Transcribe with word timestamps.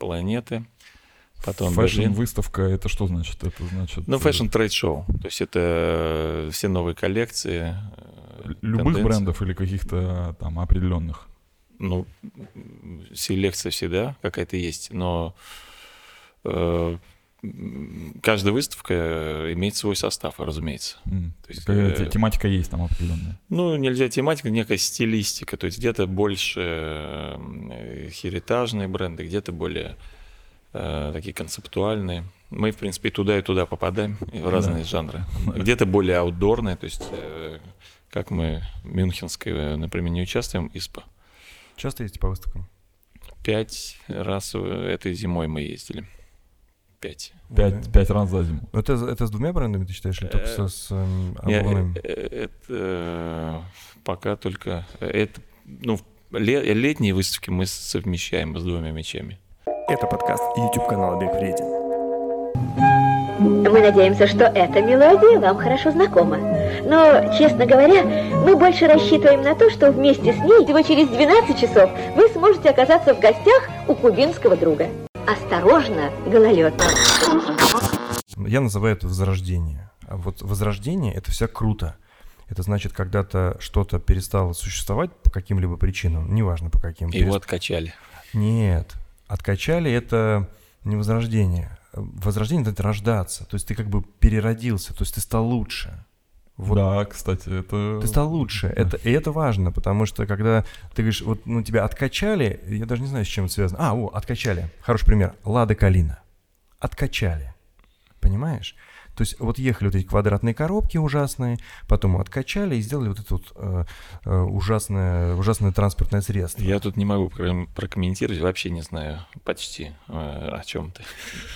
планеты. 0.00 0.64
Потом. 1.44 1.72
Fashion-выставка, 1.72 2.62
это 2.62 2.88
что 2.88 3.06
значит? 3.06 3.44
Это 3.44 3.64
значит... 3.64 4.08
Ну, 4.08 4.18
fashion 4.18 4.53
trade 4.53 4.79
show. 4.79 5.04
То 5.06 5.26
есть 5.26 5.40
это 5.40 6.48
все 6.52 6.68
новые 6.68 6.94
коллекции. 6.94 7.76
Любых 8.60 8.94
тенденции. 8.94 9.02
брендов 9.02 9.42
или 9.42 9.54
каких-то 9.54 10.36
там 10.40 10.58
определенных? 10.58 11.28
Ну, 11.78 12.06
селекция 13.14 13.70
всегда 13.70 14.16
какая-то 14.20 14.56
есть, 14.56 14.92
но 14.92 15.34
э, 16.44 16.98
каждая 18.22 18.52
выставка 18.52 19.52
имеет 19.52 19.74
свой 19.74 19.96
состав, 19.96 20.38
разумеется. 20.38 20.96
Mm. 21.06 21.30
То 21.46 21.52
есть, 21.52 21.68
э, 21.68 22.10
тематика 22.12 22.48
есть 22.48 22.70
там 22.70 22.82
определенная. 22.82 23.38
Ну, 23.48 23.76
нельзя 23.76 24.08
тематика, 24.08 24.50
некая 24.50 24.76
стилистика. 24.76 25.56
То 25.56 25.66
есть 25.66 25.78
где-то 25.78 26.06
больше 26.06 26.60
э, 26.60 28.08
heritage 28.10 28.67
ные 28.67 28.88
бренды, 28.88 29.24
где-то 29.24 29.52
более 29.52 29.96
э, 30.74 31.10
такие 31.14 31.32
концептуальные. 31.32 32.24
Мы, 32.50 32.72
в 32.72 32.76
принципе, 32.76 33.08
и 33.08 33.12
туда, 33.12 33.38
и 33.38 33.42
туда 33.42 33.64
попадаем, 33.64 34.18
в 34.20 34.48
разные 34.48 34.82
да. 34.82 34.88
жанры. 34.88 35.24
Где-то 35.56 35.86
более 35.86 36.18
аутдорные, 36.18 36.76
то 36.76 36.84
есть 36.84 37.02
э, 37.10 37.58
как 38.10 38.30
мы 38.30 38.62
Мюнхенской, 38.84 39.76
например, 39.76 40.10
не 40.10 40.22
участвуем, 40.22 40.70
ИСПА. 40.74 41.04
Часто 41.76 42.02
ездите 42.02 42.20
по 42.20 42.28
выставкам? 42.28 42.68
Пять 43.42 43.98
раз 44.08 44.54
этой 44.54 45.14
зимой 45.14 45.46
мы 45.46 45.62
ездили 45.62 46.06
пять. 47.00 47.32
Пять, 47.54 47.90
пять 47.92 48.10
раз 48.10 48.28
за 48.28 48.44
зиму. 48.44 48.60
Это, 48.72 48.92
это 48.92 49.26
с 49.26 49.30
двумя 49.30 49.52
брендами 49.52 49.84
ты 49.84 49.92
считаешь, 49.92 50.20
или 50.20 50.28
только 50.28 50.46
со, 50.46 50.68
с 50.68 50.92
обувными? 50.92 51.98
Э, 52.02 52.02
э, 52.08 52.44
это 52.44 53.64
пока 54.04 54.36
только... 54.36 54.86
Это, 55.00 55.40
ну, 55.64 55.98
летние 56.30 57.14
выставки 57.14 57.50
мы 57.50 57.66
совмещаем 57.66 58.58
с 58.58 58.62
двумя 58.62 58.90
мечами. 58.92 59.38
Это 59.88 60.06
подкаст 60.06 60.42
YouTube 60.56 60.86
канала 60.86 61.18
Бег 61.18 61.32
Вреден. 61.34 61.66
Мы 63.40 63.80
надеемся, 63.80 64.26
что 64.26 64.44
эта 64.44 64.82
мелодия 64.82 65.40
вам 65.40 65.56
хорошо 65.56 65.92
знакома. 65.92 66.36
Но, 66.84 67.34
честно 67.38 67.64
говоря, 67.64 68.04
мы 68.44 68.54
больше 68.54 68.86
рассчитываем 68.86 69.42
на 69.42 69.54
то, 69.54 69.70
что 69.70 69.90
вместе 69.90 70.34
с 70.34 70.36
ней 70.36 70.64
всего 70.64 70.82
через 70.82 71.08
12 71.08 71.58
часов 71.58 71.90
вы 72.14 72.28
сможете 72.28 72.68
оказаться 72.68 73.14
в 73.14 73.20
гостях 73.20 73.70
у 73.88 73.94
кубинского 73.94 74.56
друга. 74.56 74.88
Осторожно, 75.26 76.10
гололед. 76.26 76.74
Я 78.36 78.60
называю 78.60 78.96
это 78.96 79.06
возрождение. 79.06 79.90
А 80.06 80.16
вот 80.16 80.42
возрождение– 80.42 81.14
это 81.14 81.30
все 81.30 81.46
круто. 81.46 81.96
Это 82.48 82.62
значит, 82.62 82.92
когда-то 82.92 83.56
что-то 83.60 84.00
перестало 84.00 84.52
существовать 84.52 85.12
по 85.22 85.30
каким-либо 85.30 85.76
причинам, 85.76 86.34
неважно 86.34 86.70
по 86.70 86.80
каким. 86.80 87.10
И 87.10 87.18
его 87.18 87.34
откачали. 87.34 87.94
Нет, 88.32 88.94
откачали– 89.28 89.90
это 89.92 90.48
не 90.84 90.96
возрождение. 90.96 91.78
Возрождение– 91.92 92.70
это 92.72 92.82
рождаться. 92.82 93.44
То 93.44 93.54
есть 93.54 93.68
ты 93.68 93.74
как 93.74 93.88
бы 93.88 94.02
переродился, 94.02 94.94
то 94.94 95.02
есть 95.02 95.14
ты 95.14 95.20
стал 95.20 95.46
лучше. 95.46 96.04
Вот. 96.60 96.76
Да, 96.76 97.04
кстати, 97.06 97.60
это... 97.60 98.00
Ты 98.00 98.06
стал 98.06 98.28
лучше. 98.28 98.66
Это, 98.68 98.98
и 98.98 99.10
это 99.10 99.32
важно, 99.32 99.72
потому 99.72 100.04
что 100.04 100.26
когда 100.26 100.64
ты 100.94 101.02
говоришь, 101.02 101.22
вот 101.22 101.46
ну, 101.46 101.62
тебя 101.62 101.84
откачали, 101.84 102.60
я 102.68 102.84
даже 102.84 103.02
не 103.02 103.08
знаю, 103.08 103.24
с 103.24 103.28
чем 103.28 103.46
это 103.46 103.54
связано. 103.54 103.78
А, 103.80 103.94
о, 103.94 104.08
откачали. 104.08 104.70
Хороший 104.82 105.06
пример. 105.06 105.34
Лада 105.44 105.74
Калина. 105.74 106.20
Откачали. 106.78 107.54
Понимаешь? 108.20 108.76
То 109.20 109.24
есть 109.24 109.38
вот 109.38 109.58
ехали 109.58 109.88
вот 109.88 109.96
эти 109.96 110.06
квадратные 110.06 110.54
коробки 110.54 110.96
ужасные, 110.96 111.58
потом 111.86 112.16
откачали 112.16 112.76
и 112.76 112.80
сделали 112.80 113.08
вот 113.08 113.18
это 113.18 113.34
вот 113.34 113.52
э, 113.54 113.84
э, 114.24 114.40
ужасное, 114.40 115.34
ужасное 115.34 115.72
транспортное 115.72 116.22
средство. 116.22 116.62
Я 116.62 116.80
тут 116.80 116.96
не 116.96 117.04
могу 117.04 117.30
прокомментировать, 117.76 118.40
вообще 118.40 118.70
не 118.70 118.80
знаю 118.80 119.18
почти 119.44 119.92
э, 120.08 120.12
о 120.12 120.62
чем 120.64 120.92
ты. 120.92 121.02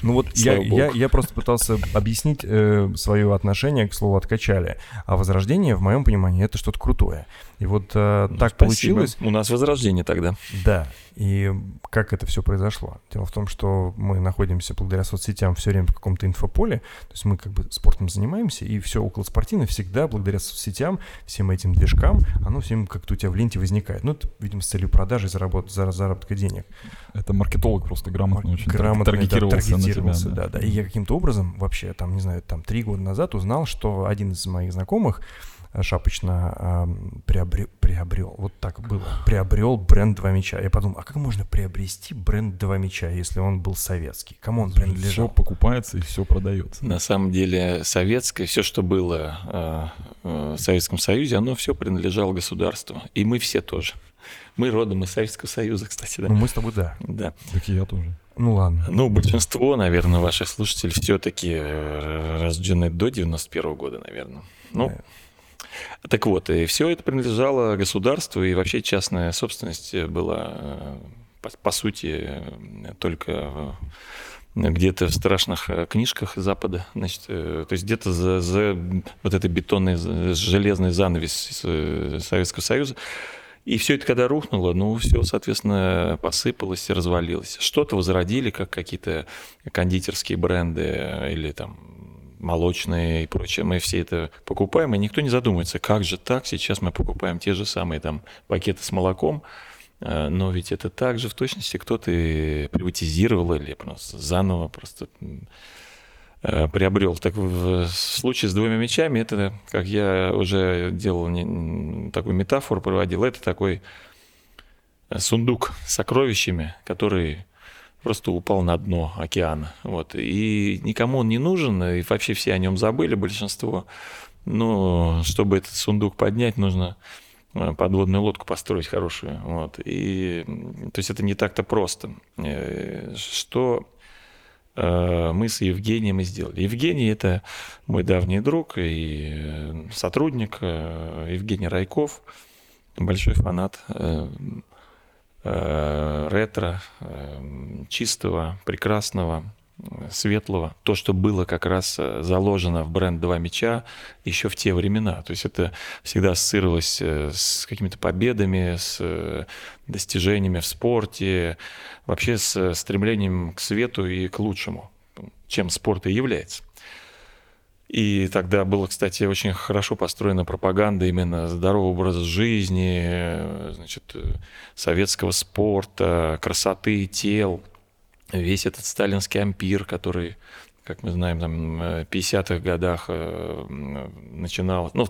Ну 0.02 0.12
вот 0.12 0.36
я, 0.36 0.58
я, 0.58 0.90
я 0.90 1.08
просто 1.08 1.32
пытался 1.32 1.78
объяснить 1.94 2.40
э, 2.42 2.90
свое 2.96 3.34
отношение 3.34 3.88
к 3.88 3.94
слову 3.94 4.18
«откачали», 4.18 4.76
а 5.06 5.16
возрождение, 5.16 5.74
в 5.74 5.80
моем 5.80 6.04
понимании, 6.04 6.44
это 6.44 6.58
что-то 6.58 6.78
крутое. 6.78 7.24
И 7.60 7.64
вот 7.64 7.92
э, 7.94 8.28
ну, 8.30 8.36
так 8.36 8.52
спасибо. 8.56 8.96
получилось. 8.96 9.16
У 9.22 9.30
нас 9.30 9.48
возрождение 9.48 10.04
тогда. 10.04 10.34
Да. 10.66 10.86
И 11.16 11.52
как 11.90 12.12
это 12.12 12.26
все 12.26 12.42
произошло? 12.42 12.98
Дело 13.12 13.24
в 13.24 13.30
том, 13.30 13.46
что 13.46 13.94
мы 13.96 14.18
находимся 14.18 14.74
благодаря 14.74 15.04
соцсетям 15.04 15.54
все 15.54 15.70
время 15.70 15.86
в 15.86 15.94
каком-то 15.94 16.26
инфополе, 16.26 16.78
то 16.78 17.12
есть 17.12 17.24
мы 17.24 17.36
как 17.36 17.52
бы 17.52 17.66
спортом 17.70 18.08
занимаемся, 18.08 18.64
и 18.64 18.80
все 18.80 19.02
около 19.02 19.22
спортивное 19.22 19.66
всегда 19.66 20.08
благодаря 20.08 20.40
соцсетям, 20.40 20.98
всем 21.24 21.50
этим 21.50 21.72
движкам, 21.72 22.20
оно 22.44 22.60
всем 22.60 22.86
как-то 22.86 23.14
у 23.14 23.16
тебя 23.16 23.30
в 23.30 23.36
ленте 23.36 23.58
возникает. 23.58 24.02
Ну, 24.02 24.12
это, 24.12 24.28
видимо, 24.40 24.60
с 24.60 24.66
целью 24.66 24.88
продажи, 24.88 25.28
заработ... 25.28 25.70
заработка 25.70 26.34
денег. 26.34 26.66
Это 27.12 27.32
маркетолог 27.32 27.84
просто 27.84 28.10
грамотно 28.10 28.52
очень 28.52 28.70
грамотно 28.70 29.04
таргетировался, 29.04 29.70
таргетировался 29.70 30.28
на 30.28 30.34
тебя, 30.34 30.42
да. 30.42 30.48
да, 30.48 30.58
да. 30.58 30.66
И 30.66 30.68
я 30.68 30.84
каким-то 30.84 31.16
образом 31.16 31.54
вообще, 31.58 31.92
там, 31.92 32.14
не 32.14 32.20
знаю, 32.20 32.42
там 32.42 32.62
три 32.62 32.82
года 32.82 33.02
назад 33.02 33.34
узнал, 33.34 33.66
что 33.66 34.06
один 34.06 34.32
из 34.32 34.44
моих 34.46 34.72
знакомых, 34.72 35.20
шапочно 35.82 36.54
э, 36.56 37.20
приобрел, 37.26 37.68
приобрел, 37.80 38.34
вот 38.38 38.52
так 38.60 38.80
было, 38.80 39.02
приобрел 39.26 39.76
бренд 39.76 40.16
«Два 40.16 40.30
меча». 40.30 40.60
Я 40.60 40.70
подумал, 40.70 40.98
а 40.98 41.02
как 41.02 41.16
можно 41.16 41.44
приобрести 41.44 42.14
бренд 42.14 42.58
«Два 42.58 42.78
меча», 42.78 43.10
если 43.10 43.40
он 43.40 43.60
был 43.60 43.74
советский? 43.74 44.36
Кому 44.40 44.62
он 44.62 44.72
принадлежал? 44.72 45.10
Все 45.10 45.28
покупается 45.28 45.98
и 45.98 46.00
все 46.00 46.24
продается. 46.24 46.84
На 46.84 46.98
самом 46.98 47.32
деле 47.32 47.84
советское, 47.84 48.46
все, 48.46 48.62
что 48.62 48.82
было 48.82 49.92
э, 50.22 50.54
в 50.54 50.58
Советском 50.58 50.98
Союзе, 50.98 51.36
оно 51.36 51.54
все 51.54 51.74
принадлежало 51.74 52.32
государству. 52.32 53.02
И 53.14 53.24
мы 53.24 53.38
все 53.38 53.60
тоже. 53.60 53.94
Мы 54.56 54.70
родом 54.70 55.02
из 55.04 55.10
Советского 55.10 55.48
Союза, 55.48 55.86
кстати, 55.86 56.20
да. 56.20 56.28
Ну, 56.28 56.36
мы 56.36 56.48
с 56.48 56.52
тобой, 56.52 56.72
да. 56.74 56.96
Да. 57.00 57.34
Так 57.52 57.68
и 57.68 57.74
я 57.74 57.84
тоже. 57.84 58.14
Ну 58.36 58.54
ладно. 58.54 58.86
Ну, 58.88 59.08
большинство, 59.08 59.76
наверное, 59.76 60.20
ваших 60.20 60.48
слушателей 60.48 60.92
все-таки 60.92 61.52
э, 61.52 62.38
рождены 62.40 62.90
до 62.90 63.08
91 63.08 63.74
года, 63.74 64.00
наверное. 64.00 64.42
Ну, 64.72 64.88
да. 64.88 64.96
Так 66.08 66.26
вот, 66.26 66.50
и 66.50 66.66
все 66.66 66.88
это 66.88 67.02
принадлежало 67.02 67.76
государству, 67.76 68.42
и 68.42 68.54
вообще 68.54 68.82
частная 68.82 69.32
собственность 69.32 69.94
была, 70.04 70.52
э, 70.54 70.96
по, 71.40 71.50
по 71.62 71.70
сути, 71.70 72.42
только 72.98 73.76
где-то 74.54 75.06
в 75.06 75.14
страшных 75.14 75.68
э, 75.68 75.86
книжках 75.88 76.34
Запада, 76.36 76.86
значит, 76.94 77.22
э, 77.28 77.64
то 77.68 77.72
есть 77.72 77.84
где-то 77.84 78.12
за, 78.12 78.40
за 78.40 78.76
вот 79.22 79.34
этой 79.34 79.50
бетонной, 79.50 79.96
железный 80.34 80.90
занавес 80.90 81.62
Советского 82.22 82.62
Союза. 82.62 82.94
И 83.64 83.78
все 83.78 83.94
это 83.94 84.04
когда 84.06 84.28
рухнуло, 84.28 84.74
ну, 84.74 84.94
все, 84.96 85.22
соответственно, 85.22 86.18
посыпалось 86.20 86.88
и 86.90 86.92
развалилось. 86.92 87.56
Что-то 87.60 87.96
возродили, 87.96 88.50
как 88.50 88.68
какие-то 88.68 89.26
кондитерские 89.72 90.36
бренды 90.36 91.30
или 91.30 91.50
там 91.52 91.78
молочные 92.44 93.24
и 93.24 93.26
прочее, 93.26 93.64
мы 93.64 93.78
все 93.78 94.00
это 94.00 94.30
покупаем, 94.44 94.94
и 94.94 94.98
никто 94.98 95.20
не 95.20 95.28
задумывается, 95.28 95.78
как 95.78 96.04
же 96.04 96.18
так, 96.18 96.46
сейчас 96.46 96.80
мы 96.82 96.92
покупаем 96.92 97.38
те 97.38 97.54
же 97.54 97.64
самые 97.64 98.00
там 98.00 98.22
пакеты 98.46 98.84
с 98.84 98.92
молоком, 98.92 99.42
э, 100.00 100.28
но 100.28 100.52
ведь 100.52 100.70
это 100.70 100.90
также 100.90 101.28
в 101.28 101.34
точности 101.34 101.76
кто-то 101.76 102.04
приватизировал 102.04 103.54
или 103.54 103.74
просто 103.74 104.18
заново 104.18 104.68
просто 104.68 105.08
э, 106.42 106.68
приобрел. 106.68 107.16
Так 107.16 107.34
в 107.34 107.88
случае 107.88 108.50
с 108.50 108.54
двумя 108.54 108.76
мечами, 108.76 109.20
это, 109.20 109.54
как 109.70 109.86
я 109.86 110.32
уже 110.34 110.90
делал 110.92 111.26
такую 112.12 112.34
метафору, 112.34 112.80
проводил, 112.80 113.24
это 113.24 113.42
такой 113.42 113.82
сундук 115.16 115.72
с 115.86 115.94
сокровищами, 115.94 116.74
который 116.84 117.44
просто 118.04 118.30
упал 118.30 118.62
на 118.62 118.76
дно 118.76 119.12
океана. 119.16 119.74
Вот. 119.82 120.14
И 120.14 120.80
никому 120.84 121.18
он 121.18 121.28
не 121.28 121.38
нужен, 121.38 121.82
и 121.82 122.02
вообще 122.02 122.34
все 122.34 122.52
о 122.52 122.58
нем 122.58 122.76
забыли, 122.76 123.14
большинство. 123.14 123.86
Но 124.44 125.22
чтобы 125.24 125.56
этот 125.56 125.72
сундук 125.72 126.14
поднять, 126.14 126.58
нужно 126.58 126.96
э, 127.54 127.72
подводную 127.72 128.22
лодку 128.22 128.44
построить 128.44 128.86
хорошую. 128.86 129.40
Вот. 129.42 129.80
И, 129.82 130.44
то 130.92 130.98
есть 130.98 131.10
это 131.10 131.24
не 131.24 131.34
так-то 131.34 131.62
просто. 131.62 132.10
Э, 132.36 133.14
что 133.16 133.88
э, 134.76 135.32
мы 135.32 135.48
с 135.48 135.62
Евгением 135.62 136.20
и 136.20 136.24
сделали. 136.24 136.60
Евгений– 136.60 137.06
это 137.08 137.42
мой 137.86 138.02
давний 138.02 138.40
друг 138.40 138.74
и 138.76 139.86
сотрудник, 139.92 140.58
Евгений 140.60 141.68
Райков, 141.68 142.20
большой 142.98 143.32
фанат 143.32 143.80
ретро, 145.44 146.82
э, 147.00 147.84
чистого, 147.88 148.58
прекрасного, 148.64 149.44
светлого, 150.10 150.74
то, 150.84 150.94
что 150.94 151.12
было 151.12 151.44
как 151.44 151.66
раз 151.66 151.96
э, 151.98 152.22
заложено 152.22 152.84
в 152.84 152.90
бренд 152.90 153.20
«Два 153.20 153.38
меча» 153.38 153.84
еще 154.24 154.48
в 154.48 154.56
те 154.56 154.72
времена. 154.72 155.22
То 155.22 155.32
есть 155.32 155.44
это 155.44 155.72
всегда 156.02 156.30
ассоциировалось 156.30 157.02
с 157.02 157.66
какими-то 157.66 157.98
победами, 157.98 158.76
с 158.76 159.46
достижениями 159.86 160.60
в 160.60 160.66
спорте, 160.66 161.58
вообще 162.06 162.38
с 162.38 162.74
стремлением 162.74 163.52
к 163.52 163.60
свету 163.60 164.06
и 164.06 164.28
к 164.28 164.38
лучшему, 164.38 164.90
чем 165.48 165.70
спорт 165.70 166.06
и 166.06 166.12
является. 166.12 166.62
И 167.94 168.26
тогда 168.26 168.64
была, 168.64 168.88
кстати, 168.88 169.22
очень 169.22 169.52
хорошо 169.52 169.94
построена 169.94 170.44
пропаганда 170.44 171.06
именно 171.06 171.46
здорового 171.46 171.92
образа 171.92 172.24
жизни, 172.24 173.72
значит, 173.72 174.16
советского 174.74 175.30
спорта, 175.30 176.40
красоты 176.42 177.06
тел. 177.06 177.62
весь 178.32 178.66
этот 178.66 178.84
сталинский 178.84 179.40
ампир, 179.40 179.84
который, 179.84 180.36
как 180.82 181.04
мы 181.04 181.12
знаем, 181.12 181.38
там, 181.38 181.78
в 181.78 182.06
50-х 182.10 182.58
годах 182.58 183.08
начинал, 183.68 184.90
ну, 184.94 185.06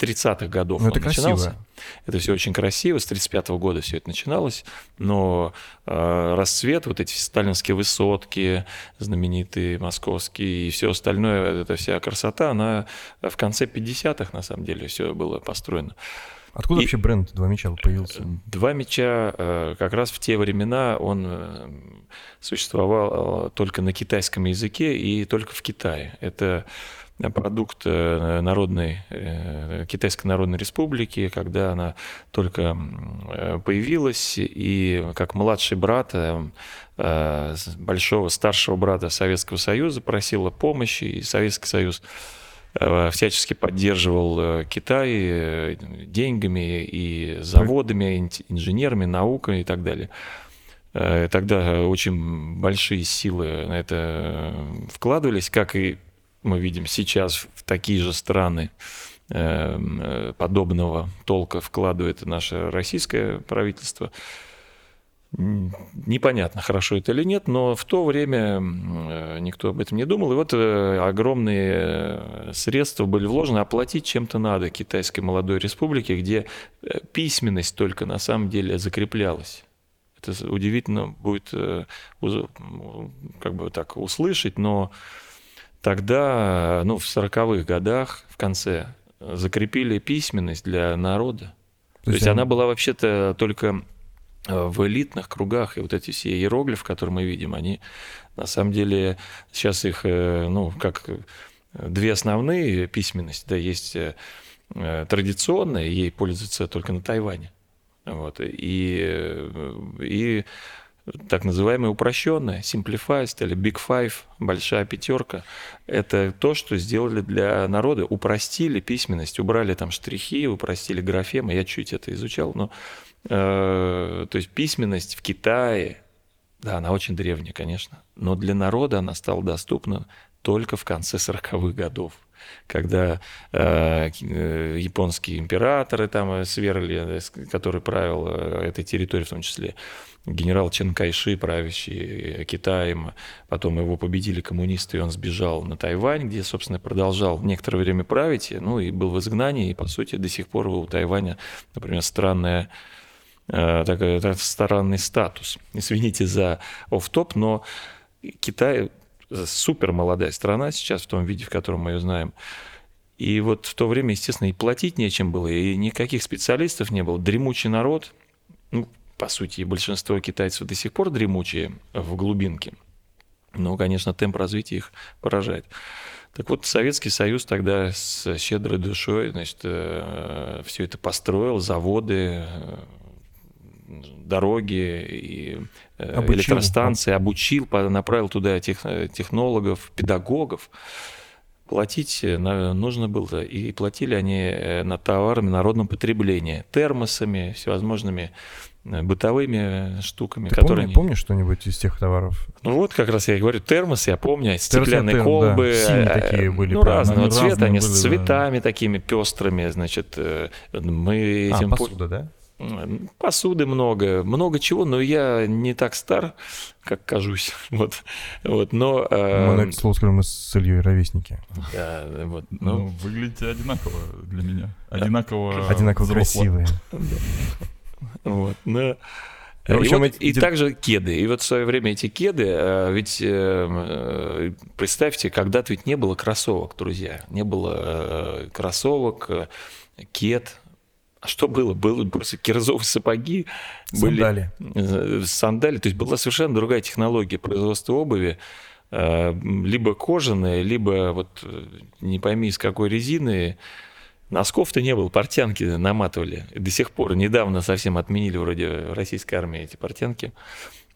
30-х 0.00 0.46
годов 0.46 0.82
ну, 0.82 0.88
это 0.88 1.00
начинался. 1.00 1.50
Красиво. 1.50 1.66
Это 2.06 2.18
все 2.18 2.32
очень 2.32 2.52
красиво, 2.52 2.98
с 2.98 3.10
35-го 3.10 3.58
года 3.58 3.80
все 3.80 3.98
это 3.98 4.08
начиналось, 4.08 4.64
но 4.98 5.52
э, 5.86 6.34
расцвет, 6.36 6.86
вот 6.86 7.00
эти 7.00 7.14
сталинские 7.14 7.74
высотки, 7.74 8.64
знаменитые 8.98 9.78
московские 9.78 10.68
и 10.68 10.70
все 10.70 10.90
остальное, 10.90 11.62
эта 11.62 11.76
вся 11.76 11.98
красота, 12.00 12.50
она 12.50 12.86
в 13.22 13.36
конце 13.36 13.66
50-х 13.66 14.30
на 14.32 14.42
самом 14.42 14.64
деле 14.64 14.88
все 14.88 15.14
было 15.14 15.38
построено. 15.38 15.94
Откуда 16.52 16.80
и 16.80 16.84
вообще 16.84 16.96
бренд 16.96 17.32
«Два 17.32 17.46
меча» 17.46 17.70
появился? 17.80 18.24
«Два 18.46 18.72
меча» 18.72 19.34
э, 19.36 19.74
как 19.78 19.92
раз 19.92 20.10
в 20.10 20.18
те 20.18 20.36
времена 20.36 20.96
он 20.96 21.24
э, 21.26 21.70
существовал 22.40 23.46
э, 23.46 23.50
только 23.50 23.82
на 23.82 23.92
китайском 23.92 24.44
языке 24.46 24.96
и 24.96 25.24
только 25.24 25.54
в 25.54 25.62
Китае. 25.62 26.16
Это 26.20 26.64
продукт 27.28 27.82
э, 27.84 28.40
народной, 28.40 29.00
э, 29.10 29.84
Китайской 29.86 30.26
Народной 30.26 30.58
Республики, 30.58 31.28
когда 31.28 31.72
она 31.72 31.94
только 32.30 32.74
э, 33.30 33.60
появилась, 33.62 34.36
и 34.38 35.06
как 35.14 35.34
младший 35.34 35.76
брат 35.76 36.14
большого 36.96 38.28
старшего 38.28 38.76
брата 38.76 39.08
Советского 39.08 39.56
Союза 39.56 40.02
просила 40.02 40.50
помощи, 40.50 41.04
и 41.04 41.22
Советский 41.22 41.66
Союз 41.66 42.02
всячески 43.10 43.54
поддерживал 43.54 44.64
Китай 44.66 45.78
деньгами 46.06 46.84
и 46.84 47.38
заводами, 47.40 48.30
инженерами, 48.50 49.06
наукой 49.06 49.62
и 49.62 49.64
так 49.64 49.82
далее. 49.82 50.10
Тогда 50.92 51.80
очень 51.86 52.60
большие 52.60 53.02
силы 53.04 53.66
на 53.66 53.78
это 53.78 54.54
вкладывались, 54.90 55.48
как 55.48 55.74
и 55.74 55.96
мы 56.42 56.58
видим 56.58 56.86
сейчас 56.86 57.46
в 57.54 57.62
такие 57.64 58.00
же 58.00 58.12
страны 58.12 58.70
эм, 59.28 60.00
э, 60.02 60.32
подобного 60.36 61.08
толка 61.24 61.60
вкладывает 61.60 62.24
наше 62.24 62.70
российское 62.70 63.40
правительство. 63.40 64.10
Непонятно, 65.32 66.60
хорошо 66.60 66.96
это 66.96 67.12
или 67.12 67.22
нет, 67.22 67.46
но 67.46 67.76
в 67.76 67.84
то 67.84 68.04
время 68.04 68.60
э, 68.60 69.38
никто 69.40 69.68
об 69.68 69.80
этом 69.80 69.96
не 69.98 70.04
думал. 70.04 70.32
И 70.32 70.34
вот 70.34 70.52
э, 70.52 70.98
огромные 70.98 72.52
средства 72.52 73.04
были 73.04 73.26
вложены, 73.26 73.58
оплатить 73.58 74.04
чем-то 74.04 74.38
надо 74.38 74.70
китайской 74.70 75.20
молодой 75.20 75.58
республике, 75.58 76.16
где 76.18 76.46
письменность 77.12 77.76
только 77.76 78.06
на 78.06 78.18
самом 78.18 78.48
деле 78.48 78.78
закреплялась. 78.78 79.64
Это 80.20 80.32
удивительно 80.50 81.06
будет 81.06 81.50
как 83.40 83.54
бы 83.54 83.70
так 83.70 83.96
услышать, 83.96 84.58
но 84.58 84.90
Тогда, 85.82 86.82
ну, 86.84 86.98
в 86.98 87.04
40-х 87.04 87.64
годах, 87.64 88.24
в 88.28 88.36
конце, 88.36 88.94
закрепили 89.18 89.98
письменность 89.98 90.64
для 90.64 90.96
народа. 90.96 91.54
То, 92.02 92.06
То 92.06 92.12
есть 92.12 92.26
она 92.26 92.44
была 92.44 92.66
вообще-то 92.66 93.34
только 93.38 93.82
э, 94.46 94.64
в 94.64 94.86
элитных 94.86 95.28
кругах, 95.28 95.76
и 95.76 95.80
вот 95.80 95.92
эти 95.92 96.10
все 96.10 96.30
иероглифы, 96.30 96.84
которые 96.84 97.14
мы 97.14 97.24
видим, 97.24 97.54
они 97.54 97.80
на 98.36 98.46
самом 98.46 98.72
деле 98.72 99.18
сейчас 99.52 99.84
их, 99.84 100.00
э, 100.04 100.48
ну, 100.48 100.70
как 100.70 101.08
две 101.72 102.12
основные 102.12 102.86
письменности, 102.86 103.46
да, 103.48 103.56
есть 103.56 103.96
э, 103.96 104.14
традиционная, 104.74 105.84
ей 105.84 106.10
пользуются 106.10 106.66
только 106.66 106.92
на 106.92 107.00
Тайване. 107.00 107.52
Вот, 108.06 108.40
и, 108.40 109.50
и 110.00 110.44
так 111.28 111.44
называемая 111.44 111.90
упрощенная, 111.90 112.60
simplified 112.60 113.34
или 113.44 113.56
big 113.56 113.78
five, 113.88 114.12
большая 114.38 114.84
пятерка, 114.84 115.44
это 115.86 116.32
то, 116.38 116.54
что 116.54 116.76
сделали 116.76 117.20
для 117.20 117.66
народа, 117.68 118.04
упростили 118.04 118.80
письменность, 118.80 119.38
убрали 119.38 119.74
там 119.74 119.90
штрихи, 119.90 120.46
упростили 120.46 121.00
графемы, 121.00 121.54
я 121.54 121.64
чуть 121.64 121.92
это 121.92 122.12
изучал, 122.12 122.52
но 122.54 122.70
э, 123.24 124.26
то 124.28 124.36
есть 124.36 124.50
письменность 124.50 125.14
в 125.16 125.22
Китае, 125.22 126.02
да, 126.60 126.78
она 126.78 126.92
очень 126.92 127.16
древняя, 127.16 127.52
конечно, 127.52 128.02
но 128.16 128.34
для 128.34 128.54
народа 128.54 128.98
она 128.98 129.14
стала 129.14 129.42
доступна 129.42 130.06
только 130.42 130.76
в 130.76 130.84
конце 130.84 131.16
40-х 131.16 131.74
годов 131.74 132.14
когда 132.66 133.20
э, 133.52 134.10
э, 134.20 134.76
японские 134.78 135.38
императоры 135.38 136.08
там 136.08 136.32
э, 136.32 136.44
сверли, 136.44 137.18
э, 137.18 137.46
который 137.50 137.80
правил 137.80 138.26
этой 138.26 138.84
территорией 138.84 139.26
в 139.26 139.30
том 139.30 139.42
числе, 139.42 139.74
генерал 140.26 140.70
Чен 140.70 140.94
Кайши, 140.94 141.36
правящий 141.36 142.44
Китаем, 142.44 143.12
потом 143.48 143.78
его 143.78 143.96
победили 143.96 144.40
коммунисты, 144.40 144.98
и 144.98 145.00
он 145.00 145.10
сбежал 145.10 145.62
на 145.62 145.76
Тайвань, 145.76 146.28
где, 146.28 146.42
собственно, 146.42 146.78
продолжал 146.78 147.40
некоторое 147.42 147.78
время 147.78 148.04
править, 148.04 148.52
ну 148.58 148.78
и 148.78 148.90
был 148.90 149.10
в 149.10 149.18
изгнании, 149.18 149.70
и, 149.70 149.74
по 149.74 149.86
сути, 149.86 150.16
до 150.16 150.28
сих 150.28 150.48
пор 150.48 150.68
у 150.68 150.86
Тайваня, 150.86 151.38
например, 151.74 152.02
странная 152.02 152.68
такой 153.46 154.20
странный 154.36 154.98
статус. 154.98 155.58
Извините 155.72 156.24
за 156.24 156.60
оф-топ, 156.88 157.34
но 157.34 157.64
Китай 158.38 158.90
супер 159.30 159.92
молодая 159.92 160.30
страна 160.30 160.70
сейчас 160.72 161.02
в 161.02 161.06
том 161.06 161.24
виде, 161.24 161.44
в 161.44 161.50
котором 161.50 161.80
мы 161.80 161.92
ее 161.92 162.00
знаем. 162.00 162.32
И 163.18 163.40
вот 163.40 163.66
в 163.66 163.74
то 163.74 163.86
время, 163.86 164.12
естественно, 164.12 164.48
и 164.48 164.54
платить 164.54 164.96
нечем 164.96 165.30
было, 165.30 165.48
и 165.48 165.76
никаких 165.76 166.22
специалистов 166.22 166.90
не 166.90 167.02
было. 167.02 167.18
Дремучий 167.18 167.68
народ, 167.68 168.12
ну, 168.70 168.88
по 169.18 169.28
сути, 169.28 169.62
большинство 169.62 170.18
китайцев 170.20 170.66
до 170.66 170.74
сих 170.74 170.92
пор 170.92 171.10
дремучие 171.10 171.72
в 171.92 172.16
глубинке. 172.16 172.72
Но, 173.52 173.76
конечно, 173.76 174.14
темп 174.14 174.36
развития 174.36 174.76
их 174.76 174.92
поражает. 175.20 175.66
Так 176.34 176.48
вот, 176.48 176.64
Советский 176.64 177.10
Союз 177.10 177.44
тогда 177.44 177.90
с 177.92 178.38
щедрой 178.38 178.78
душой, 178.78 179.30
значит, 179.30 179.58
э, 179.64 180.62
все 180.64 180.84
это 180.84 180.96
построил, 180.96 181.58
заводы, 181.58 182.46
э, 182.46 182.78
дороги 184.30 185.06
и 185.08 185.58
э, 185.98 186.12
обучил. 186.12 186.34
электростанции, 186.34 187.12
обучил, 187.12 187.68
направил 187.70 188.28
туда 188.28 188.60
тех, 188.60 188.80
технологов, 189.12 189.92
педагогов. 189.94 190.70
Платить 191.68 192.20
э, 192.24 192.36
нужно 192.36 193.08
было, 193.08 193.42
и 193.42 193.72
платили 193.72 194.14
они 194.14 194.40
э, 194.40 194.82
на 194.82 194.98
товарами 194.98 195.50
народного 195.50 195.86
потребления, 195.86 196.64
термосами, 196.72 197.52
всевозможными 197.56 198.32
бытовыми 198.82 200.00
штуками, 200.00 200.48
Ты 200.48 200.54
которые... 200.54 200.86
Помни, 200.86 200.94
помнишь 200.94 201.18
что-нибудь 201.18 201.66
из 201.66 201.76
тех 201.76 201.98
товаров? 201.98 202.48
Ну 202.62 202.72
вот 202.72 202.94
как 202.94 203.10
раз 203.10 203.28
я 203.28 203.36
и 203.36 203.38
говорю, 203.38 203.60
термосы, 203.60 204.10
я 204.10 204.16
помню, 204.16 204.56
стеклянные 204.58 205.16
терм, 205.16 205.24
колбы. 205.24 205.74
Да. 205.76 205.86
Синие 205.86 206.06
такие 206.06 206.50
были. 206.50 206.72
Ну, 206.72 206.82
разного 206.82 207.30
цвета, 207.30 207.66
они 207.66 207.78
были, 207.78 207.88
с 207.88 208.00
цветами 208.00 208.56
да. 208.56 208.62
такими 208.62 208.96
пестрыми, 208.96 209.68
значит, 209.68 210.16
мы 210.72 211.50
а, 211.52 211.56
этим... 211.58 211.70
посуда, 211.70 212.08
да? 212.08 212.32
Посуды 213.18 213.66
много, 213.66 214.22
много 214.22 214.58
чего, 214.58 214.84
но 214.84 215.00
я 215.00 215.46
не 215.46 215.74
так 215.74 215.94
стар, 215.94 216.34
как 216.82 217.04
кажусь. 217.04 217.52
Вот, 217.70 218.02
вот, 218.44 218.72
но... 218.72 219.06
Мы, 219.10 219.56
на 219.56 219.60
это 219.62 219.72
слово 219.72 219.94
скажем, 219.94 220.16
мы 220.16 220.22
с 220.22 220.56
Ильей 220.56 220.80
ровесники. 220.80 221.38
Да, 221.72 222.06
вот, 222.24 222.44
ну, 222.50 222.78
ну, 222.78 222.86
выглядите 223.02 223.48
одинаково 223.48 223.98
для 224.24 224.42
меня. 224.42 224.74
Одинаково 224.90 225.68
Одинаково 225.68 226.12
красивые. 226.12 226.66
Вот, 228.24 228.56
но... 228.64 228.96
И, 229.68 229.72
общем, 229.72 229.98
вот, 229.98 230.06
эти... 230.06 230.24
и 230.24 230.32
также 230.32 230.72
кеды. 230.72 231.20
И 231.20 231.26
вот 231.26 231.42
в 231.42 231.44
свое 231.44 231.64
время 231.64 231.92
эти 231.92 232.08
кеды, 232.08 232.46
а, 232.48 232.90
ведь 232.90 233.20
э, 233.22 234.52
представьте, 234.76 235.30
когда-то 235.30 235.72
ведь 235.72 235.86
не 235.86 235.96
было 235.96 236.14
кроссовок, 236.14 236.74
друзья. 236.76 237.20
Не 237.28 237.44
было 237.44 237.74
э, 237.76 238.48
кроссовок, 238.52 239.26
э, 239.28 239.48
кед, 240.12 240.59
а 241.20 241.28
что 241.28 241.48
было? 241.48 241.74
Было 241.74 242.04
просто 242.06 242.38
кирзовые 242.38 242.84
сапоги, 242.84 243.46
сандали. 243.92 244.50
были 244.58 245.24
сандали, 245.24 245.76
то 245.76 245.88
есть 245.88 245.96
была 245.96 246.16
совершенно 246.16 246.54
другая 246.54 246.80
технология 246.80 247.38
производства 247.38 247.92
обуви, 247.92 248.38
э, 248.90 249.34
либо 249.34 249.94
кожаная, 249.94 250.62
либо 250.62 251.12
вот 251.12 251.28
э, 251.42 251.66
не 252.00 252.18
пойми 252.18 252.48
из 252.48 252.56
какой 252.56 252.88
резины. 252.88 253.58
Носков-то 254.30 254.80
не 254.80 254.94
было, 254.94 255.08
портянки 255.08 255.64
наматывали. 255.64 256.46
И 256.52 256.58
до 256.58 256.70
сих 256.70 256.90
пор 256.90 257.16
недавно 257.16 257.60
совсем 257.60 257.98
отменили 257.98 258.38
вроде 258.38 258.92
российской 258.92 259.34
армии 259.34 259.60
эти 259.60 259.76
портянки, 259.76 260.32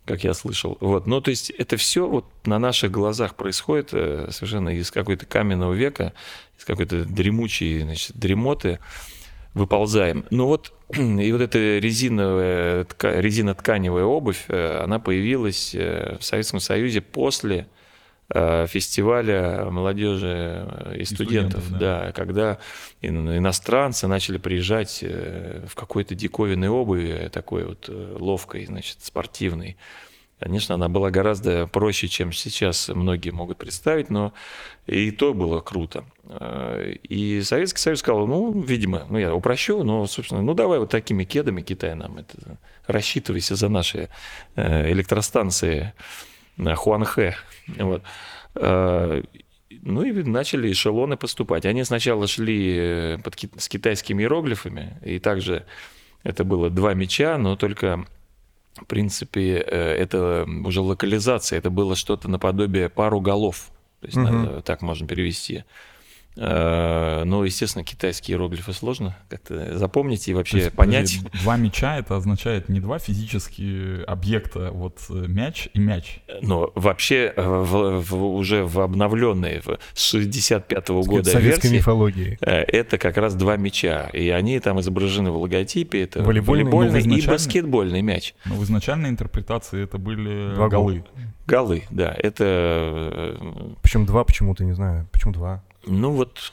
как 0.06 0.24
я 0.24 0.32
слышал. 0.32 0.78
Вот. 0.80 1.06
Ну, 1.06 1.20
то 1.20 1.30
есть 1.30 1.50
это 1.50 1.76
все 1.76 2.08
вот 2.08 2.24
на 2.46 2.58
наших 2.58 2.90
глазах 2.90 3.34
происходит 3.34 3.90
э, 3.92 4.28
совершенно 4.30 4.70
из 4.70 4.90
какой-то 4.90 5.26
каменного 5.26 5.74
века, 5.74 6.14
из 6.58 6.64
какой-то 6.64 7.04
дремучей 7.04 7.80
значит, 7.80 8.16
дремоты 8.16 8.78
выползаем. 9.54 10.26
Ну 10.30 10.46
вот, 10.46 10.72
и 10.90 11.32
вот 11.32 11.40
эта 11.40 11.78
резиновая, 11.78 12.86
резинотканевая 13.00 14.04
обувь, 14.04 14.44
э, 14.48 14.82
она 14.82 14.98
появилась 14.98 15.74
э, 15.74 16.16
в 16.20 16.24
Советском 16.24 16.60
Союзе 16.60 17.00
после 17.00 17.68
э, 18.28 18.66
фестиваля 18.68 19.66
молодежи 19.70 20.94
и 20.98 21.04
студентов, 21.04 21.62
студентов 21.62 21.70
да. 21.70 22.06
да, 22.06 22.12
когда 22.12 22.58
иностранцы 23.00 24.08
начали 24.08 24.38
приезжать 24.38 25.02
в 25.02 25.74
какой-то 25.74 26.14
диковинной 26.14 26.68
обуви, 26.68 27.30
такой 27.32 27.64
вот 27.64 27.88
ловкой, 27.88 28.66
значит, 28.66 28.98
спортивной. 29.02 29.76
Конечно, 30.40 30.74
она 30.74 30.88
была 30.88 31.10
гораздо 31.10 31.66
проще, 31.66 32.08
чем 32.08 32.32
сейчас 32.32 32.88
многие 32.88 33.30
могут 33.30 33.56
представить, 33.56 34.10
но 34.10 34.32
и 34.86 35.10
то 35.10 35.32
было 35.32 35.60
круто. 35.60 36.04
И 37.08 37.40
Советский 37.42 37.80
Союз 37.80 38.00
сказал, 38.00 38.26
ну, 38.26 38.60
видимо, 38.60 39.06
ну, 39.08 39.18
я 39.18 39.34
упрощу, 39.34 39.82
но, 39.84 40.06
собственно, 40.06 40.42
ну, 40.42 40.54
давай 40.54 40.80
вот 40.80 40.90
такими 40.90 41.24
кедами 41.24 41.62
Китай 41.62 41.94
нам 41.94 42.18
это, 42.18 42.58
рассчитывайся 42.86 43.54
за 43.54 43.68
наши 43.68 44.10
э, 44.56 44.92
электростанции 44.92 45.94
на 46.56 46.74
Хуанхэ. 46.74 47.36
Вот. 47.78 48.02
Ну 48.54 50.02
и 50.02 50.12
начали 50.22 50.72
эшелоны 50.72 51.16
поступать. 51.16 51.66
Они 51.66 51.84
сначала 51.84 52.26
шли 52.26 52.76
э, 52.76 53.18
под, 53.22 53.36
с 53.58 53.68
китайскими 53.68 54.22
иероглифами, 54.22 54.98
и 55.04 55.18
также 55.18 55.66
это 56.22 56.44
было 56.44 56.70
два 56.70 56.94
меча, 56.94 57.36
но 57.36 57.56
только 57.56 58.06
в 58.76 58.86
принципе, 58.86 59.58
э, 59.58 59.94
это 59.94 60.46
уже 60.64 60.80
локализация, 60.80 61.58
это 61.58 61.70
было 61.70 61.94
что-то 61.96 62.28
наподобие 62.28 62.88
пару 62.88 63.20
голов. 63.20 63.70
То 64.00 64.06
есть, 64.06 64.18
угу. 64.18 64.62
так 64.62 64.82
можно 64.82 65.06
перевести. 65.06 65.64
Э, 66.36 67.22
ну, 67.24 67.44
естественно, 67.44 67.84
китайские 67.84 68.34
иероглифы 68.34 68.72
сложно 68.72 69.16
как-то 69.28 69.78
запомнить 69.78 70.26
и 70.26 70.34
вообще 70.34 70.58
есть, 70.58 70.72
понять. 70.72 71.18
Подожди, 71.22 71.42
два 71.44 71.56
мяча 71.56 71.98
это 71.98 72.16
означает 72.16 72.68
не 72.68 72.80
два 72.80 72.98
физические 72.98 74.02
объекта, 74.04 74.70
вот 74.72 74.98
э, 75.10 75.26
мяч 75.28 75.68
и 75.74 75.78
мяч. 75.78 76.20
Но 76.42 76.72
вообще 76.74 77.32
э, 77.36 77.40
в, 77.40 78.00
в, 78.00 78.24
уже 78.34 78.64
в 78.64 78.80
обновленной 78.80 79.60
в 79.60 79.78
65-го 79.94 81.02
года 81.02 81.30
советской 81.30 81.66
версии, 81.66 81.76
мифологии 81.76 82.38
это 82.40 82.98
как 82.98 83.16
раз 83.16 83.34
два 83.34 83.56
мяча. 83.56 84.10
И 84.12 84.28
они 84.30 84.58
там 84.58 84.80
изображены 84.80 85.30
в 85.30 85.36
логотипе. 85.36 86.02
Это 86.02 86.22
волейбольный, 86.22 86.64
волейбольный 86.64 87.18
и 87.18 87.26
баскетбольный 87.26 88.02
мяч. 88.02 88.34
Но 88.44 88.56
в 88.56 88.64
изначальной 88.64 89.08
интерпретации 89.08 89.84
это 89.84 89.98
были 89.98 90.54
два 90.54 90.68
голы. 90.68 91.04
Голы, 91.46 91.84
да. 91.90 92.14
Это... 92.18 93.36
Причем 93.82 94.06
два 94.06 94.24
почему-то, 94.24 94.64
не 94.64 94.72
знаю. 94.72 95.06
Почему 95.12 95.32
два? 95.32 95.62
Ну 95.86 96.10
вот... 96.12 96.52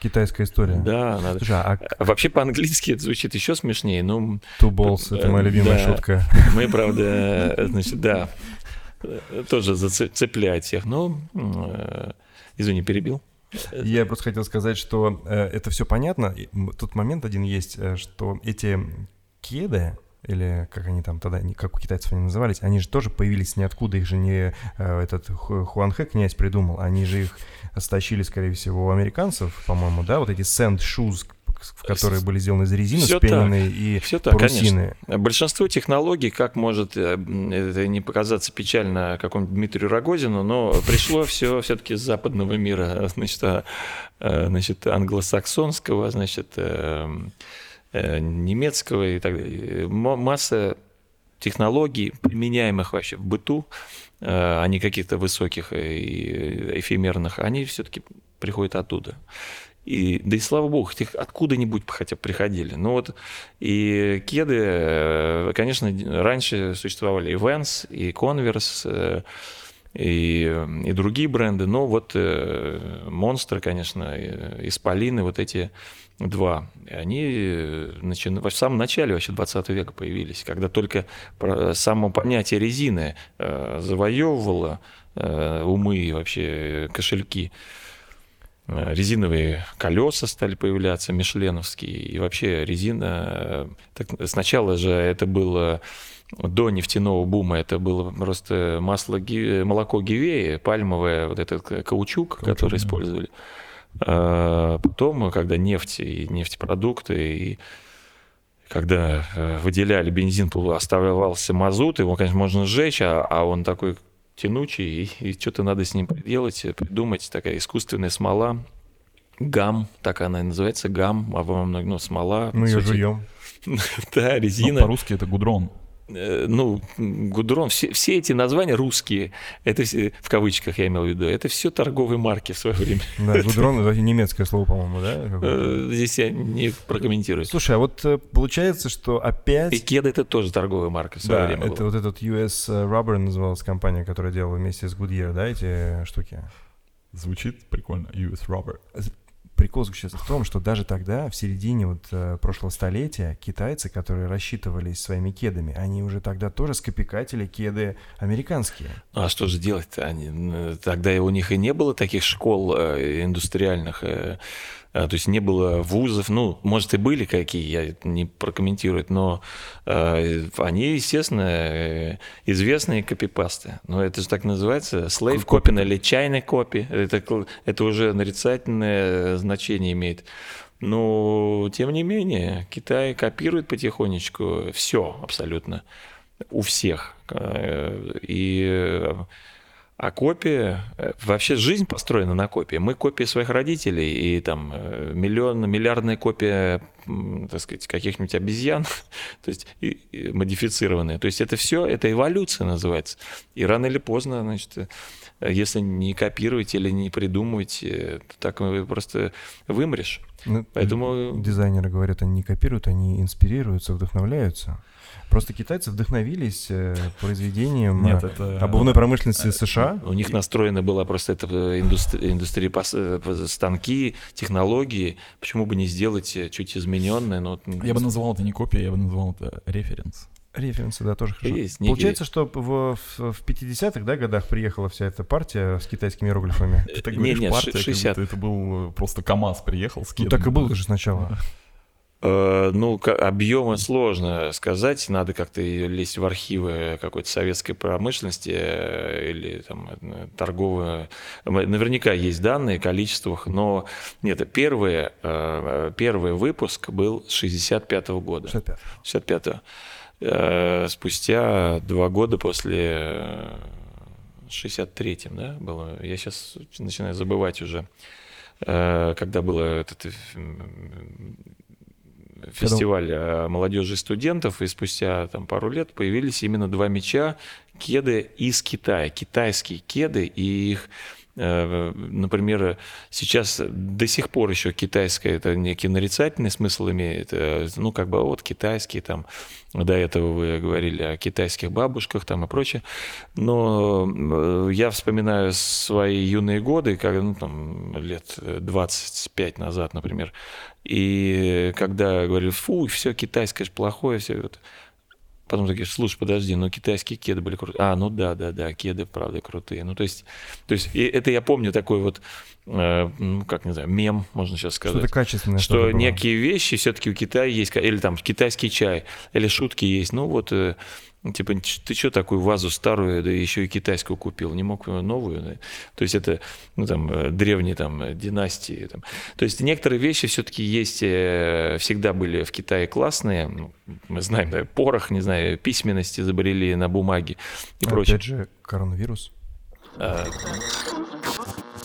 Китайская 0.00 0.44
история. 0.44 0.74
Да, 0.74 1.20
надо. 1.20 1.38
Слушай, 1.38 1.56
а... 1.56 1.78
а 1.98 2.04
вообще 2.04 2.28
по-английски 2.28 2.90
это 2.90 3.02
звучит 3.02 3.34
еще 3.34 3.54
смешнее, 3.54 4.02
но... 4.02 4.40
Two 4.60 4.70
balls, 4.70 5.16
это 5.16 5.28
моя 5.28 5.44
любимая 5.44 5.78
да, 5.78 5.94
шутка. 5.94 6.24
Мы, 6.56 6.68
правда, 6.68 7.66
значит, 7.68 8.00
да, 8.00 8.28
тоже 9.48 9.76
зацепляет 9.76 10.64
всех, 10.64 10.84
но... 10.86 11.20
Э, 11.34 12.12
извини, 12.56 12.82
перебил. 12.82 13.22
Я 13.72 14.06
просто 14.06 14.24
хотел 14.24 14.44
сказать, 14.44 14.78
что 14.78 15.22
э, 15.26 15.34
это 15.34 15.70
все 15.70 15.84
понятно. 15.84 16.34
Тут 16.78 16.94
момент 16.94 17.24
один 17.24 17.42
есть, 17.42 17.76
э, 17.78 17.96
что 17.96 18.38
эти 18.42 18.78
кеды, 19.40 19.96
или 20.26 20.68
как 20.72 20.86
они 20.86 21.02
там 21.02 21.20
тогда, 21.20 21.40
как 21.54 21.76
у 21.76 21.80
китайцев 21.80 22.12
они 22.12 22.22
назывались, 22.22 22.62
они 22.62 22.80
же 22.80 22.88
тоже 22.88 23.10
появились 23.10 23.56
ниоткуда, 23.56 23.96
их 23.98 24.06
же 24.06 24.16
не 24.16 24.54
э, 24.78 25.00
этот 25.00 25.28
Хуанхэ 25.28 26.06
князь 26.06 26.34
придумал, 26.34 26.80
они 26.80 27.04
же 27.04 27.24
их 27.24 27.38
стащили, 27.78 28.22
скорее 28.22 28.52
всего, 28.52 28.86
у 28.86 28.90
американцев, 28.90 29.64
по-моему, 29.66 30.02
да, 30.02 30.18
вот 30.18 30.30
эти 30.30 30.42
sand 30.42 30.78
shoes, 30.78 31.26
которые 31.86 32.22
были 32.22 32.38
сделаны 32.38 32.64
из 32.64 32.72
резины, 32.72 33.02
все 33.02 33.18
спененные 33.18 33.68
так, 33.68 33.78
и 33.78 33.98
все 34.00 34.18
так, 34.18 34.34
парусины. 34.34 34.96
Конечно. 35.06 35.18
Большинство 35.18 35.68
технологий, 35.68 36.30
как 36.30 36.56
может 36.56 36.96
э, 36.96 37.14
это 37.14 37.86
не 37.86 38.00
показаться 38.00 38.52
печально 38.52 39.18
какому-нибудь 39.20 39.54
Дмитрию 39.54 39.88
Рогозину, 39.88 40.42
но 40.42 40.72
пришло 40.86 41.24
все 41.24 41.60
все-таки 41.60 41.94
с 41.94 42.00
западного 42.00 42.54
мира, 42.54 43.08
значит, 43.14 43.42
а, 43.44 43.64
э, 44.20 44.46
значит 44.46 44.86
англосаксонского, 44.86 46.10
значит, 46.10 46.58
Э, 47.92 48.18
немецкого 48.20 49.16
и 49.16 49.20
так 49.20 49.36
далее. 49.36 49.86
Масса 49.86 50.78
технологий, 51.38 52.14
применяемых 52.22 52.94
вообще 52.94 53.16
в 53.16 53.24
быту, 53.24 53.66
а 54.24 54.66
не 54.66 54.78
каких-то 54.78 55.18
высоких 55.18 55.72
и 55.72 56.78
эфемерных, 56.78 57.38
они 57.38 57.64
все-таки 57.64 58.02
приходят 58.38 58.76
оттуда. 58.76 59.16
И, 59.84 60.20
да 60.24 60.36
и 60.36 60.38
слава 60.38 60.68
богу, 60.68 60.90
их 60.96 61.14
откуда-нибудь 61.16 61.82
хотя 61.88 62.14
бы 62.14 62.20
приходили. 62.22 62.74
Ну 62.76 62.92
вот 62.92 63.16
и 63.58 64.22
кеды, 64.24 64.56
э, 64.58 65.52
конечно, 65.54 65.92
раньше 66.22 66.74
существовали 66.76 67.32
и 67.32 67.34
Vans, 67.34 67.88
и 67.90 68.12
Converse, 68.12 69.24
и, 69.94 70.66
и 70.84 70.92
другие 70.92 71.28
бренды, 71.28 71.66
но 71.66 71.86
вот 71.86 72.14
монстры, 72.14 73.60
конечно, 73.60 74.16
исполины, 74.60 75.22
вот 75.22 75.38
эти 75.38 75.70
два. 76.28 76.66
Они 76.90 77.22
э, 77.22 77.92
начи... 78.02 78.28
в 78.28 78.50
самом 78.50 78.78
начале 78.78 79.14
вообще 79.14 79.32
20 79.32 79.68
века 79.70 79.92
появились, 79.92 80.44
когда 80.44 80.68
только 80.68 81.06
само 81.74 82.10
понятие 82.10 82.60
резины 82.60 83.16
э, 83.38 83.80
завоевывало 83.80 84.80
э, 85.14 85.62
умы 85.64 85.96
и 85.96 86.12
вообще 86.12 86.88
кошельки. 86.92 87.52
Резиновые 88.68 89.66
колеса 89.76 90.26
стали 90.26 90.54
появляться, 90.54 91.12
мишленовские, 91.12 91.96
и 91.96 92.18
вообще 92.18 92.64
резина... 92.64 93.68
Так, 93.92 94.08
сначала 94.26 94.76
же 94.76 94.90
это 94.90 95.26
было 95.26 95.80
до 96.38 96.70
нефтяного 96.70 97.24
бума 97.24 97.58
это 97.58 97.78
было 97.78 98.10
просто 98.10 98.78
масло, 98.80 99.18
молоко 99.18 100.00
гивея, 100.00 100.58
пальмовое, 100.58 101.28
вот 101.28 101.38
этот 101.38 101.62
каучук, 101.62 101.84
каучук 101.84 102.38
который 102.38 102.70
да. 102.70 102.76
использовали. 102.76 103.28
А 104.00 104.78
потом, 104.78 105.30
когда 105.30 105.56
нефть 105.56 106.00
и 106.00 106.26
нефтепродукты, 106.28 107.36
и 107.36 107.58
когда 108.68 109.24
э, 109.36 109.58
выделяли 109.58 110.10
бензин, 110.10 110.50
оставался 110.70 111.52
мазут, 111.52 111.98
его, 111.98 112.16
конечно, 112.16 112.38
можно 112.38 112.64
сжечь, 112.64 113.02
а, 113.02 113.22
а 113.22 113.44
он 113.44 113.64
такой 113.64 113.96
тянучий, 114.34 115.04
и, 115.04 115.28
и 115.28 115.38
что-то 115.38 115.62
надо 115.62 115.84
с 115.84 115.94
ним 115.94 116.08
делать, 116.24 116.64
придумать, 116.76 117.28
такая 117.30 117.58
искусственная 117.58 118.08
смола, 118.08 118.64
гам, 119.38 119.88
так 120.00 120.22
она 120.22 120.40
и 120.40 120.44
называется, 120.44 120.88
гам, 120.88 121.32
а 121.36 121.42
во 121.42 121.64
многом, 121.64 121.90
ну, 121.90 121.98
смола. 121.98 122.50
Мы 122.54 122.68
ее 122.68 122.80
жуем. 122.80 123.26
да, 124.14 124.38
резина. 124.38 124.80
по-русски 124.80 125.14
это 125.14 125.26
гудрон. 125.26 125.70
Э, 126.14 126.46
ну, 126.48 126.80
Гудрон, 126.98 127.68
все, 127.68 127.92
все 127.92 128.18
эти 128.18 128.32
названия 128.32 128.74
русские, 128.74 129.32
это 129.64 129.82
в 129.84 130.28
кавычках 130.28 130.78
я 130.78 130.86
имел 130.86 131.04
в 131.04 131.08
виду, 131.08 131.24
это 131.24 131.48
все 131.48 131.70
торговые 131.70 132.18
марки 132.18 132.52
в 132.52 132.58
свое 132.58 132.76
время. 132.76 133.00
Да, 133.18 133.40
Гудрон 133.42 133.86
это 133.86 133.98
немецкое 133.98 134.46
слово, 134.46 134.64
по-моему, 134.64 135.00
да? 135.00 135.14
Э, 135.42 135.88
здесь 135.92 136.18
я 136.18 136.30
не 136.30 136.72
прокомментирую. 136.86 137.44
Слушай, 137.44 137.76
а 137.76 137.78
вот 137.78 138.04
э, 138.04 138.18
получается, 138.18 138.88
что 138.88 139.24
опять... 139.24 139.72
И 139.72 139.78
кеда 139.78 140.08
это 140.08 140.24
тоже 140.24 140.52
торговая 140.52 140.90
марка 140.90 141.18
в 141.18 141.22
свое 141.22 141.42
да, 141.42 141.46
время 141.46 141.66
это 141.66 141.76
была. 141.76 141.90
вот 141.90 141.94
этот 141.94 142.22
US 142.22 142.68
Rubber 142.68 143.18
называлась 143.18 143.62
компания, 143.62 144.04
которая 144.04 144.32
делала 144.32 144.56
вместе 144.56 144.88
с 144.88 144.94
Goodyear, 144.94 145.32
да, 145.32 145.46
эти 145.46 146.04
штуки? 146.04 146.40
Звучит 147.12 147.68
прикольно, 147.68 148.08
US 148.14 148.46
Rubber 148.46 148.78
прикол 149.62 149.84
заключается 149.84 150.18
в 150.18 150.26
том, 150.26 150.42
что 150.42 150.58
даже 150.58 150.84
тогда, 150.84 151.30
в 151.30 151.36
середине 151.36 151.86
вот 151.86 152.08
э, 152.10 152.36
прошлого 152.42 152.70
столетия, 152.70 153.38
китайцы, 153.40 153.88
которые 153.88 154.26
рассчитывались 154.26 155.00
своими 155.00 155.30
кедами, 155.30 155.72
они 155.74 156.02
уже 156.02 156.20
тогда 156.20 156.50
тоже 156.50 156.74
скопикатели 156.74 157.46
кеды 157.46 157.96
американские. 158.18 158.90
Ну, 159.14 159.22
а 159.22 159.28
что 159.28 159.46
же 159.46 159.58
делать-то? 159.58 160.04
Они, 160.04 160.74
тогда 160.82 161.12
у 161.22 161.30
них 161.30 161.52
и 161.52 161.56
не 161.56 161.72
было 161.72 161.94
таких 161.94 162.24
школ 162.24 162.74
э, 162.76 163.22
индустриальных. 163.22 164.02
Э, 164.02 164.38
то 164.92 165.08
есть 165.12 165.26
не 165.26 165.40
было 165.40 165.82
вузов, 165.82 166.28
ну, 166.28 166.58
может, 166.62 166.92
и 166.92 166.98
были 166.98 167.24
какие, 167.24 167.66
я 167.66 167.94
не 168.04 168.26
прокомментирую, 168.26 169.06
но 169.08 169.42
э, 169.86 170.48
они, 170.58 170.94
естественно, 170.94 171.48
э, 171.48 172.18
известные 172.44 173.02
копипасты. 173.02 173.80
Но 173.86 174.04
это 174.04 174.20
же 174.20 174.28
так 174.28 174.44
называется, 174.44 175.06
slave 175.06 175.46
copy 175.46 175.80
или 175.80 175.96
чайный 175.96 176.42
копи. 176.42 176.86
Это, 176.90 177.22
это 177.64 177.84
уже 177.84 178.12
нарицательное 178.12 179.36
значение 179.38 179.92
имеет. 179.92 180.24
Но, 180.80 181.70
тем 181.72 181.90
не 181.92 182.02
менее, 182.02 182.66
Китай 182.70 183.14
копирует 183.14 183.68
потихонечку 183.68 184.72
все 184.72 185.16
абсолютно 185.22 185.84
у 186.50 186.60
всех. 186.60 187.14
Э, 187.30 188.18
и 188.20 189.14
а 190.02 190.10
копия, 190.10 190.80
э, 190.98 191.12
вообще 191.22 191.54
жизнь 191.54 191.86
построена 191.86 192.34
на 192.34 192.48
копии. 192.48 192.74
Мы 192.78 192.94
копии 192.94 193.22
своих 193.22 193.50
родителей 193.50 194.36
и 194.36 194.40
там 194.40 194.72
э, 194.74 195.12
миллион, 195.14 195.70
миллиардная 195.70 196.16
копия, 196.16 196.82
так 197.48 197.60
сказать, 197.60 197.86
каких-нибудь 197.86 198.34
обезьян, 198.34 198.82
то 199.44 199.48
есть 199.48 199.68
и, 199.80 200.00
и 200.10 200.32
модифицированные. 200.32 201.20
То 201.20 201.26
есть 201.26 201.40
это 201.40 201.54
все, 201.54 201.86
это 201.86 202.10
эволюция 202.10 202.66
называется. 202.66 203.16
И 203.54 203.64
рано 203.64 203.86
или 203.86 203.98
поздно, 203.98 204.42
значит, 204.42 204.76
э, 205.38 205.52
если 205.52 205.78
не 205.78 206.14
копировать 206.14 206.74
или 206.74 206.90
не 206.90 207.08
придумывать, 207.08 207.84
то 207.84 208.20
так 208.40 208.60
просто 208.88 209.32
вымрешь. 209.68 210.20
Ну, 210.46 210.66
Поэтому... 210.72 211.40
Дизайнеры 211.40 211.90
говорят, 211.90 212.22
они 212.22 212.32
не 212.32 212.42
копируют, 212.42 212.88
они 212.88 213.20
инспирируются, 213.20 213.94
вдохновляются. 213.94 214.82
Просто 215.32 215.54
китайцы 215.54 215.90
вдохновились 215.90 216.66
э, 216.68 216.94
произведением 217.18 218.04
Нет, 218.04 218.22
э, 218.22 218.26
это... 218.26 218.58
обувной 218.58 218.92
промышленности 218.92 219.46
э, 219.46 219.52
США. 219.52 219.98
У 220.04 220.12
них 220.12 220.30
настроена 220.30 220.82
была 220.82 221.06
просто 221.06 221.32
эта 221.32 221.80
индустрия, 221.80 222.32
индустрия 222.32 222.70
станки, 223.46 224.14
технологии. 224.34 225.16
Почему 225.40 225.64
бы 225.64 225.74
не 225.74 225.86
сделать 225.86 226.36
чуть 226.50 226.76
измененное? 226.76 227.40
Но... 227.40 227.58
Я 227.64 227.94
бы 227.94 228.00
назвал 228.02 228.34
это 228.34 228.42
не 228.42 228.52
копия, 228.52 228.82
я 228.82 228.90
бы 228.90 228.98
назвал 228.98 229.34
это 229.40 229.62
референс. 229.64 230.28
Референсы, 230.52 231.02
да, 231.02 231.14
тоже 231.14 231.32
хорошо. 231.32 231.56
Есть 231.56 231.80
некие- 231.80 231.94
Получается, 231.94 232.26
что 232.26 232.44
в, 232.44 232.94
в, 232.94 233.32
в 233.32 233.42
50-х 233.42 234.00
да, 234.00 234.16
годах 234.18 234.46
приехала 234.48 234.90
вся 234.90 235.06
эта 235.06 235.24
партия 235.24 235.78
с 235.78 235.86
китайскими 235.86 236.28
иероглифами. 236.28 236.84
Ты 236.94 237.00
так 237.00 237.14
Не, 237.14 237.18
говоришь, 237.20 237.38
не, 237.38 237.50
партия, 237.50 237.78
60. 237.78 238.18
будто 238.18 238.22
это 238.22 238.36
был 238.36 238.92
просто 238.92 239.22
КАМАЗ 239.22 239.62
приехал 239.62 240.04
с 240.04 240.14
Ну, 240.18 240.28
так 240.28 240.46
и 240.46 240.50
было 240.50 240.74
же 240.74 240.84
сначала. 240.84 241.38
Э, 242.22 242.70
Ну, 242.72 243.00
объемы 243.04 243.76
сложно 243.78 244.52
сказать, 244.52 245.08
надо 245.08 245.32
как-то 245.34 245.60
лезть 245.60 246.18
в 246.18 246.24
архивы 246.24 246.98
какой-то 247.00 247.28
советской 247.28 247.72
промышленности 247.72 248.52
э, 248.54 249.30
или 249.30 249.58
там 249.58 249.90
э, 250.00 250.28
торговые. 250.36 251.08
Наверняка 251.44 252.12
есть 252.12 252.40
данные 252.40 252.78
о 252.78 252.80
количествах, 252.80 253.46
но 253.46 253.86
нет, 254.22 254.50
первый, 254.52 255.08
первый 255.96 256.34
выпуск 256.34 256.90
был 256.90 257.24
с 257.26 257.32
65 257.32 258.08
года. 258.10 258.48
65. 258.48 258.78
65-го. 259.04 259.60
Э, 260.20 260.86
Спустя 260.88 261.80
два 261.80 262.08
года 262.08 262.38
после 262.38 262.92
э, 262.94 263.56
63-м, 264.48 265.36
да, 265.36 265.56
было. 265.58 265.98
Я 266.04 266.16
сейчас 266.16 266.56
начинаю 266.78 267.14
забывать 267.14 267.62
уже, 267.62 267.88
когда 268.60 269.42
было 269.42 269.80
этот 269.80 270.06
фестиваль 272.52 273.10
э, 273.10 273.48
молодежи 273.48 273.94
и 273.94 273.96
студентов, 273.96 274.62
и 274.62 274.66
спустя 274.66 275.28
там 275.28 275.46
пару 275.46 275.70
лет 275.70 275.92
появились 275.92 276.42
именно 276.42 276.68
два 276.68 276.88
мяча, 276.88 277.36
кеды 277.78 278.30
из 278.36 278.62
Китая, 278.62 279.08
китайские 279.08 279.78
кеды, 279.80 280.26
и 280.26 280.72
их 280.72 280.88
Например, 281.34 282.76
сейчас 283.10 283.60
до 283.66 284.06
сих 284.06 284.28
пор 284.28 284.50
еще 284.50 284.72
китайское 284.72 285.36
это 285.36 285.56
некий 285.56 285.88
нарицательный 285.88 286.50
смысл 286.50 286.90
имеет. 286.90 287.28
э, 287.32 287.68
Ну, 287.76 287.92
как 287.92 288.08
бы 288.08 288.22
вот 288.22 288.42
китайские 288.42 289.02
там, 289.02 289.26
до 289.72 289.94
этого 289.94 290.32
вы 290.32 290.58
говорили 290.60 291.02
о 291.02 291.16
китайских 291.16 291.72
бабушках 291.72 292.24
там 292.26 292.44
и 292.44 292.48
прочее. 292.48 292.82
Но 293.34 294.06
э, 294.06 294.70
я 294.72 294.90
вспоминаю 294.90 295.52
свои 295.52 296.18
юные 296.18 296.60
годы, 296.60 296.96
как, 296.96 297.14
ну, 297.22 297.34
там, 297.34 297.96
лет 297.96 298.38
25 298.38 299.58
назад, 299.58 299.94
например, 299.94 300.32
и 300.84 301.72
когда 301.76 302.26
говорили, 302.26 302.50
фу, 302.50 302.86
все 302.86 303.14
китайское 303.14 303.64
же 303.64 303.70
плохое, 303.70 304.18
все 304.18 304.34
это. 304.34 304.58
Потом 305.52 305.66
такие, 305.66 305.84
слушай, 305.84 306.16
подожди, 306.16 306.56
ну 306.56 306.70
китайские 306.70 307.18
кеды 307.18 307.42
были 307.42 307.56
крутые. 307.56 307.82
А, 307.82 307.94
ну 307.94 308.08
да, 308.08 308.34
да, 308.34 308.52
да, 308.52 308.72
кеды, 308.72 309.04
правда, 309.04 309.42
крутые. 309.42 309.84
Ну, 309.84 309.94
то 309.94 310.02
есть, 310.02 310.24
то 310.66 310.72
есть 310.72 310.88
и 310.94 311.04
это 311.04 311.30
я 311.30 311.42
помню 311.42 311.72
такой 311.72 312.00
вот, 312.00 312.22
э, 312.64 313.10
ну, 313.18 313.44
как 313.44 313.66
не 313.66 313.72
знаю, 313.72 313.86
мем, 313.86 314.24
можно 314.32 314.56
сейчас 314.56 314.76
сказать. 314.76 314.96
Что-то 314.96 315.12
качественное. 315.12 315.58
Что 315.58 315.74
было. 315.74 315.90
некие 315.90 316.36
вещи 316.36 316.78
все-таки 316.78 317.10
у 317.10 317.12
Китая 317.12 317.44
есть, 317.44 317.76
или 317.76 317.98
там 317.98 318.16
китайский 318.16 318.70
чай, 318.70 319.04
или 319.34 319.46
шутки 319.46 319.84
есть. 319.84 320.14
Ну 320.14 320.24
вот, 320.24 320.52
э, 320.52 320.74
типа, 321.30 321.54
ты 321.84 321.94
что 321.94 322.10
такую 322.10 322.40
вазу 322.40 322.68
старую, 322.70 323.22
да 323.22 323.30
еще 323.30 323.64
и 323.64 323.68
китайскую 323.68 324.16
купил, 324.16 324.54
не 324.54 324.64
мог 324.64 324.86
новую? 324.88 325.40
да? 325.40 325.54
То 325.94 326.02
есть 326.02 326.14
это, 326.16 326.40
ну 326.74 326.86
там, 326.86 327.10
э, 327.12 327.30
древние 327.30 327.76
там 327.76 328.02
э, 328.02 328.14
династии. 328.14 328.86
Там. 328.86 329.04
То 329.36 329.44
есть 329.44 329.60
некоторые 329.60 330.00
вещи 330.00 330.26
все-таки 330.26 330.64
есть, 330.64 331.02
э, 331.02 331.76
всегда 331.78 332.12
были 332.12 332.42
в 332.42 332.50
Китае 332.50 332.88
классные. 332.88 333.46
Ну, 333.46 333.72
Мы 334.08 334.20
знаем, 334.20 334.50
да, 334.50 334.64
порох, 334.64 335.10
не 335.10 335.20
знаю, 335.20 335.58
письменность 335.58 336.18
изобрели 336.18 336.74
на 336.74 336.88
бумаге 336.88 337.36
и 337.80 337.86
прочее. 337.86 338.16
Опять 338.16 338.26
же, 338.26 338.48
коронавирус. 338.62 339.32
А, 339.96 340.26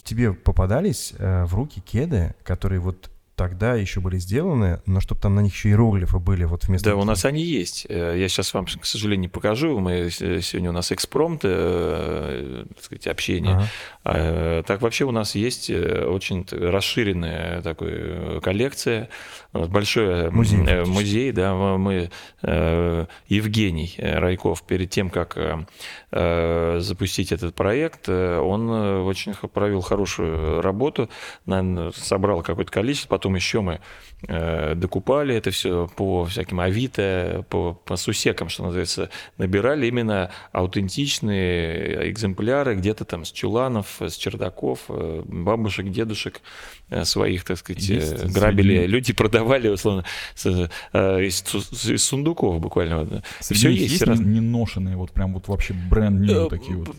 Тебе 0.03 0.33
попадались 0.33 1.13
в 1.19 1.53
руки 1.53 1.81
кеды, 1.81 2.33
которые 2.43 2.79
вот 2.79 3.11
тогда 3.37 3.75
еще 3.75 4.01
были 4.01 4.17
сделаны, 4.17 4.81
но 4.87 4.99
чтобы 4.99 5.21
там 5.21 5.35
на 5.35 5.41
них 5.41 5.53
еще 5.53 5.69
иероглифы 5.69 6.17
были 6.19 6.43
вот 6.43 6.65
вместо... 6.65 6.89
Да, 6.89 6.95
у 6.97 7.03
нас 7.05 7.23
они 7.23 7.43
есть. 7.43 7.85
Э, 7.87 8.15
Я 8.17 8.27
сейчас 8.27 8.53
вам, 8.53 8.65
к 8.65 8.85
сожалению, 8.85 9.21
не 9.21 9.27
покажу. 9.27 9.79
Мы 9.79 10.09
с- 10.09 10.17
сегодня 10.41 10.71
у 10.71 10.73
нас 10.73 10.91
экспромт, 10.91 11.41
э, 11.43 12.65
так 12.75 12.83
сказать, 12.83 13.07
общение. 13.07 13.55
Ага. 13.55 13.67
А, 14.03 14.63
Так 14.63 14.81
вообще 14.81 15.05
у 15.05 15.11
нас 15.11 15.35
есть 15.35 15.69
э, 15.69 16.05
очень 16.05 16.45
расширенная 16.51 17.61
такая 17.61 18.39
коллекция, 18.41 19.09
большой 19.53 20.29
Музей, 20.31 20.65
э, 20.67 20.85
музей, 20.85 21.31
да, 21.31 21.53
мы 21.55 22.09
э, 22.41 23.05
Евгений 23.27 23.93
э, 23.97 24.17
Райков 24.19 24.63
перед 24.63 24.89
тем, 24.89 25.09
как 25.09 25.37
э, 25.37 25.65
э, 26.11 26.79
запустить 26.79 27.31
этот 27.31 27.53
проект, 27.55 28.05
э, 28.09 28.39
он 28.39 28.69
э, 28.69 29.01
очень 29.01 29.33
провел 29.33 29.81
хорошую 29.81 30.61
работу, 30.61 31.09
наверное, 31.45 31.91
собрал 31.95 32.41
какое-то 32.41 32.71
количество, 32.71 33.09
потом 33.09 33.26
еще 33.35 33.61
мы 33.61 33.79
э, 34.27 34.73
докупали 34.75 35.35
это 35.35 35.51
все 35.51 35.87
по 35.95 36.25
всяким 36.25 36.59
Авито, 36.59 37.45
по, 37.49 37.73
по 37.73 37.95
сусекам, 37.97 38.49
что 38.49 38.63
называется, 38.63 39.09
набирали 39.37 39.87
именно 39.87 40.31
аутентичные 40.51 42.09
экземпляры 42.11 42.75
где-то 42.75 43.05
там 43.05 43.25
с 43.25 43.31
чуланов, 43.31 44.01
с 44.01 44.15
чердаков, 44.15 44.79
э, 44.89 45.21
бабушек, 45.25 45.89
дедушек 45.89 46.41
э, 46.89 47.05
своих, 47.05 47.43
так 47.43 47.57
сказать, 47.57 47.81
Есть 47.87 48.13
э, 48.13 48.17
среди- 48.19 48.33
грабили, 48.33 48.85
люди 48.87 49.13
продавали, 49.13 49.67
условно, 49.69 50.03
с- 50.35 50.69
из, 50.93 51.43
из 51.89 52.03
сундуков 52.03 52.59
буквально. 52.59 53.23
Среди 53.39 53.59
Все 53.59 53.69
есть. 53.69 53.91
есть 53.91 54.01
раз- 54.03 54.19
не, 54.19 54.39
ношенные, 54.39 54.95
вот 54.95 55.11
прям 55.11 55.33
вот 55.33 55.47
вообще 55.47 55.73
бренд 55.73 56.19
new 56.21 56.45
Э, 56.47 56.49
такие 56.49 56.77
вот. 56.77 56.95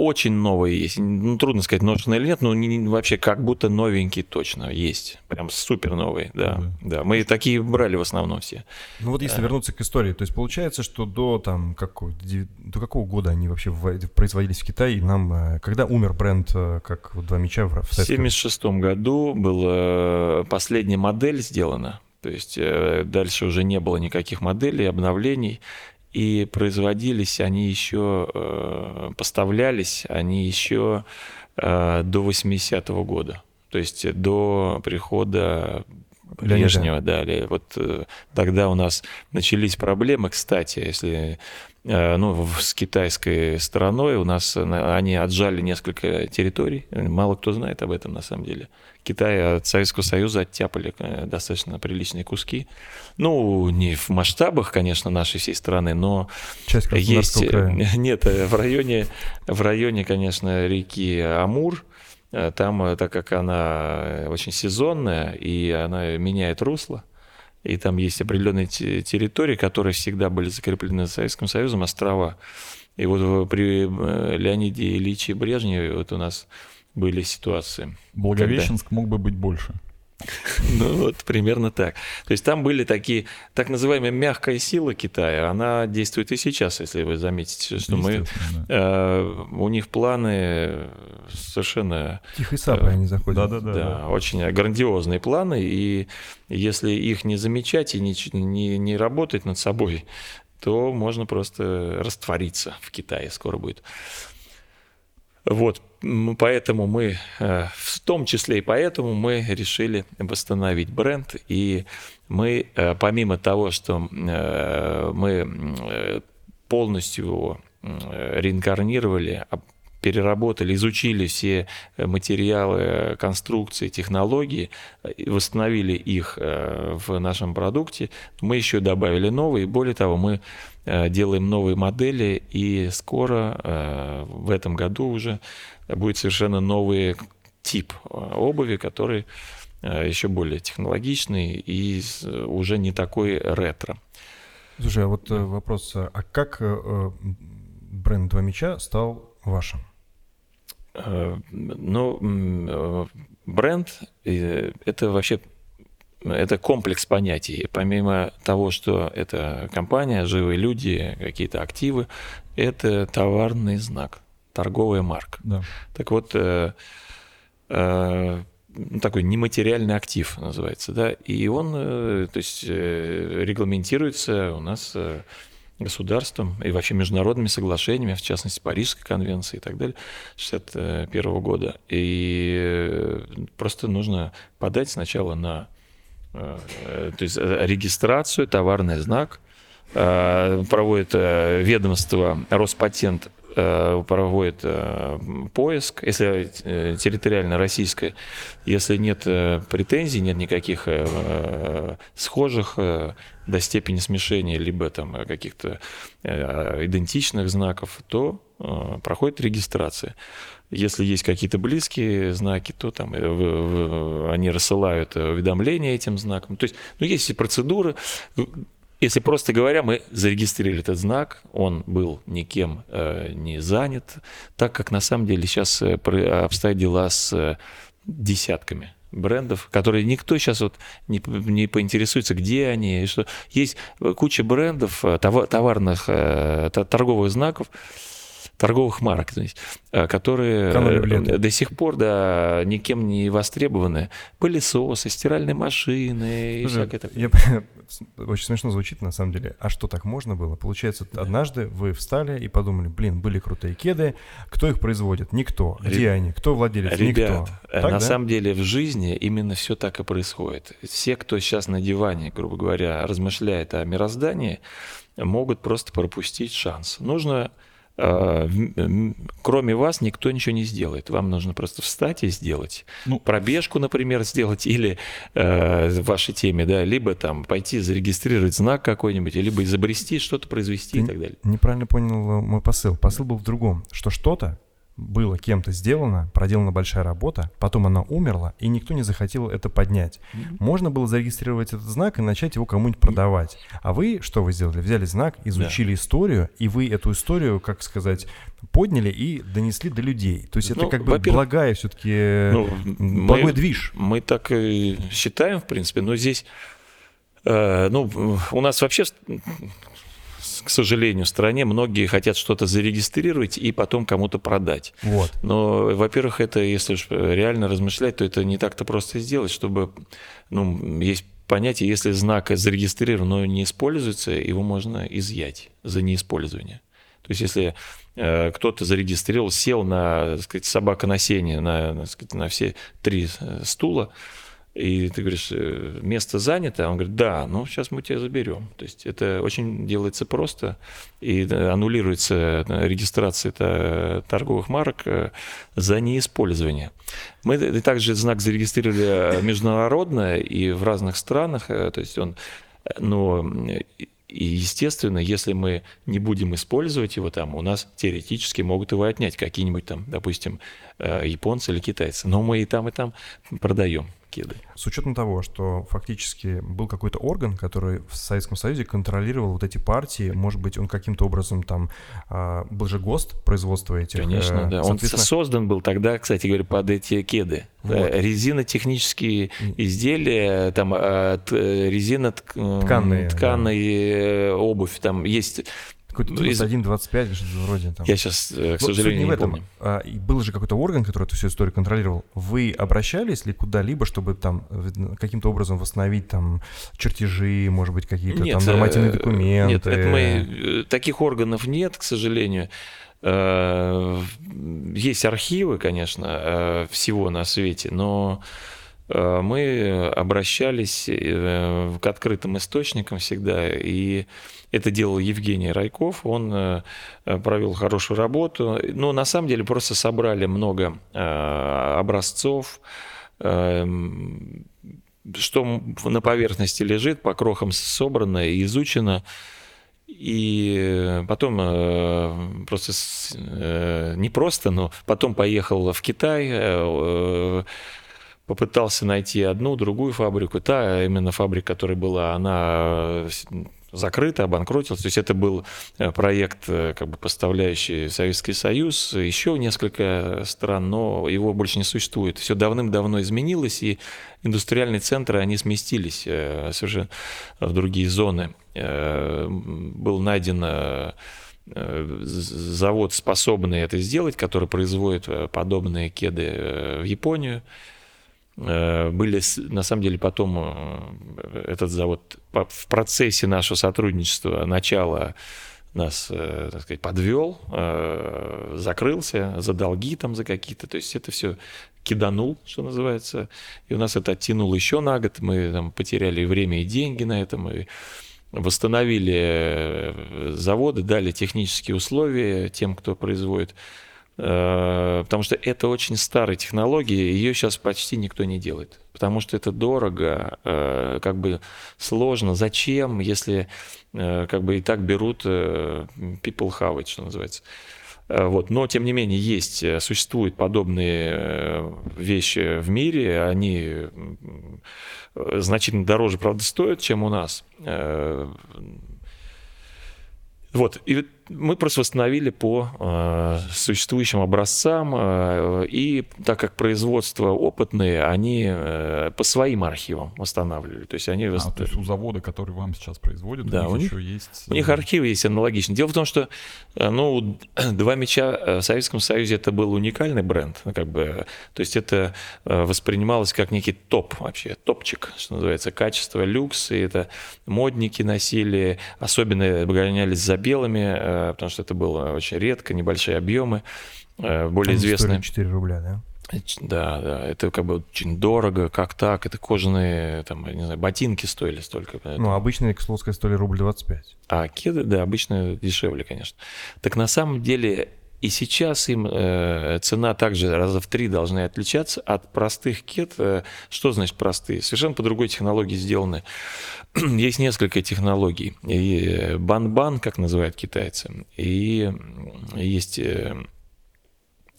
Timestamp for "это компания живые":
159.14-160.58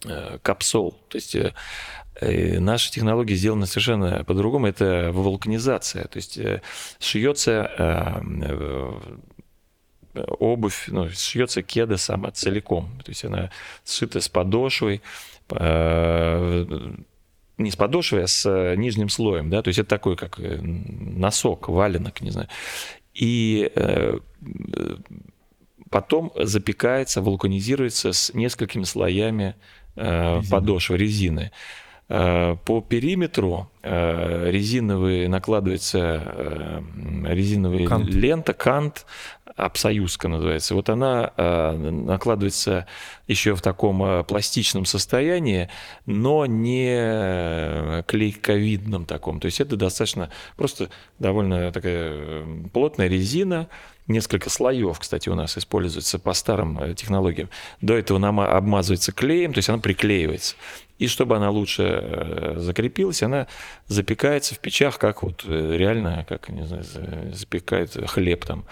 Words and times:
э, 0.05 0.37
капсул. 0.41 0.97
То 1.09 1.17
есть 1.17 1.35
э, 1.35 1.53
э, 2.21 2.59
наши 2.59 2.91
технологии 2.91 3.33
сделаны 3.33 3.67
совершенно 3.67 4.23
по-другому. 4.23 4.67
Это 4.67 5.11
вулканизация. 5.11 6.05
То 6.05 6.17
есть 6.17 6.37
э, 6.37 6.61
шьется 6.99 7.69
э, 7.77 8.91
обувь, 10.23 10.85
ну, 10.87 11.09
шьется 11.09 11.61
кеда 11.61 11.97
сама 11.97 12.31
целиком. 12.31 12.89
То 13.03 13.11
есть 13.11 13.25
она 13.25 13.51
сшита 13.85 14.21
с 14.21 14.29
подошвой, 14.29 15.01
э, 15.51 16.65
не 17.57 17.71
с 17.71 17.75
подошвой, 17.75 18.23
а 18.23 18.27
с 18.27 18.45
э, 18.45 18.75
нижним 18.75 19.09
слоем, 19.09 19.49
да, 19.49 19.61
то 19.61 19.67
есть 19.69 19.79
это 19.79 19.89
такой, 19.89 20.15
как 20.15 20.39
э, 20.39 20.59
носок, 20.61 21.69
валенок, 21.69 22.21
не 22.21 22.31
знаю. 22.31 22.47
И 23.13 23.69
потом 25.89 26.31
запекается, 26.35 27.21
вулканизируется 27.21 28.13
с 28.13 28.33
несколькими 28.33 28.83
слоями 28.83 29.55
Резина. 29.95 30.43
подошвы, 30.49 30.97
резины. 30.97 31.51
По 32.09 32.81
периметру 32.89 33.69
резиновые 33.83 35.29
накладывается 35.29 36.83
резиновая 37.23 37.85
кант. 37.85 38.09
лента, 38.09 38.53
кант, 38.53 39.05
Апсоюзка 39.59 40.29
называется. 40.29 40.73
Вот 40.73 40.89
она 40.89 41.33
э, 41.35 41.71
накладывается 41.73 42.87
еще 43.27 43.55
в 43.55 43.61
таком 43.61 44.01
э, 44.03 44.23
пластичном 44.23 44.85
состоянии, 44.85 45.69
но 46.05 46.45
не 46.45 48.03
клейковидном 48.03 49.05
таком. 49.05 49.41
То 49.41 49.47
есть 49.47 49.59
это 49.59 49.75
достаточно 49.75 50.29
просто 50.55 50.89
довольно 51.19 51.73
такая 51.73 52.11
э, 52.13 52.45
плотная 52.71 53.09
резина, 53.09 53.67
несколько 54.09 54.49
слоев, 54.49 54.99
кстати, 54.99 55.29
у 55.29 55.35
нас 55.35 55.57
используется 55.57 56.19
по 56.19 56.33
старым 56.33 56.95
технологиям. 56.95 57.49
До 57.81 57.93
этого 57.93 58.17
нам 58.17 58.39
обмазывается 58.39 59.11
клеем, 59.11 59.53
то 59.53 59.59
есть 59.59 59.69
она 59.69 59.77
приклеивается. 59.79 60.55
И 60.97 61.07
чтобы 61.07 61.37
она 61.37 61.49
лучше 61.49 62.55
закрепилась, 62.57 63.23
она 63.23 63.47
запекается 63.87 64.55
в 64.55 64.59
печах, 64.59 64.99
как 64.99 65.23
вот 65.23 65.45
реально, 65.45 66.25
как, 66.27 66.49
не 66.49 66.65
знаю, 66.65 66.83
запекает 67.33 67.95
хлеб 68.09 68.43
там. 68.43 68.65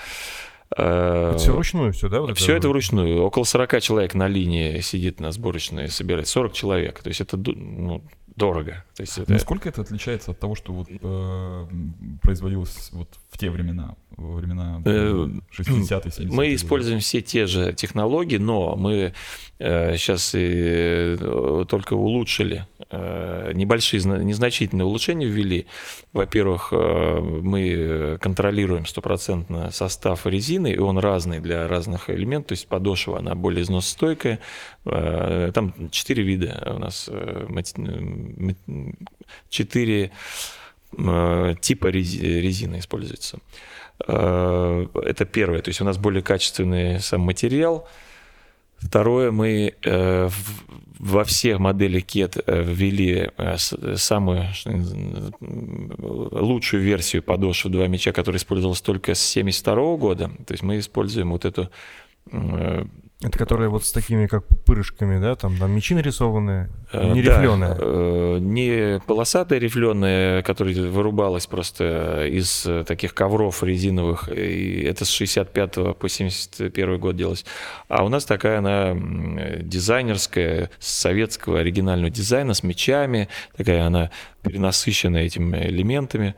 Э, 0.75 1.29
это 1.31 1.39
все 1.39 1.53
вручную 1.53 1.93
все, 1.93 2.09
да? 2.09 2.21
Вот 2.21 2.37
все 2.37 2.51
это, 2.53 2.59
это 2.59 2.69
вручную. 2.69 3.23
Около 3.23 3.43
40 3.43 3.81
человек 3.81 4.13
на 4.13 4.27
линии 4.27 4.79
сидит 4.81 5.19
на 5.19 5.31
сборочной, 5.31 5.89
собирает 5.89 6.27
40 6.27 6.53
человек. 6.53 7.01
То 7.01 7.09
есть 7.09 7.21
это 7.21 7.37
ну, 7.37 8.03
дорого. 8.35 8.83
То 8.95 9.01
есть 9.01 9.17
это... 9.17 9.31
Насколько 9.31 9.69
это 9.69 9.81
отличается 9.81 10.31
от 10.31 10.39
того, 10.39 10.55
что 10.55 10.73
вот, 10.73 10.87
э, 10.89 11.67
производилось 12.27 12.89
вот 12.91 13.07
в 13.29 13.37
те 13.37 13.49
времена, 13.49 13.95
во 14.17 14.35
времена 14.35 14.81
60-е, 14.83 15.41
70-е? 15.53 16.27
Э, 16.27 16.29
мы 16.29 16.53
используем 16.55 16.99
все 16.99 17.21
те 17.21 17.45
же 17.45 17.71
технологии, 17.71 18.35
но 18.35 18.75
мы 18.75 19.13
э, 19.59 19.95
сейчас 19.95 20.35
и, 20.35 21.15
э, 21.17 21.65
только 21.69 21.93
улучшили, 21.93 22.67
э, 22.89 23.53
небольшие, 23.53 24.01
незначительные 24.03 24.85
улучшения 24.85 25.25
ввели. 25.25 25.67
Во-первых, 26.11 26.73
э, 26.73 27.19
мы 27.21 28.17
контролируем 28.19 28.85
стопроцентно 28.85 29.71
состав 29.71 30.27
резины, 30.27 30.73
и 30.73 30.79
он 30.79 30.97
разный 30.97 31.39
для 31.39 31.65
разных 31.69 32.09
элементов, 32.09 32.47
то 32.47 32.53
есть 32.55 32.67
подошва, 32.67 33.19
она 33.19 33.35
более 33.35 33.63
износостойкая. 33.63 34.39
Э, 34.83 35.51
там 35.53 35.73
четыре 35.91 36.23
вида 36.23 36.73
у 36.75 36.79
нас, 36.79 37.09
четыре 39.49 40.07
Э, 40.07 40.09
типа 40.91 41.87
резины 41.87 42.79
используется. 42.79 43.39
Э, 44.07 44.87
это 45.03 45.25
первое, 45.25 45.61
то 45.61 45.69
есть 45.69 45.81
у 45.81 45.85
нас 45.85 45.97
более 45.97 46.21
качественный 46.21 46.99
сам 46.99 47.21
материал. 47.21 47.87
Второе, 48.77 49.31
мы 49.31 49.73
э, 49.83 50.29
во 50.99 51.23
всех 51.23 51.57
моделях 51.59 52.03
KET 52.03 52.43
ввели 52.45 53.31
самую 53.95 54.45
лучшую 55.99 56.83
версию 56.83 57.23
подошвы 57.23 57.71
два 57.71 57.87
мяча, 57.87 58.11
которая 58.11 58.37
использовалась 58.37 58.81
только 58.81 59.15
с 59.15 59.31
1972 59.35 59.97
года. 59.97 60.31
То 60.45 60.53
есть 60.53 60.63
мы 60.63 60.77
используем 60.77 61.31
вот 61.31 61.45
эту 61.45 61.71
это 63.19 63.35
которые 63.39 63.69
вот 63.69 63.83
с 63.83 63.91
такими 63.91 64.27
как 64.27 64.43
пырышками, 64.63 65.19
да, 65.19 65.35
там, 65.35 65.57
там 65.57 65.71
мечи 65.71 65.95
нарисованные, 65.95 66.69
э, 66.91 67.13
не 67.13 67.23
да, 67.23 67.41
рифленые. 67.41 67.75
Э, 67.79 68.37
не 68.39 68.99
полосатая 69.07 69.57
рифленая, 69.57 70.43
которая 70.43 70.75
вырубалась 70.75 71.47
просто 71.47 72.27
из 72.27 72.67
таких 72.85 73.15
ковров 73.15 73.63
резиновых, 73.63 74.29
и 74.29 74.83
это 74.83 75.03
с 75.03 75.09
65 75.09 75.97
по 75.97 76.07
71 76.07 76.99
год 76.99 77.15
делалось. 77.15 77.43
А 77.87 78.05
у 78.05 78.09
нас 78.09 78.23
такая 78.23 78.59
она 78.59 78.95
дизайнерская, 79.61 80.69
с 80.77 80.87
советского 80.87 81.61
оригинального 81.61 82.11
дизайна, 82.11 82.53
с 82.53 82.61
мечами, 82.61 83.29
такая 83.55 83.83
она 83.83 84.11
перенасыщена 84.43 85.17
этими 85.17 85.57
элементами. 85.65 86.35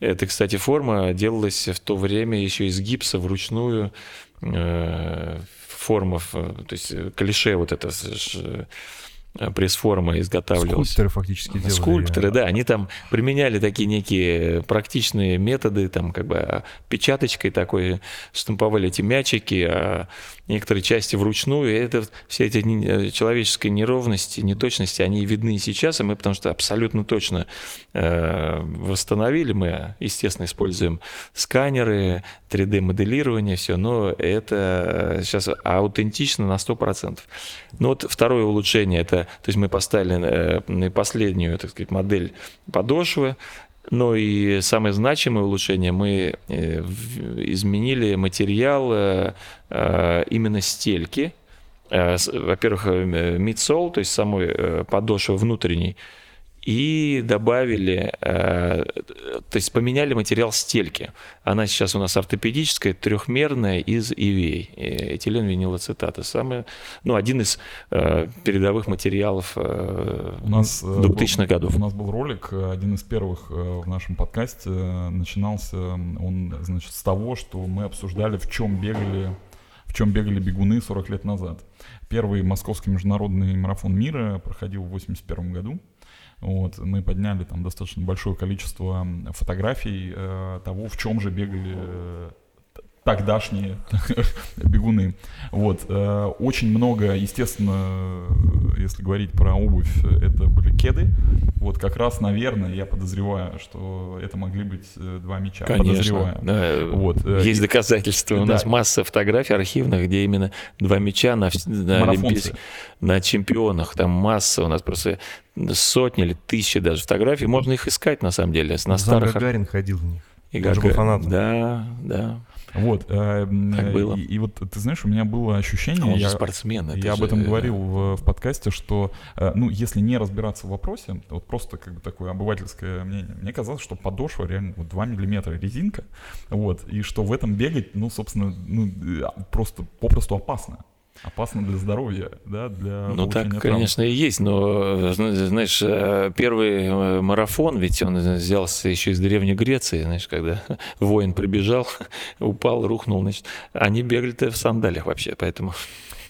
Это, 0.00 0.26
кстати, 0.26 0.56
форма 0.56 1.14
делалась 1.14 1.68
в 1.68 1.78
то 1.78 1.96
время 1.96 2.42
еще 2.42 2.66
из 2.66 2.80
гипса 2.80 3.20
вручную, 3.20 3.92
э, 4.42 5.38
формов, 5.86 6.34
э, 6.34 6.52
то 6.68 6.74
есть 6.74 6.92
э, 6.92 7.10
клише 7.16 7.56
вот 7.56 7.72
это 7.72 7.90
Э, 8.34 8.64
пресс-форма 9.54 10.18
изготавливалась. 10.20 10.88
Скульпторы 10.88 11.08
фактически 11.08 11.58
делали. 11.58 11.70
Скульпторы, 11.70 12.30
да, 12.30 12.44
они 12.44 12.64
там 12.64 12.88
применяли 13.10 13.58
такие 13.58 13.86
некие 13.86 14.62
практичные 14.62 15.38
методы, 15.38 15.88
там 15.88 16.12
как 16.12 16.26
бы 16.26 16.36
а, 16.36 16.64
печаточкой 16.88 17.50
такой 17.50 18.00
штамповали 18.32 18.88
эти 18.88 19.02
мячики, 19.02 19.66
а 19.68 20.08
некоторые 20.48 20.82
части 20.82 21.16
вручную, 21.16 21.74
и 21.74 21.78
это 21.78 22.04
все 22.28 22.46
эти 22.46 22.58
э, 22.58 23.10
человеческие 23.10 23.70
неровности, 23.72 24.40
неточности, 24.40 25.02
они 25.02 25.24
видны 25.26 25.56
и 25.56 25.58
сейчас, 25.58 26.00
и 26.00 26.04
мы 26.04 26.16
потому 26.16 26.34
что 26.34 26.50
абсолютно 26.50 27.04
точно 27.04 27.46
э, 27.92 28.60
восстановили, 28.62 29.52
мы, 29.52 29.96
естественно, 29.98 30.46
используем 30.46 31.00
сканеры, 31.34 32.22
3D-моделирование, 32.50 33.56
все, 33.56 33.76
но 33.76 34.10
это 34.10 35.20
сейчас 35.24 35.48
аутентично 35.64 36.46
на 36.46 36.54
100%. 36.54 37.18
Ну 37.78 37.88
вот 37.88 38.06
второе 38.08 38.44
улучшение, 38.44 39.00
это, 39.00 39.25
то 39.42 39.48
есть 39.48 39.56
мы 39.56 39.68
поставили 39.68 40.60
э, 40.86 40.90
последнюю, 40.90 41.58
так 41.58 41.70
сказать, 41.70 41.90
модель 41.90 42.32
подошвы, 42.72 43.36
но 43.90 44.14
и 44.14 44.60
самое 44.60 44.92
значимое 44.92 45.44
улучшение, 45.44 45.92
мы 45.92 46.34
э, 46.48 46.82
изменили 46.82 48.14
материал 48.16 48.90
э, 48.92 49.34
именно 50.30 50.60
стельки, 50.60 51.32
во-первых, 51.88 52.86
мидсол, 52.86 53.92
то 53.92 54.00
есть 54.00 54.10
самой 54.10 54.84
подошвы 54.86 55.36
внутренней, 55.36 55.96
и 56.66 57.22
добавили, 57.22 58.12
э, 58.20 58.84
то 58.84 59.56
есть 59.56 59.72
поменяли 59.72 60.14
материал 60.14 60.50
стельки. 60.50 61.12
Она 61.44 61.68
сейчас 61.68 61.94
у 61.94 62.00
нас 62.00 62.16
ортопедическая, 62.16 62.92
трехмерная 62.92 63.78
из 63.78 64.10
ИВЕЙ, 64.10 64.70
этилен 65.14 65.46
винилоцетата. 65.46 66.24
Самый, 66.24 66.64
ну, 67.04 67.14
один 67.14 67.40
из 67.40 67.60
э, 67.92 68.26
передовых 68.42 68.88
материалов 68.88 69.52
э, 69.54 70.38
у 70.42 70.48
нас, 70.48 70.82
2000-х 70.82 71.42
был, 71.42 71.46
годов. 71.46 71.76
У 71.76 71.78
нас 71.78 71.94
был 71.94 72.10
ролик, 72.10 72.52
один 72.52 72.94
из 72.94 73.04
первых 73.04 73.48
в 73.48 73.86
нашем 73.86 74.16
подкасте, 74.16 74.68
начинался 74.68 75.76
он, 75.76 76.52
значит, 76.62 76.92
с 76.92 77.02
того, 77.04 77.36
что 77.36 77.64
мы 77.64 77.84
обсуждали, 77.84 78.38
в 78.38 78.50
чем 78.50 78.80
бегали 78.80 79.30
в 79.86 79.94
чем 79.94 80.10
бегали 80.10 80.40
бегуны 80.40 80.82
40 80.82 81.10
лет 81.10 81.24
назад. 81.24 81.64
Первый 82.08 82.42
московский 82.42 82.90
международный 82.90 83.56
марафон 83.56 83.94
мира 83.94 84.38
проходил 84.38 84.82
в 84.82 84.88
1981 84.88 85.52
году. 85.52 85.80
Вот, 86.40 86.78
мы 86.78 87.02
подняли 87.02 87.44
там 87.44 87.62
достаточно 87.62 88.04
большое 88.04 88.36
количество 88.36 89.06
фотографий 89.30 90.12
э, 90.14 90.60
того, 90.64 90.88
в 90.88 90.96
чем 90.96 91.20
же 91.20 91.30
бегали 91.30 91.74
э, 91.76 92.30
тогдашние 93.06 93.76
бегуны. 94.56 95.14
Вот. 95.52 95.86
Э, 95.88 96.32
очень 96.40 96.68
много, 96.68 97.14
естественно, 97.14 98.26
если 98.76 99.02
говорить 99.04 99.30
про 99.30 99.54
обувь, 99.54 99.88
это 100.04 100.46
были 100.46 100.76
кеды. 100.76 101.10
Вот 101.54 101.78
как 101.78 101.96
раз, 101.96 102.20
наверное, 102.20 102.74
я 102.74 102.84
подозреваю, 102.84 103.60
что 103.60 104.18
это 104.20 104.36
могли 104.36 104.64
быть 104.64 104.86
э, 104.96 105.20
два 105.22 105.38
мяча. 105.38 105.64
Конечно. 105.64 106.36
Да. 106.42 106.78
Вот. 106.90 107.24
Э, 107.24 107.42
Есть 107.44 107.60
доказательства. 107.60 108.34
У 108.34 108.44
да. 108.44 108.54
нас 108.54 108.66
масса 108.66 109.04
фотографий 109.04 109.54
архивных, 109.54 110.06
где 110.06 110.24
именно 110.24 110.50
два 110.80 110.98
мяча 110.98 111.36
на, 111.36 111.48
на, 111.66 112.10
Олимпийс... 112.10 112.50
на 113.00 113.20
чемпионах. 113.20 113.94
Там 113.94 114.10
масса 114.10 114.64
у 114.64 114.68
нас 114.68 114.82
просто 114.82 115.20
сотни 115.72 116.24
или 116.24 116.36
тысячи 116.48 116.80
даже 116.80 117.02
фотографий. 117.02 117.46
Можно 117.46 117.70
их 117.72 117.86
искать, 117.86 118.24
на 118.24 118.32
самом 118.32 118.52
деле. 118.52 118.76
На 118.84 118.98
старых... 118.98 119.32
Гагарин 119.32 119.64
ходил 119.64 119.98
в 119.98 120.04
них. 120.04 120.22
И 120.50 120.58
Гагар... 120.58 120.82
был 120.82 120.90
фанатом. 120.90 121.30
Да, 121.30 121.86
да. 122.02 122.40
Вот. 122.74 123.06
Э, 123.08 123.46
так 123.76 123.92
было. 123.92 124.14
И, 124.16 124.22
и 124.22 124.38
вот 124.38 124.54
ты 124.54 124.80
знаешь, 124.80 125.04
у 125.04 125.08
меня 125.08 125.24
было 125.24 125.56
ощущение. 125.56 126.02
А 126.02 126.06
он 126.06 126.18
я, 126.18 126.28
же 126.28 126.34
спортсмен. 126.34 126.92
Я 126.94 127.14
об 127.14 127.22
этом 127.22 127.42
говорил 127.42 127.76
в, 127.76 128.16
в 128.16 128.24
подкасте, 128.24 128.70
что 128.70 129.12
э, 129.36 129.52
ну, 129.54 129.70
если 129.70 130.00
не 130.00 130.18
разбираться 130.18 130.66
в 130.66 130.70
вопросе, 130.70 131.22
вот 131.30 131.46
просто 131.46 131.76
как 131.76 131.94
бы 131.94 132.00
такое 132.00 132.30
обывательское 132.30 133.04
мнение, 133.04 133.36
мне 133.40 133.52
казалось, 133.52 133.82
что 133.82 133.96
подошва 133.96 134.46
реально 134.46 134.74
вот 134.76 134.88
2 134.88 135.06
миллиметра 135.06 135.52
резинка, 135.52 136.04
вот, 136.50 136.84
и 136.88 137.02
что 137.02 137.22
в 137.22 137.32
этом 137.32 137.54
бегать, 137.54 137.94
ну, 137.94 138.10
собственно, 138.10 138.54
ну, 138.66 138.86
э, 138.86 139.42
просто 139.50 139.84
попросту 140.00 140.36
опасно 140.36 140.78
опасно 141.22 141.62
для 141.62 141.76
здоровья, 141.76 142.30
да, 142.44 142.68
для 142.68 143.08
Ну 143.08 143.26
так, 143.26 143.48
травм. 143.48 143.60
конечно, 143.60 144.02
и 144.02 144.10
есть, 144.10 144.40
но, 144.40 145.12
знаешь, 145.12 145.80
э, 145.82 146.32
первый 146.36 146.86
э, 146.86 147.20
марафон, 147.20 147.78
ведь 147.78 148.02
он 148.02 148.16
взялся 148.16 148.88
еще 148.88 149.10
из 149.10 149.20
Древней 149.20 149.54
Греции, 149.54 150.02
знаешь, 150.02 150.28
когда 150.28 150.62
воин 151.00 151.32
прибежал, 151.32 151.86
упал, 152.38 152.86
рухнул, 152.86 153.20
значит, 153.22 153.44
они 153.72 154.02
бегали-то 154.02 154.50
в 154.50 154.56
сандалиях 154.56 155.06
вообще, 155.06 155.34
поэтому... 155.36 155.74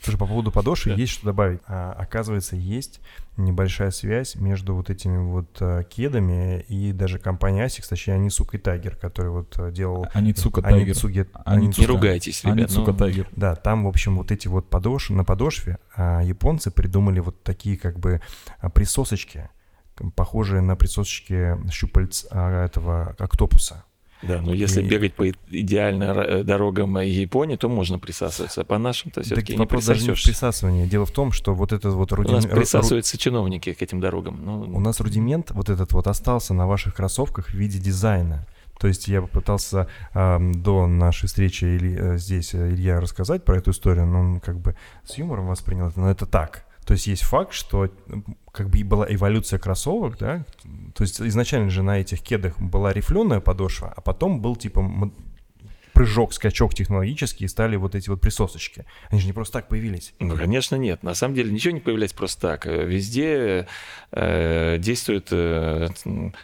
Слушай, 0.06 0.18
по 0.18 0.26
поводу 0.26 0.52
подошвы 0.52 0.92
да. 0.92 0.96
есть 1.00 1.12
что 1.12 1.26
добавить. 1.26 1.60
А, 1.66 1.92
оказывается, 1.92 2.56
есть 2.56 3.00
небольшая 3.36 3.90
связь 3.90 4.34
между 4.36 4.74
вот 4.74 4.88
этими 4.88 5.18
вот 5.18 5.56
а, 5.60 5.82
кедами 5.82 6.60
и 6.68 6.92
даже 6.92 7.18
компанией 7.18 7.66
ASICS, 7.66 7.88
точнее, 7.88 8.14
Анисука 8.14 8.56
и 8.56 8.60
Тайгер, 8.60 8.96
который 8.96 9.30
вот 9.30 9.54
а, 9.58 9.70
делал... 9.70 10.06
Аницука 10.14 10.62
Тайгер. 10.62 10.86
Аницуге... 10.86 11.26
Аницука. 11.44 11.80
Не 11.80 11.86
ругайтесь, 11.86 12.44
ребят. 12.44 12.58
Аницука 12.58 12.92
ну... 12.92 12.98
Тайгер. 12.98 13.28
Да, 13.32 13.56
там, 13.56 13.84
в 13.84 13.88
общем, 13.88 14.16
вот 14.16 14.30
эти 14.30 14.48
вот 14.48 14.70
подошвы, 14.70 15.16
на 15.16 15.24
подошве 15.24 15.78
а, 15.96 16.22
японцы 16.22 16.70
придумали 16.70 17.20
вот 17.20 17.42
такие 17.42 17.76
как 17.76 17.98
бы 17.98 18.20
а, 18.58 18.70
присосочки, 18.70 19.50
похожие 20.14 20.60
на 20.60 20.76
присосочки 20.76 21.56
щупальц 21.70 22.26
а, 22.30 22.64
этого 22.64 23.14
октопуса. 23.18 23.84
Да, 24.22 24.40
но 24.40 24.54
если 24.54 24.82
и... 24.82 24.88
бегать 24.88 25.14
по 25.14 25.28
идеально 25.28 26.04
э, 26.04 26.42
дорогам 26.42 26.98
Японии, 26.98 27.56
то 27.56 27.68
можно 27.68 27.98
присасываться. 27.98 28.62
А 28.62 28.64
по 28.64 28.78
нашим-то 28.78 29.22
все-таки 29.22 29.52
не 29.52 29.58
вопрос 29.58 29.84
даже 29.86 30.02
не 30.08 30.14
в 30.14 30.22
присасывании. 30.22 30.86
Дело 30.86 31.06
в 31.06 31.10
том, 31.10 31.32
что 31.32 31.54
вот 31.54 31.72
этот 31.72 31.94
вот 31.94 32.12
рудимент... 32.12 32.44
У 32.44 32.48
нас 32.48 32.56
присасываются 32.56 33.18
чиновники 33.18 33.72
к 33.72 33.82
этим 33.82 34.00
дорогам. 34.00 34.40
Ну... 34.44 34.76
У 34.76 34.80
нас 34.80 35.00
рудимент 35.00 35.50
вот 35.50 35.68
этот 35.68 35.92
вот 35.92 36.06
остался 36.06 36.54
на 36.54 36.66
ваших 36.66 36.94
кроссовках 36.94 37.48
в 37.48 37.54
виде 37.54 37.78
дизайна. 37.78 38.46
То 38.78 38.88
есть 38.88 39.08
я 39.08 39.22
попытался 39.22 39.88
э, 40.12 40.38
до 40.38 40.86
нашей 40.86 41.26
встречи 41.26 41.64
или, 41.64 41.96
э, 41.98 42.18
здесь 42.18 42.54
э, 42.54 42.70
Илья 42.70 43.00
рассказать 43.00 43.44
про 43.44 43.56
эту 43.56 43.70
историю, 43.70 44.06
но 44.06 44.20
он 44.20 44.40
как 44.40 44.58
бы 44.58 44.76
с 45.04 45.16
юмором 45.16 45.46
воспринял 45.46 45.88
это, 45.88 46.00
но 46.00 46.10
это 46.10 46.26
так. 46.26 46.65
То 46.86 46.92
есть 46.92 47.08
есть 47.08 47.22
факт, 47.24 47.52
что 47.52 47.90
как 48.52 48.70
бы 48.70 48.82
была 48.84 49.06
эволюция 49.12 49.58
кроссовок, 49.58 50.16
да, 50.18 50.44
то 50.94 51.02
есть 51.02 51.20
изначально 51.20 51.68
же 51.68 51.82
на 51.82 51.98
этих 51.98 52.22
кедах 52.22 52.58
была 52.60 52.92
рифленая 52.92 53.40
подошва, 53.40 53.92
а 53.94 54.00
потом 54.00 54.40
был 54.40 54.54
типа 54.54 55.10
прыжок, 55.96 56.34
скачок 56.34 56.74
технологический, 56.74 57.46
и 57.46 57.48
стали 57.48 57.76
вот 57.76 57.94
эти 57.94 58.10
вот 58.10 58.20
присосочки. 58.20 58.84
Они 59.08 59.18
же 59.18 59.26
не 59.26 59.32
просто 59.32 59.54
так 59.54 59.68
появились. 59.68 60.12
Ну, 60.20 60.36
конечно, 60.36 60.76
нет. 60.76 61.02
На 61.02 61.14
самом 61.14 61.34
деле 61.34 61.50
ничего 61.50 61.72
не 61.72 61.80
появляется 61.80 62.14
просто 62.14 62.40
так. 62.42 62.66
Везде 62.66 63.66
э, 64.12 64.76
действует 64.78 65.28
э, 65.30 65.88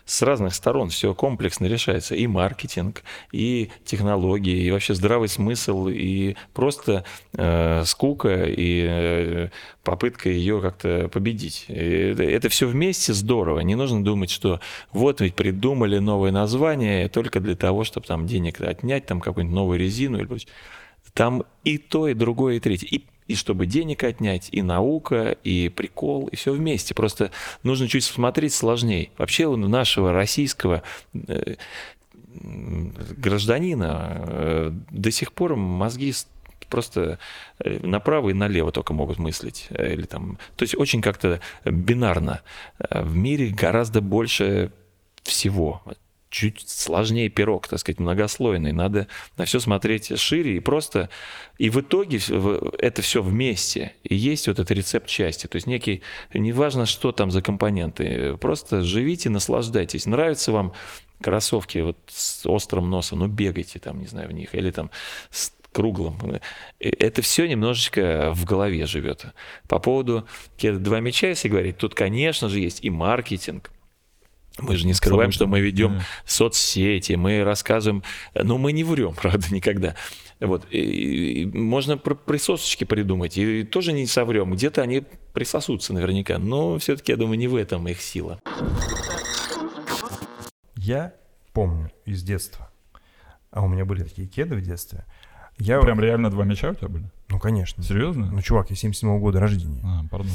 с 0.06 0.22
разных 0.22 0.54
сторон, 0.54 0.88
все 0.88 1.12
комплексно 1.12 1.66
решается. 1.66 2.14
И 2.14 2.26
маркетинг, 2.26 3.02
и 3.30 3.70
технологии, 3.84 4.64
и 4.64 4.70
вообще 4.70 4.94
здравый 4.94 5.28
смысл, 5.28 5.86
и 5.88 6.34
просто 6.54 7.04
э, 7.34 7.82
скука, 7.84 8.44
и 8.46 8.86
э, 8.88 9.48
попытка 9.82 10.28
ее 10.28 10.60
как-то 10.60 11.08
победить. 11.08 11.64
Это, 11.68 12.22
это 12.22 12.48
все 12.48 12.66
вместе 12.66 13.12
здорово. 13.12 13.60
Не 13.60 13.74
нужно 13.74 14.04
думать, 14.04 14.30
что 14.30 14.60
вот 14.92 15.20
ведь 15.20 15.34
придумали 15.34 15.98
новое 15.98 16.30
название 16.30 17.08
только 17.08 17.40
для 17.40 17.56
того, 17.56 17.84
чтобы 17.84 18.06
там 18.06 18.26
денег 18.26 18.60
отнять, 18.60 19.06
там 19.06 19.20
какую-нибудь 19.20 19.54
новую 19.54 19.78
резину. 19.78 20.18
Или... 20.18 20.28
Там 21.14 21.44
и 21.64 21.78
то, 21.78 22.08
и 22.08 22.14
другое, 22.14 22.56
и 22.56 22.60
третье. 22.60 22.86
И, 22.86 23.04
и 23.28 23.34
чтобы 23.34 23.66
денег 23.66 24.04
отнять, 24.04 24.48
и 24.52 24.62
наука, 24.62 25.36
и 25.42 25.68
прикол, 25.68 26.28
и 26.28 26.36
все 26.36 26.52
вместе. 26.52 26.94
Просто 26.94 27.30
нужно 27.62 27.88
чуть 27.88 28.04
смотреть 28.04 28.54
сложнее. 28.54 29.10
Вообще 29.18 29.46
у 29.46 29.56
нашего 29.56 30.12
российского 30.12 30.82
э, 31.12 31.56
гражданина 32.34 34.24
э, 34.26 34.72
до 34.90 35.10
сих 35.10 35.32
пор 35.32 35.56
мозги 35.56 36.12
просто 36.72 37.18
э, 37.60 37.86
направо 37.86 38.30
и 38.30 38.32
налево 38.32 38.72
только 38.72 38.94
могут 38.94 39.18
мыслить. 39.18 39.68
Э, 39.70 39.92
или 39.92 40.06
там, 40.06 40.38
то 40.56 40.64
есть 40.64 40.74
очень 40.76 41.02
как-то 41.02 41.40
бинарно. 41.64 42.40
В 42.90 43.14
мире 43.14 43.50
гораздо 43.50 44.00
больше 44.00 44.72
всего 45.22 45.82
чуть 46.32 46.66
сложнее 46.66 47.28
пирог, 47.28 47.68
так 47.68 47.78
сказать, 47.78 48.00
многослойный. 48.00 48.72
Надо 48.72 49.06
на 49.36 49.44
все 49.44 49.60
смотреть 49.60 50.18
шире 50.18 50.56
и 50.56 50.60
просто... 50.60 51.10
И 51.58 51.68
в 51.68 51.80
итоге 51.80 52.18
это 52.78 53.02
все 53.02 53.22
вместе. 53.22 53.92
И 54.02 54.14
есть 54.14 54.48
вот 54.48 54.58
этот 54.58 54.70
рецепт 54.70 55.10
счастья. 55.10 55.46
То 55.46 55.56
есть 55.56 55.66
некий... 55.66 56.00
Неважно, 56.32 56.86
что 56.86 57.12
там 57.12 57.30
за 57.30 57.42
компоненты. 57.42 58.36
Просто 58.38 58.80
живите, 58.80 59.28
наслаждайтесь. 59.28 60.06
Нравится 60.06 60.52
вам 60.52 60.72
кроссовки 61.22 61.78
вот 61.78 61.98
с 62.08 62.44
острым 62.46 62.90
носом, 62.90 63.20
ну 63.20 63.28
бегайте 63.28 63.78
там, 63.78 64.00
не 64.00 64.06
знаю, 64.06 64.28
в 64.28 64.32
них. 64.32 64.54
Или 64.54 64.70
там 64.70 64.90
круглым. 65.72 66.40
Это 66.78 67.22
все 67.22 67.46
немножечко 67.46 68.32
в 68.34 68.44
голове 68.44 68.86
живет. 68.86 69.26
По 69.68 69.78
поводу 69.78 70.26
два 70.60 71.00
мяча, 71.00 71.28
если 71.28 71.48
говорить, 71.48 71.78
тут, 71.78 71.94
конечно 71.94 72.48
же, 72.48 72.60
есть 72.60 72.84
и 72.84 72.90
маркетинг, 72.90 73.70
мы 74.58 74.76
же 74.76 74.86
не 74.86 74.92
скрываем, 74.92 75.32
что 75.32 75.46
мы 75.46 75.60
ведем 75.60 75.98
да. 75.98 76.04
соцсети, 76.26 77.14
мы 77.14 77.42
рассказываем, 77.42 78.02
но 78.34 78.58
мы 78.58 78.72
не 78.72 78.84
врем, 78.84 79.14
правда, 79.20 79.46
никогда. 79.50 79.96
Вот. 80.40 80.66
И, 80.70 81.42
и 81.42 81.46
можно 81.46 81.96
про 81.96 82.14
присосочки 82.14 82.84
придумать, 82.84 83.38
и 83.38 83.64
тоже 83.64 83.92
не 83.92 84.06
соврем. 84.06 84.52
Где-то 84.52 84.82
они 84.82 85.04
присосутся 85.32 85.94
наверняка, 85.94 86.38
но 86.38 86.78
все-таки, 86.78 87.12
я 87.12 87.16
думаю, 87.16 87.38
не 87.38 87.48
в 87.48 87.56
этом 87.56 87.88
их 87.88 88.02
сила. 88.02 88.40
Я 90.76 91.14
помню 91.52 91.90
из 92.04 92.22
детства, 92.22 92.70
а 93.50 93.62
у 93.62 93.68
меня 93.68 93.84
были 93.84 94.02
такие 94.02 94.28
кеды 94.28 94.56
в 94.56 94.60
детстве. 94.60 95.04
Я... 95.62 95.80
Прям 95.80 96.00
реально 96.00 96.30
два 96.30 96.44
мяча 96.44 96.70
у 96.70 96.74
тебя 96.74 96.88
были? 96.88 97.04
Ну, 97.28 97.38
конечно. 97.38 97.82
Серьезно? 97.82 98.30
Ну, 98.30 98.42
чувак, 98.42 98.70
я 98.70 98.76
77 98.76 99.08
-го 99.08 99.18
года 99.20 99.40
рождения. 99.40 99.80
А, 99.84 100.04
пардон. 100.10 100.32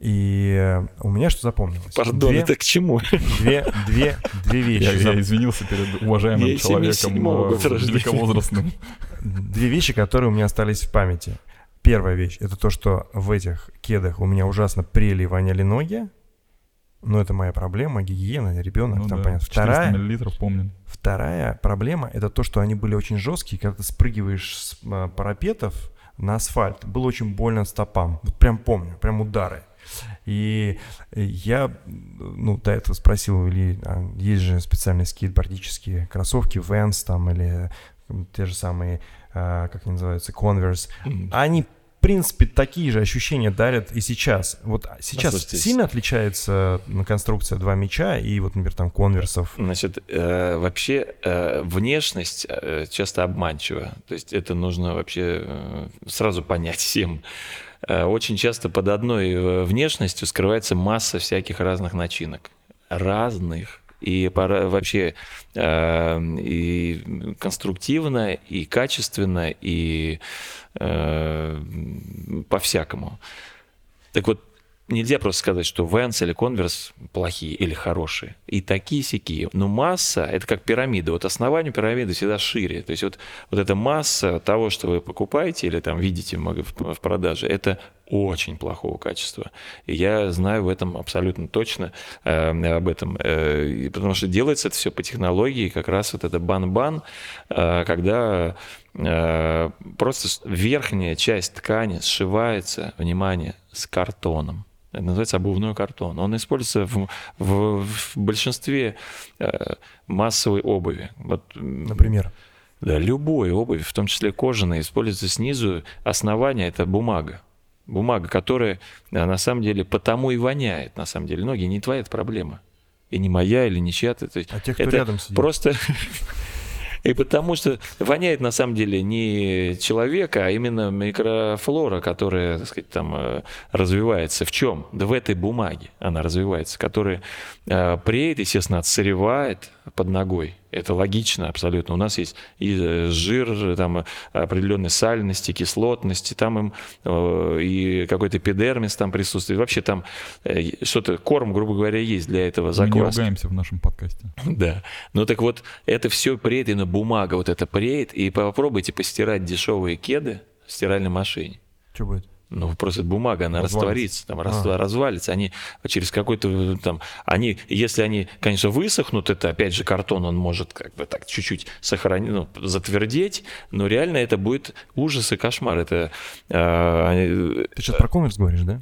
И 0.00 0.54
э, 0.58 0.86
у 1.00 1.08
меня 1.08 1.30
что 1.30 1.42
запомнилось? 1.42 1.94
Пардон, 1.94 2.30
две, 2.30 2.40
это 2.40 2.56
к 2.56 2.64
чему? 2.64 3.00
Две, 3.38 3.64
две, 3.86 4.18
две 4.44 4.60
вещи. 4.60 4.82
Я, 4.82 5.12
я 5.12 5.20
извинился 5.20 5.64
перед 5.66 6.02
уважаемым 6.02 6.46
я 6.46 6.58
человеком 6.58 7.12
э, 7.16 7.58
великовозрастным. 7.58 8.72
Две 9.22 9.68
вещи, 9.68 9.92
которые 9.92 10.30
у 10.30 10.32
меня 10.34 10.46
остались 10.46 10.82
в 10.82 10.92
памяти. 10.92 11.36
Первая 11.82 12.16
вещь— 12.16 12.38
это 12.40 12.56
то, 12.56 12.70
что 12.70 13.08
в 13.14 13.30
этих 13.30 13.70
кедах 13.80 14.18
у 14.18 14.26
меня 14.26 14.46
ужасно 14.46 14.82
прели 14.82 15.22
и 15.22 15.26
воняли 15.26 15.62
ноги. 15.62 16.08
Но 17.04 17.20
это 17.20 17.34
моя 17.34 17.52
проблема, 17.52 18.02
гигиена, 18.02 18.60
ребенок, 18.60 19.00
ну, 19.00 19.08
там 19.08 19.18
да, 19.18 19.24
понятно. 19.24 19.46
Вторая, 19.46 19.92
миллилитров 19.92 20.38
помню. 20.38 20.70
Вторая 20.86 21.58
проблема— 21.62 22.08
это 22.12 22.30
то, 22.30 22.42
что 22.42 22.60
они 22.60 22.74
были 22.74 22.94
очень 22.94 23.18
жесткие, 23.18 23.60
когда 23.60 23.76
ты 23.76 23.82
спрыгиваешь 23.82 24.56
с 24.56 24.78
э, 24.84 25.08
парапетов 25.14 25.90
на 26.16 26.36
асфальт. 26.36 26.84
Было 26.84 27.06
очень 27.06 27.34
больно 27.34 27.64
стопам. 27.64 28.20
Вот 28.22 28.34
прям 28.36 28.58
помню, 28.58 28.96
прям 29.00 29.20
удары. 29.20 29.64
И 30.24 30.78
я, 31.14 31.70
ну, 31.86 32.56
до 32.56 32.70
этого 32.70 32.94
спросил 32.94 33.40
у 33.40 33.48
Ильи, 33.48 33.78
а 33.84 34.02
есть 34.16 34.42
же 34.42 34.60
специальные 34.60 35.06
скейтбордические 35.06 36.06
кроссовки, 36.06 36.58
Vans 36.58 37.04
там 37.06 37.30
или 37.30 37.70
те 38.32 38.46
же 38.46 38.54
самые, 38.54 39.00
а, 39.32 39.68
как 39.68 39.86
они 39.86 39.92
называются, 39.92 40.32
Converse. 40.32 40.88
Они 41.32 41.66
принципе, 42.04 42.44
такие 42.44 42.92
же 42.92 43.00
ощущения 43.00 43.50
дарят 43.50 43.90
и 43.92 44.00
сейчас. 44.02 44.58
Вот 44.62 44.86
сейчас 45.00 45.32
Послушайте, 45.32 45.56
сильно 45.56 45.84
отличается 45.84 46.82
конструкция 47.06 47.58
два 47.58 47.74
мяча 47.74 48.18
и 48.18 48.38
вот, 48.40 48.54
например, 48.54 48.74
там 48.74 48.90
конверсов? 48.90 49.54
Значит, 49.56 49.98
э, 50.08 50.56
вообще 50.56 51.14
э, 51.22 51.62
внешность 51.62 52.46
э, 52.46 52.84
часто 52.90 53.22
обманчива. 53.22 53.94
То 54.06 54.12
есть 54.12 54.34
это 54.34 54.54
нужно 54.54 54.94
вообще 54.94 55.44
э, 55.46 55.88
сразу 56.06 56.42
понять 56.42 56.76
всем. 56.76 57.22
Э, 57.88 58.04
очень 58.04 58.36
часто 58.36 58.68
под 58.68 58.88
одной 58.88 59.30
э, 59.30 59.64
внешностью 59.64 60.28
скрывается 60.28 60.74
масса 60.74 61.18
всяких 61.18 61.58
разных 61.58 61.94
начинок. 61.94 62.50
Разных. 62.90 63.80
И 64.04 64.28
пора, 64.28 64.66
вообще 64.68 65.14
э, 65.54 66.20
и 66.38 67.34
конструктивно, 67.38 68.34
и 68.34 68.64
качественно, 68.66 69.50
и 69.60 70.20
э, 70.78 71.62
по-всякому. 72.48 73.18
Так 74.12 74.26
вот, 74.26 74.40
Нельзя 74.86 75.18
просто 75.18 75.38
сказать, 75.38 75.64
что 75.64 75.86
Vans 75.86 76.22
или 76.22 76.34
Converse 76.34 76.92
плохие 77.12 77.54
или 77.54 77.72
хорошие. 77.72 78.36
И 78.46 78.60
такие 78.60 79.02
сякие. 79.02 79.48
Но 79.54 79.66
масса, 79.66 80.24
это 80.24 80.46
как 80.46 80.62
пирамида. 80.62 81.12
Вот 81.12 81.24
основание 81.24 81.72
пирамиды 81.72 82.12
всегда 82.12 82.38
шире. 82.38 82.82
То 82.82 82.90
есть 82.90 83.02
вот, 83.02 83.18
вот 83.50 83.58
эта 83.58 83.74
масса 83.74 84.40
того, 84.40 84.68
что 84.68 84.88
вы 84.88 85.00
покупаете 85.00 85.68
или 85.68 85.80
там 85.80 85.98
видите 85.98 86.36
в 86.36 87.00
продаже, 87.00 87.46
это 87.46 87.78
очень 88.06 88.56
плохого 88.56 88.98
качества. 88.98 89.50
И 89.86 89.94
я 89.94 90.30
знаю 90.32 90.64
в 90.64 90.68
этом 90.68 90.96
абсолютно 90.96 91.48
точно 91.48 91.92
э, 92.24 92.76
об 92.76 92.88
этом. 92.88 93.16
Э, 93.18 93.90
потому 93.92 94.14
что 94.14 94.26
делается 94.26 94.68
это 94.68 94.76
все 94.76 94.90
по 94.90 95.02
технологии, 95.02 95.68
как 95.68 95.88
раз 95.88 96.12
вот 96.12 96.24
это 96.24 96.38
бан-бан, 96.38 97.02
э, 97.48 97.84
когда 97.84 98.56
э, 98.94 99.70
просто 99.98 100.48
верхняя 100.48 101.14
часть 101.14 101.54
ткани 101.54 102.00
сшивается, 102.00 102.94
внимание, 102.98 103.54
с 103.72 103.86
картоном. 103.86 104.64
Это 104.92 105.02
называется 105.02 105.38
обувной 105.38 105.74
картон. 105.74 106.18
Он 106.20 106.36
используется 106.36 106.86
в, 106.86 107.08
в, 107.38 107.84
в 107.84 108.16
большинстве 108.16 108.94
э, 109.40 109.74
массовой 110.06 110.60
обуви. 110.60 111.10
Вот, 111.16 111.42
Например? 111.54 112.30
Да, 112.80 112.98
любой 112.98 113.50
обуви, 113.50 113.82
в 113.82 113.92
том 113.92 114.06
числе 114.06 114.30
кожаная, 114.30 114.80
используется 114.80 115.28
снизу. 115.28 115.82
Основание– 116.04 116.68
это 116.68 116.86
бумага. 116.86 117.40
Бумага, 117.86 118.28
которая 118.28 118.80
э, 119.12 119.24
на 119.24 119.36
самом 119.36 119.62
деле 119.62 119.84
потому 119.84 120.30
и 120.30 120.36
воняет, 120.36 120.96
на 120.96 121.06
самом 121.06 121.26
деле. 121.26 121.44
Ноги 121.44 121.64
не 121.64 121.80
твоя 121.80 122.00
это 122.00 122.10
проблема. 122.10 122.60
И 123.10 123.18
не 123.18 123.28
моя, 123.28 123.66
или 123.66 123.78
не 123.78 123.92
чья-то. 123.92 124.26
А 124.26 124.60
те, 124.60 124.74
кто 124.74 124.82
это 124.82 124.96
рядом 124.96 125.18
сидит? 125.18 125.36
Просто 125.36 125.74
И 127.04 127.12
потому 127.12 127.54
что 127.54 127.78
воняет 127.98 128.40
на 128.40 128.50
самом 128.50 128.74
деле 128.74 129.02
не 129.02 129.76
человека, 129.78 130.46
а 130.46 130.50
именно 130.50 130.90
микрофлора, 130.90 132.00
которая, 132.00 132.58
так 132.58 132.66
сказать, 132.66 132.88
там 132.88 133.14
э, 133.14 133.42
развивается. 133.72 134.46
В 134.46 134.50
чем? 134.50 134.86
Да 134.92 135.04
в 135.04 135.12
этой 135.12 135.34
бумаге 135.34 135.90
она 135.98 136.22
развивается, 136.22 136.78
которая 136.78 137.22
э, 137.66 137.98
преет, 137.98 138.38
естественно, 138.38 138.78
отсыревает 138.78 139.70
под 139.94 140.08
ногой. 140.08 140.54
Это 140.74 140.94
логично 140.94 141.48
абсолютно. 141.48 141.94
У 141.94 141.96
нас 141.96 142.18
есть 142.18 142.34
и 142.58 142.76
э, 142.80 143.08
жир, 143.08 143.76
там 143.76 144.04
определенной 144.32 144.90
сальности, 144.90 145.52
кислотности, 145.52 146.34
там 146.34 146.58
им 146.58 146.72
э, 147.04 147.60
и 147.62 148.06
какой-то 148.06 148.38
эпидермис 148.38 148.96
там 148.96 149.12
присутствует. 149.12 149.60
Вообще 149.60 149.82
там 149.82 150.04
э, 150.42 150.84
что-то, 150.84 151.16
корм, 151.18 151.52
грубо 151.52 151.74
говоря, 151.74 151.98
есть 151.98 152.26
для 152.26 152.48
этого 152.48 152.72
закваски. 152.72 152.98
Мы 152.98 153.04
не 153.04 153.10
ругаемся 153.10 153.48
в 153.48 153.52
нашем 153.52 153.78
подкасте. 153.78 154.26
Да. 154.64 154.82
Ну 155.12 155.26
так 155.26 155.42
вот, 155.42 155.62
это 155.84 156.08
все 156.08 156.38
преет, 156.38 156.68
и 156.68 156.74
на 156.74 156.86
бумага 156.86 157.34
вот 157.34 157.48
это 157.48 157.66
преет, 157.66 158.12
и 158.12 158.30
попробуйте 158.30 158.92
постирать 158.92 159.44
дешевые 159.44 159.96
кеды 159.96 160.40
в 160.66 160.72
стиральной 160.72 161.10
машине. 161.10 161.60
Что 161.92 162.06
будет? 162.06 162.33
Ну, 162.50 162.74
просто 162.74 163.02
бумага, 163.02 163.46
она 163.46 163.62
растворится, 163.62 164.26
там, 164.26 164.40
а. 164.40 164.44
развалится. 164.44 165.32
Они 165.32 165.52
через 165.86 166.10
какой-то 166.10 166.76
там, 166.76 167.00
они, 167.24 167.58
если 167.68 168.02
они, 168.02 168.28
конечно, 168.40 168.70
высохнут, 168.70 169.30
это 169.30 169.50
опять 169.50 169.74
же 169.74 169.82
картон, 169.82 170.24
он 170.24 170.36
может 170.36 170.72
как 170.72 170.94
бы 170.94 171.06
так 171.06 171.26
чуть-чуть 171.26 171.66
сохранить, 171.80 172.30
ну, 172.30 172.48
затвердеть, 172.56 173.44
но 173.70 173.86
реально 173.86 174.18
это 174.18 174.36
будет 174.36 174.74
ужас 174.94 175.32
и 175.32 175.36
кошмар. 175.36 175.78
Это, 175.78 176.10
э, 176.48 177.66
Ты 177.74 177.82
сейчас 177.82 177.96
про 177.96 178.08
коммерс 178.08 178.36
говоришь, 178.36 178.60
да? 178.60 178.80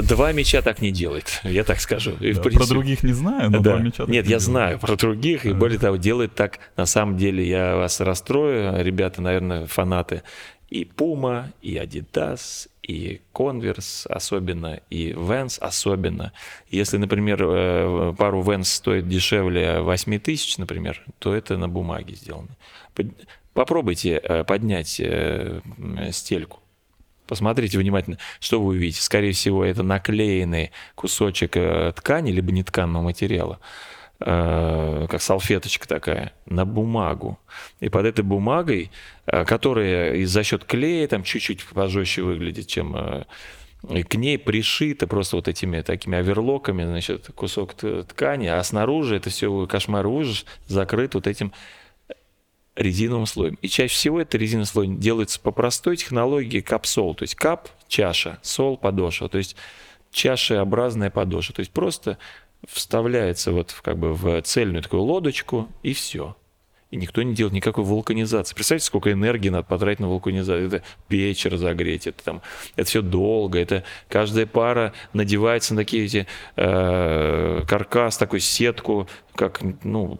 Два 0.00 0.30
меча 0.32 0.62
так 0.62 0.80
не 0.80 0.92
делает, 0.92 1.40
я 1.42 1.64
так 1.64 1.80
скажу. 1.80 2.12
И, 2.20 2.32
да, 2.32 2.40
принципе, 2.40 2.64
про 2.64 2.66
других 2.66 3.02
не 3.02 3.12
знаю, 3.12 3.50
но 3.50 3.58
да. 3.58 3.72
два 3.72 3.80
мяча 3.80 4.04
так 4.04 4.08
Нет, 4.08 4.24
я 4.24 4.38
делает. 4.38 4.42
знаю 4.42 4.78
про 4.78 4.96
других, 4.96 5.44
и 5.44 5.52
более 5.52 5.78
того, 5.78 5.96
делает 5.96 6.34
так, 6.34 6.60
на 6.76 6.86
самом 6.86 7.16
деле, 7.16 7.46
я 7.46 7.74
вас 7.74 8.00
расстрою, 8.00 8.82
ребята, 8.82 9.20
наверное, 9.20 9.66
фанаты 9.66 10.22
и 10.72 10.84
Puma, 10.84 11.52
и 11.60 11.76
Adidas, 11.76 12.68
и 12.82 13.20
Converse 13.34 14.06
особенно, 14.08 14.80
и 14.88 15.10
Vans 15.10 15.58
особенно. 15.60 16.32
Если, 16.70 16.96
например, 16.96 17.42
э, 17.42 18.14
пару 18.16 18.42
Vans 18.42 18.64
стоит 18.64 19.06
дешевле 19.06 19.80
8 19.80 20.18
тысяч, 20.18 20.56
например, 20.56 21.04
то 21.18 21.34
это 21.34 21.58
на 21.58 21.68
бумаге 21.68 22.14
сделано. 22.14 22.56
Попробуйте 23.52 24.14
э, 24.16 24.44
поднять 24.44 24.98
э, 24.98 25.60
стельку. 26.10 26.60
Посмотрите 27.26 27.78
внимательно, 27.78 28.16
что 28.40 28.60
вы 28.62 28.68
увидите. 28.68 29.02
Скорее 29.02 29.32
всего, 29.32 29.64
это 29.66 29.82
наклеенный 29.82 30.70
кусочек 30.94 31.52
ткани, 31.96 32.32
либо 32.32 32.50
нетканного 32.50 33.02
материала. 33.02 33.60
Э, 34.24 35.06
как 35.08 35.20
салфеточка 35.20 35.88
такая, 35.88 36.32
на 36.46 36.64
бумагу. 36.64 37.38
И 37.80 37.88
под 37.88 38.06
этой 38.06 38.22
бумагой, 38.24 38.90
э, 39.26 39.44
которая 39.44 40.14
и 40.14 40.24
за 40.24 40.42
счет 40.44 40.64
клея 40.64 41.08
там 41.08 41.22
чуть-чуть 41.22 41.64
пожестче 41.64 42.22
выглядит, 42.22 42.68
чем 42.68 42.94
э, 42.96 43.24
и 43.90 44.02
к 44.04 44.14
ней 44.14 44.38
пришито 44.38 45.06
просто 45.08 45.36
вот 45.36 45.48
этими 45.48 45.80
такими 45.80 46.18
оверлоками, 46.18 46.84
значит, 46.84 47.30
кусок 47.34 47.74
ткани, 47.74 48.46
а 48.46 48.62
снаружи 48.62 49.16
это 49.16 49.30
все 49.30 49.66
кошмар 49.66 50.06
ужас 50.06 50.46
закрыт 50.68 51.14
вот 51.14 51.26
этим 51.26 51.52
резиновым 52.76 53.26
слоем. 53.26 53.58
И 53.60 53.68
чаще 53.68 53.94
всего 53.94 54.20
это 54.20 54.38
резиновый 54.38 54.66
слой 54.66 54.86
делается 54.86 55.40
по 55.40 55.50
простой 55.50 55.96
технологии 55.96 56.60
капсол, 56.60 57.14
то 57.16 57.24
есть 57.24 57.34
кап– 57.34 57.68
чаша, 57.88 58.38
сол– 58.42 58.76
подошва, 58.78 59.28
то 59.28 59.38
есть 59.38 59.56
чашеобразная 60.12 61.10
подошва. 61.10 61.54
То 61.54 61.60
есть 61.60 61.72
просто 61.72 62.18
вставляется 62.68 63.52
вот 63.52 63.70
в, 63.70 63.82
как 63.82 63.98
бы 63.98 64.14
в 64.14 64.40
цельную 64.42 64.82
такую 64.82 65.02
лодочку 65.02 65.68
и 65.82 65.92
все. 65.92 66.36
И 66.90 66.96
никто 66.96 67.22
не 67.22 67.34
делает 67.34 67.54
никакой 67.54 67.84
вулканизации. 67.84 68.54
Представьте, 68.54 68.84
сколько 68.84 69.10
энергии 69.10 69.48
надо 69.48 69.64
потратить 69.64 70.00
на 70.00 70.08
вулканизацию. 70.08 70.66
Это 70.66 70.82
печь 71.08 71.46
разогреть, 71.46 72.06
это 72.06 72.22
там, 72.22 72.42
это 72.76 72.86
все 72.86 73.00
долго, 73.00 73.58
это 73.58 73.82
каждая 74.10 74.44
пара 74.44 74.92
надевается 75.14 75.72
на 75.74 75.80
такие 75.80 76.04
эти 76.04 76.26
э, 76.56 77.62
каркас, 77.66 78.18
такую 78.18 78.40
сетку, 78.40 79.08
как, 79.34 79.62
ну, 79.84 80.18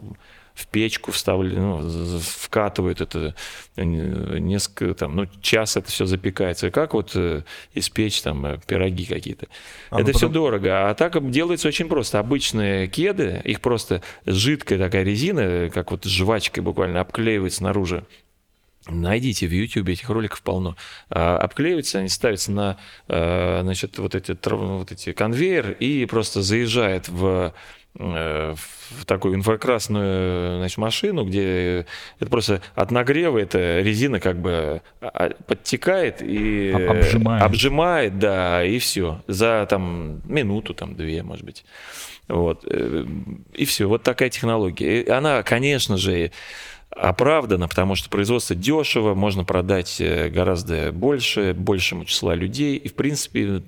в 0.53 0.67
печку 0.67 1.11
вставляют, 1.11 1.57
ну, 1.57 2.19
вкатывают 2.19 3.01
это 3.01 3.33
э, 3.75 3.83
несколько, 3.83 4.93
там, 4.93 5.15
ну, 5.15 5.25
час 5.41 5.77
это 5.77 5.89
все 5.89 6.05
запекается. 6.05 6.69
Как 6.69 6.93
вот 6.93 7.11
э, 7.15 7.43
испечь 7.73 8.21
там 8.21 8.45
э, 8.45 8.59
пироги 8.65 9.05
какие-то. 9.05 9.47
А, 9.89 10.01
это 10.01 10.11
ну, 10.11 10.17
все 10.17 10.29
дорого. 10.29 10.89
А 10.89 10.93
так 10.93 11.29
делается 11.31 11.67
очень 11.67 11.87
просто. 11.87 12.19
Обычные 12.19 12.87
кеды, 12.87 13.41
их 13.43 13.61
просто 13.61 14.01
жидкая 14.25 14.77
такая 14.77 15.03
резина, 15.03 15.69
как 15.73 15.91
вот 15.91 16.05
жвачкой 16.05 16.63
буквально 16.63 17.01
обклеивается 17.01 17.59
снаружи 17.59 18.05
Найдите 18.89 19.47
в 19.47 19.51
YouTube 19.51 19.87
этих 19.87 20.09
роликов 20.09 20.41
полно. 20.41 20.75
А, 21.09 21.37
обклеиваются, 21.37 21.99
они 21.99 22.09
ставятся 22.09 22.51
на 22.51 22.77
значит, 23.07 23.97
вот, 23.97 24.13
эти, 24.13 24.37
вот 24.49 24.91
эти 24.91 25.13
конвейер 25.13 25.71
и 25.71 26.05
просто 26.05 26.41
заезжает 26.41 27.07
в 27.07 27.53
в 27.95 29.05
такую 29.05 29.35
инфракрасную 29.35 30.57
значит, 30.57 30.77
машину, 30.79 31.25
где 31.25 31.85
это 32.19 32.29
просто 32.29 32.61
от 32.73 32.89
нагрева 32.89 33.37
эта 33.37 33.81
резина 33.81 34.19
как 34.19 34.41
бы 34.41 34.81
а, 34.99 35.07
а, 35.07 35.29
подтекает 35.45 36.21
и 36.21 36.71
обжимает, 36.71 37.43
обжимает 37.43 38.19
да, 38.19 38.65
и 38.65 38.79
все. 38.79 39.21
За 39.27 39.67
там 39.69 40.21
минуту, 40.25 40.73
там 40.73 40.95
две, 40.95 41.21
может 41.21 41.45
быть. 41.45 41.65
Вот. 42.27 42.65
Э, 42.65 43.05
и 43.53 43.65
все. 43.65 43.87
Вот 43.87 44.03
такая 44.03 44.29
технология. 44.29 45.01
И 45.01 45.09
она, 45.09 45.43
конечно 45.43 45.97
же, 45.97 46.31
оправдана, 46.89 47.67
потому 47.67 47.95
что 47.95 48.09
производство 48.09 48.55
дешево, 48.55 49.13
можно 49.13 49.43
продать 49.43 49.99
э, 49.99 50.29
гораздо 50.29 50.91
больше, 50.91 51.53
большему 51.53 52.05
числа 52.05 52.35
людей. 52.35 52.77
И, 52.77 52.87
в 52.87 52.93
принципе, 52.93 53.61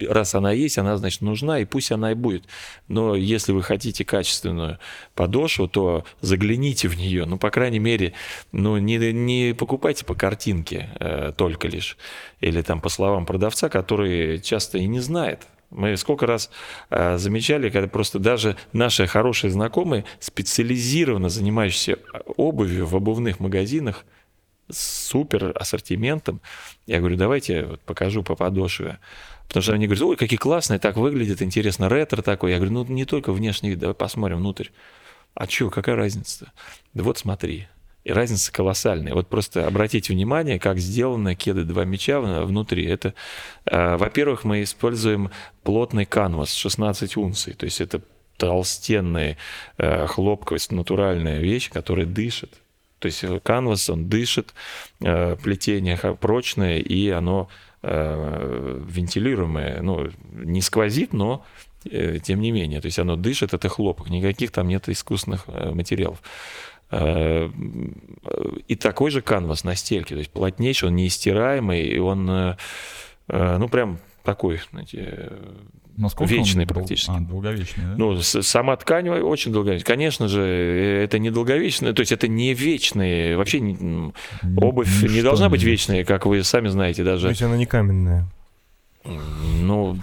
раз 0.00 0.34
она 0.34 0.52
есть, 0.52 0.78
она, 0.78 0.96
значит, 0.96 1.20
нужна, 1.20 1.60
и 1.60 1.64
пусть 1.64 1.92
она 1.92 2.12
и 2.12 2.14
будет. 2.14 2.44
Но 2.88 3.14
если 3.14 3.52
вы 3.52 3.62
хотите 3.62 4.04
качественную 4.04 4.78
подошву, 5.14 5.68
то 5.68 6.04
загляните 6.20 6.88
в 6.88 6.96
нее. 6.96 7.24
Ну, 7.26 7.38
по 7.38 7.50
крайней 7.50 7.78
мере, 7.78 8.12
ну, 8.52 8.76
не, 8.78 9.12
не 9.12 9.54
покупайте 9.54 10.04
по 10.04 10.14
картинке 10.14 10.90
э, 11.00 11.32
только 11.36 11.68
лишь. 11.68 11.96
Или 12.40 12.62
там 12.62 12.80
по 12.80 12.88
словам 12.88 13.26
продавца, 13.26 13.68
который 13.68 14.40
часто 14.40 14.78
и 14.78 14.86
не 14.86 15.00
знает. 15.00 15.46
Мы 15.70 15.96
сколько 15.96 16.26
раз 16.26 16.50
э, 16.90 17.18
замечали, 17.18 17.68
когда 17.68 17.88
просто 17.88 18.18
даже 18.18 18.56
наши 18.72 19.06
хорошие 19.06 19.50
знакомые, 19.50 20.04
специализированно 20.20 21.28
занимающиеся 21.28 21.98
обувью 22.36 22.86
в 22.86 22.94
обувных 22.94 23.40
магазинах, 23.40 24.04
с 24.70 25.08
супер 25.08 25.52
ассортиментом, 25.54 26.40
я 26.86 26.98
говорю, 26.98 27.16
давайте 27.16 27.64
вот 27.64 27.80
покажу 27.80 28.22
по 28.22 28.34
подошве. 28.34 28.98
Потому 29.48 29.62
что 29.62 29.72
они 29.74 29.86
говорят, 29.86 30.02
ой, 30.02 30.16
какие 30.16 30.38
классные, 30.38 30.78
так 30.78 30.96
выглядит, 30.96 31.42
интересно, 31.42 31.88
ретро 31.88 32.22
такой. 32.22 32.50
Я 32.52 32.56
говорю, 32.56 32.72
ну 32.72 32.84
не 32.86 33.04
только 33.04 33.32
внешний 33.32 33.70
вид, 33.70 33.78
давай 33.78 33.94
посмотрим 33.94 34.38
внутрь. 34.38 34.68
А 35.34 35.46
что, 35.48 35.70
какая 35.70 35.96
разница? 35.96 36.52
Да 36.92 37.02
вот 37.02 37.18
смотри. 37.18 37.68
И 38.04 38.12
разница 38.12 38.52
колоссальная. 38.52 39.14
Вот 39.14 39.28
просто 39.28 39.66
обратите 39.66 40.12
внимание, 40.12 40.58
как 40.58 40.78
сделаны 40.78 41.34
кеды 41.34 41.64
два 41.64 41.84
мяча 41.84 42.20
внутри. 42.20 42.84
Это, 42.84 43.14
э, 43.64 43.96
во-первых, 43.96 44.44
мы 44.44 44.62
используем 44.62 45.30
плотный 45.62 46.04
канвас 46.04 46.52
16 46.52 47.16
унций. 47.16 47.54
То 47.54 47.64
есть 47.64 47.80
это 47.80 48.02
толстенная 48.36 49.38
э, 49.78 50.06
хлопковость, 50.06 50.70
натуральная 50.70 51.40
вещь, 51.40 51.70
которая 51.70 52.04
дышит. 52.04 52.52
То 52.98 53.06
есть 53.06 53.24
канвас, 53.42 53.88
он 53.88 54.08
дышит, 54.08 54.54
э, 55.00 55.36
плетение 55.42 55.96
прочное, 55.96 56.78
и 56.78 57.08
оно 57.08 57.48
Э, 57.86 58.80
вентилируемое, 58.88 59.82
ну, 59.82 60.08
не 60.32 60.62
сквозит, 60.62 61.12
но 61.12 61.44
э, 61.84 62.18
тем 62.18 62.40
не 62.40 62.50
менее, 62.50 62.80
то 62.80 62.86
есть 62.86 62.98
оно 62.98 63.14
дышит, 63.16 63.52
это 63.52 63.68
хлопок, 63.68 64.08
никаких 64.08 64.52
там 64.52 64.68
нет 64.68 64.88
искусственных 64.88 65.44
э, 65.48 65.70
материалов. 65.70 66.22
И 66.90 68.76
такой 68.76 69.10
же 69.10 69.20
канвас 69.20 69.64
на 69.64 69.74
стельке, 69.74 70.14
то 70.14 70.18
есть 70.18 70.30
плотнейший, 70.30 70.88
он 70.88 70.96
неистираемый, 70.96 71.82
и 71.82 71.98
он, 71.98 72.24
ну, 73.26 73.68
прям 73.68 73.98
такой, 74.22 74.60
знаете, 74.70 75.32
Насколько 75.96 76.34
вечный 76.34 76.66
практически. 76.66 77.10
А, 77.10 77.20
долговечный, 77.20 77.84
да? 77.84 77.94
Ну, 77.96 78.20
сама 78.20 78.76
ткань 78.76 79.08
очень 79.08 79.52
долговечная. 79.52 79.86
Конечно 79.86 80.28
же, 80.28 80.42
это 80.42 81.18
не 81.18 81.30
долговечная, 81.30 81.92
то 81.92 82.00
есть 82.00 82.12
это 82.12 82.28
не 82.28 82.54
вечные, 82.54 83.36
вообще 83.36 83.60
не, 83.60 84.12
обувь 84.56 85.02
не, 85.02 85.16
не 85.16 85.22
должна 85.22 85.48
быть 85.48 85.62
вечная, 85.62 86.04
как 86.04 86.26
вы 86.26 86.42
сами 86.42 86.68
знаете 86.68 87.04
даже. 87.04 87.26
То 87.26 87.30
есть 87.30 87.42
она 87.42 87.56
не 87.56 87.66
каменная. 87.66 88.26
Ну, 89.04 89.98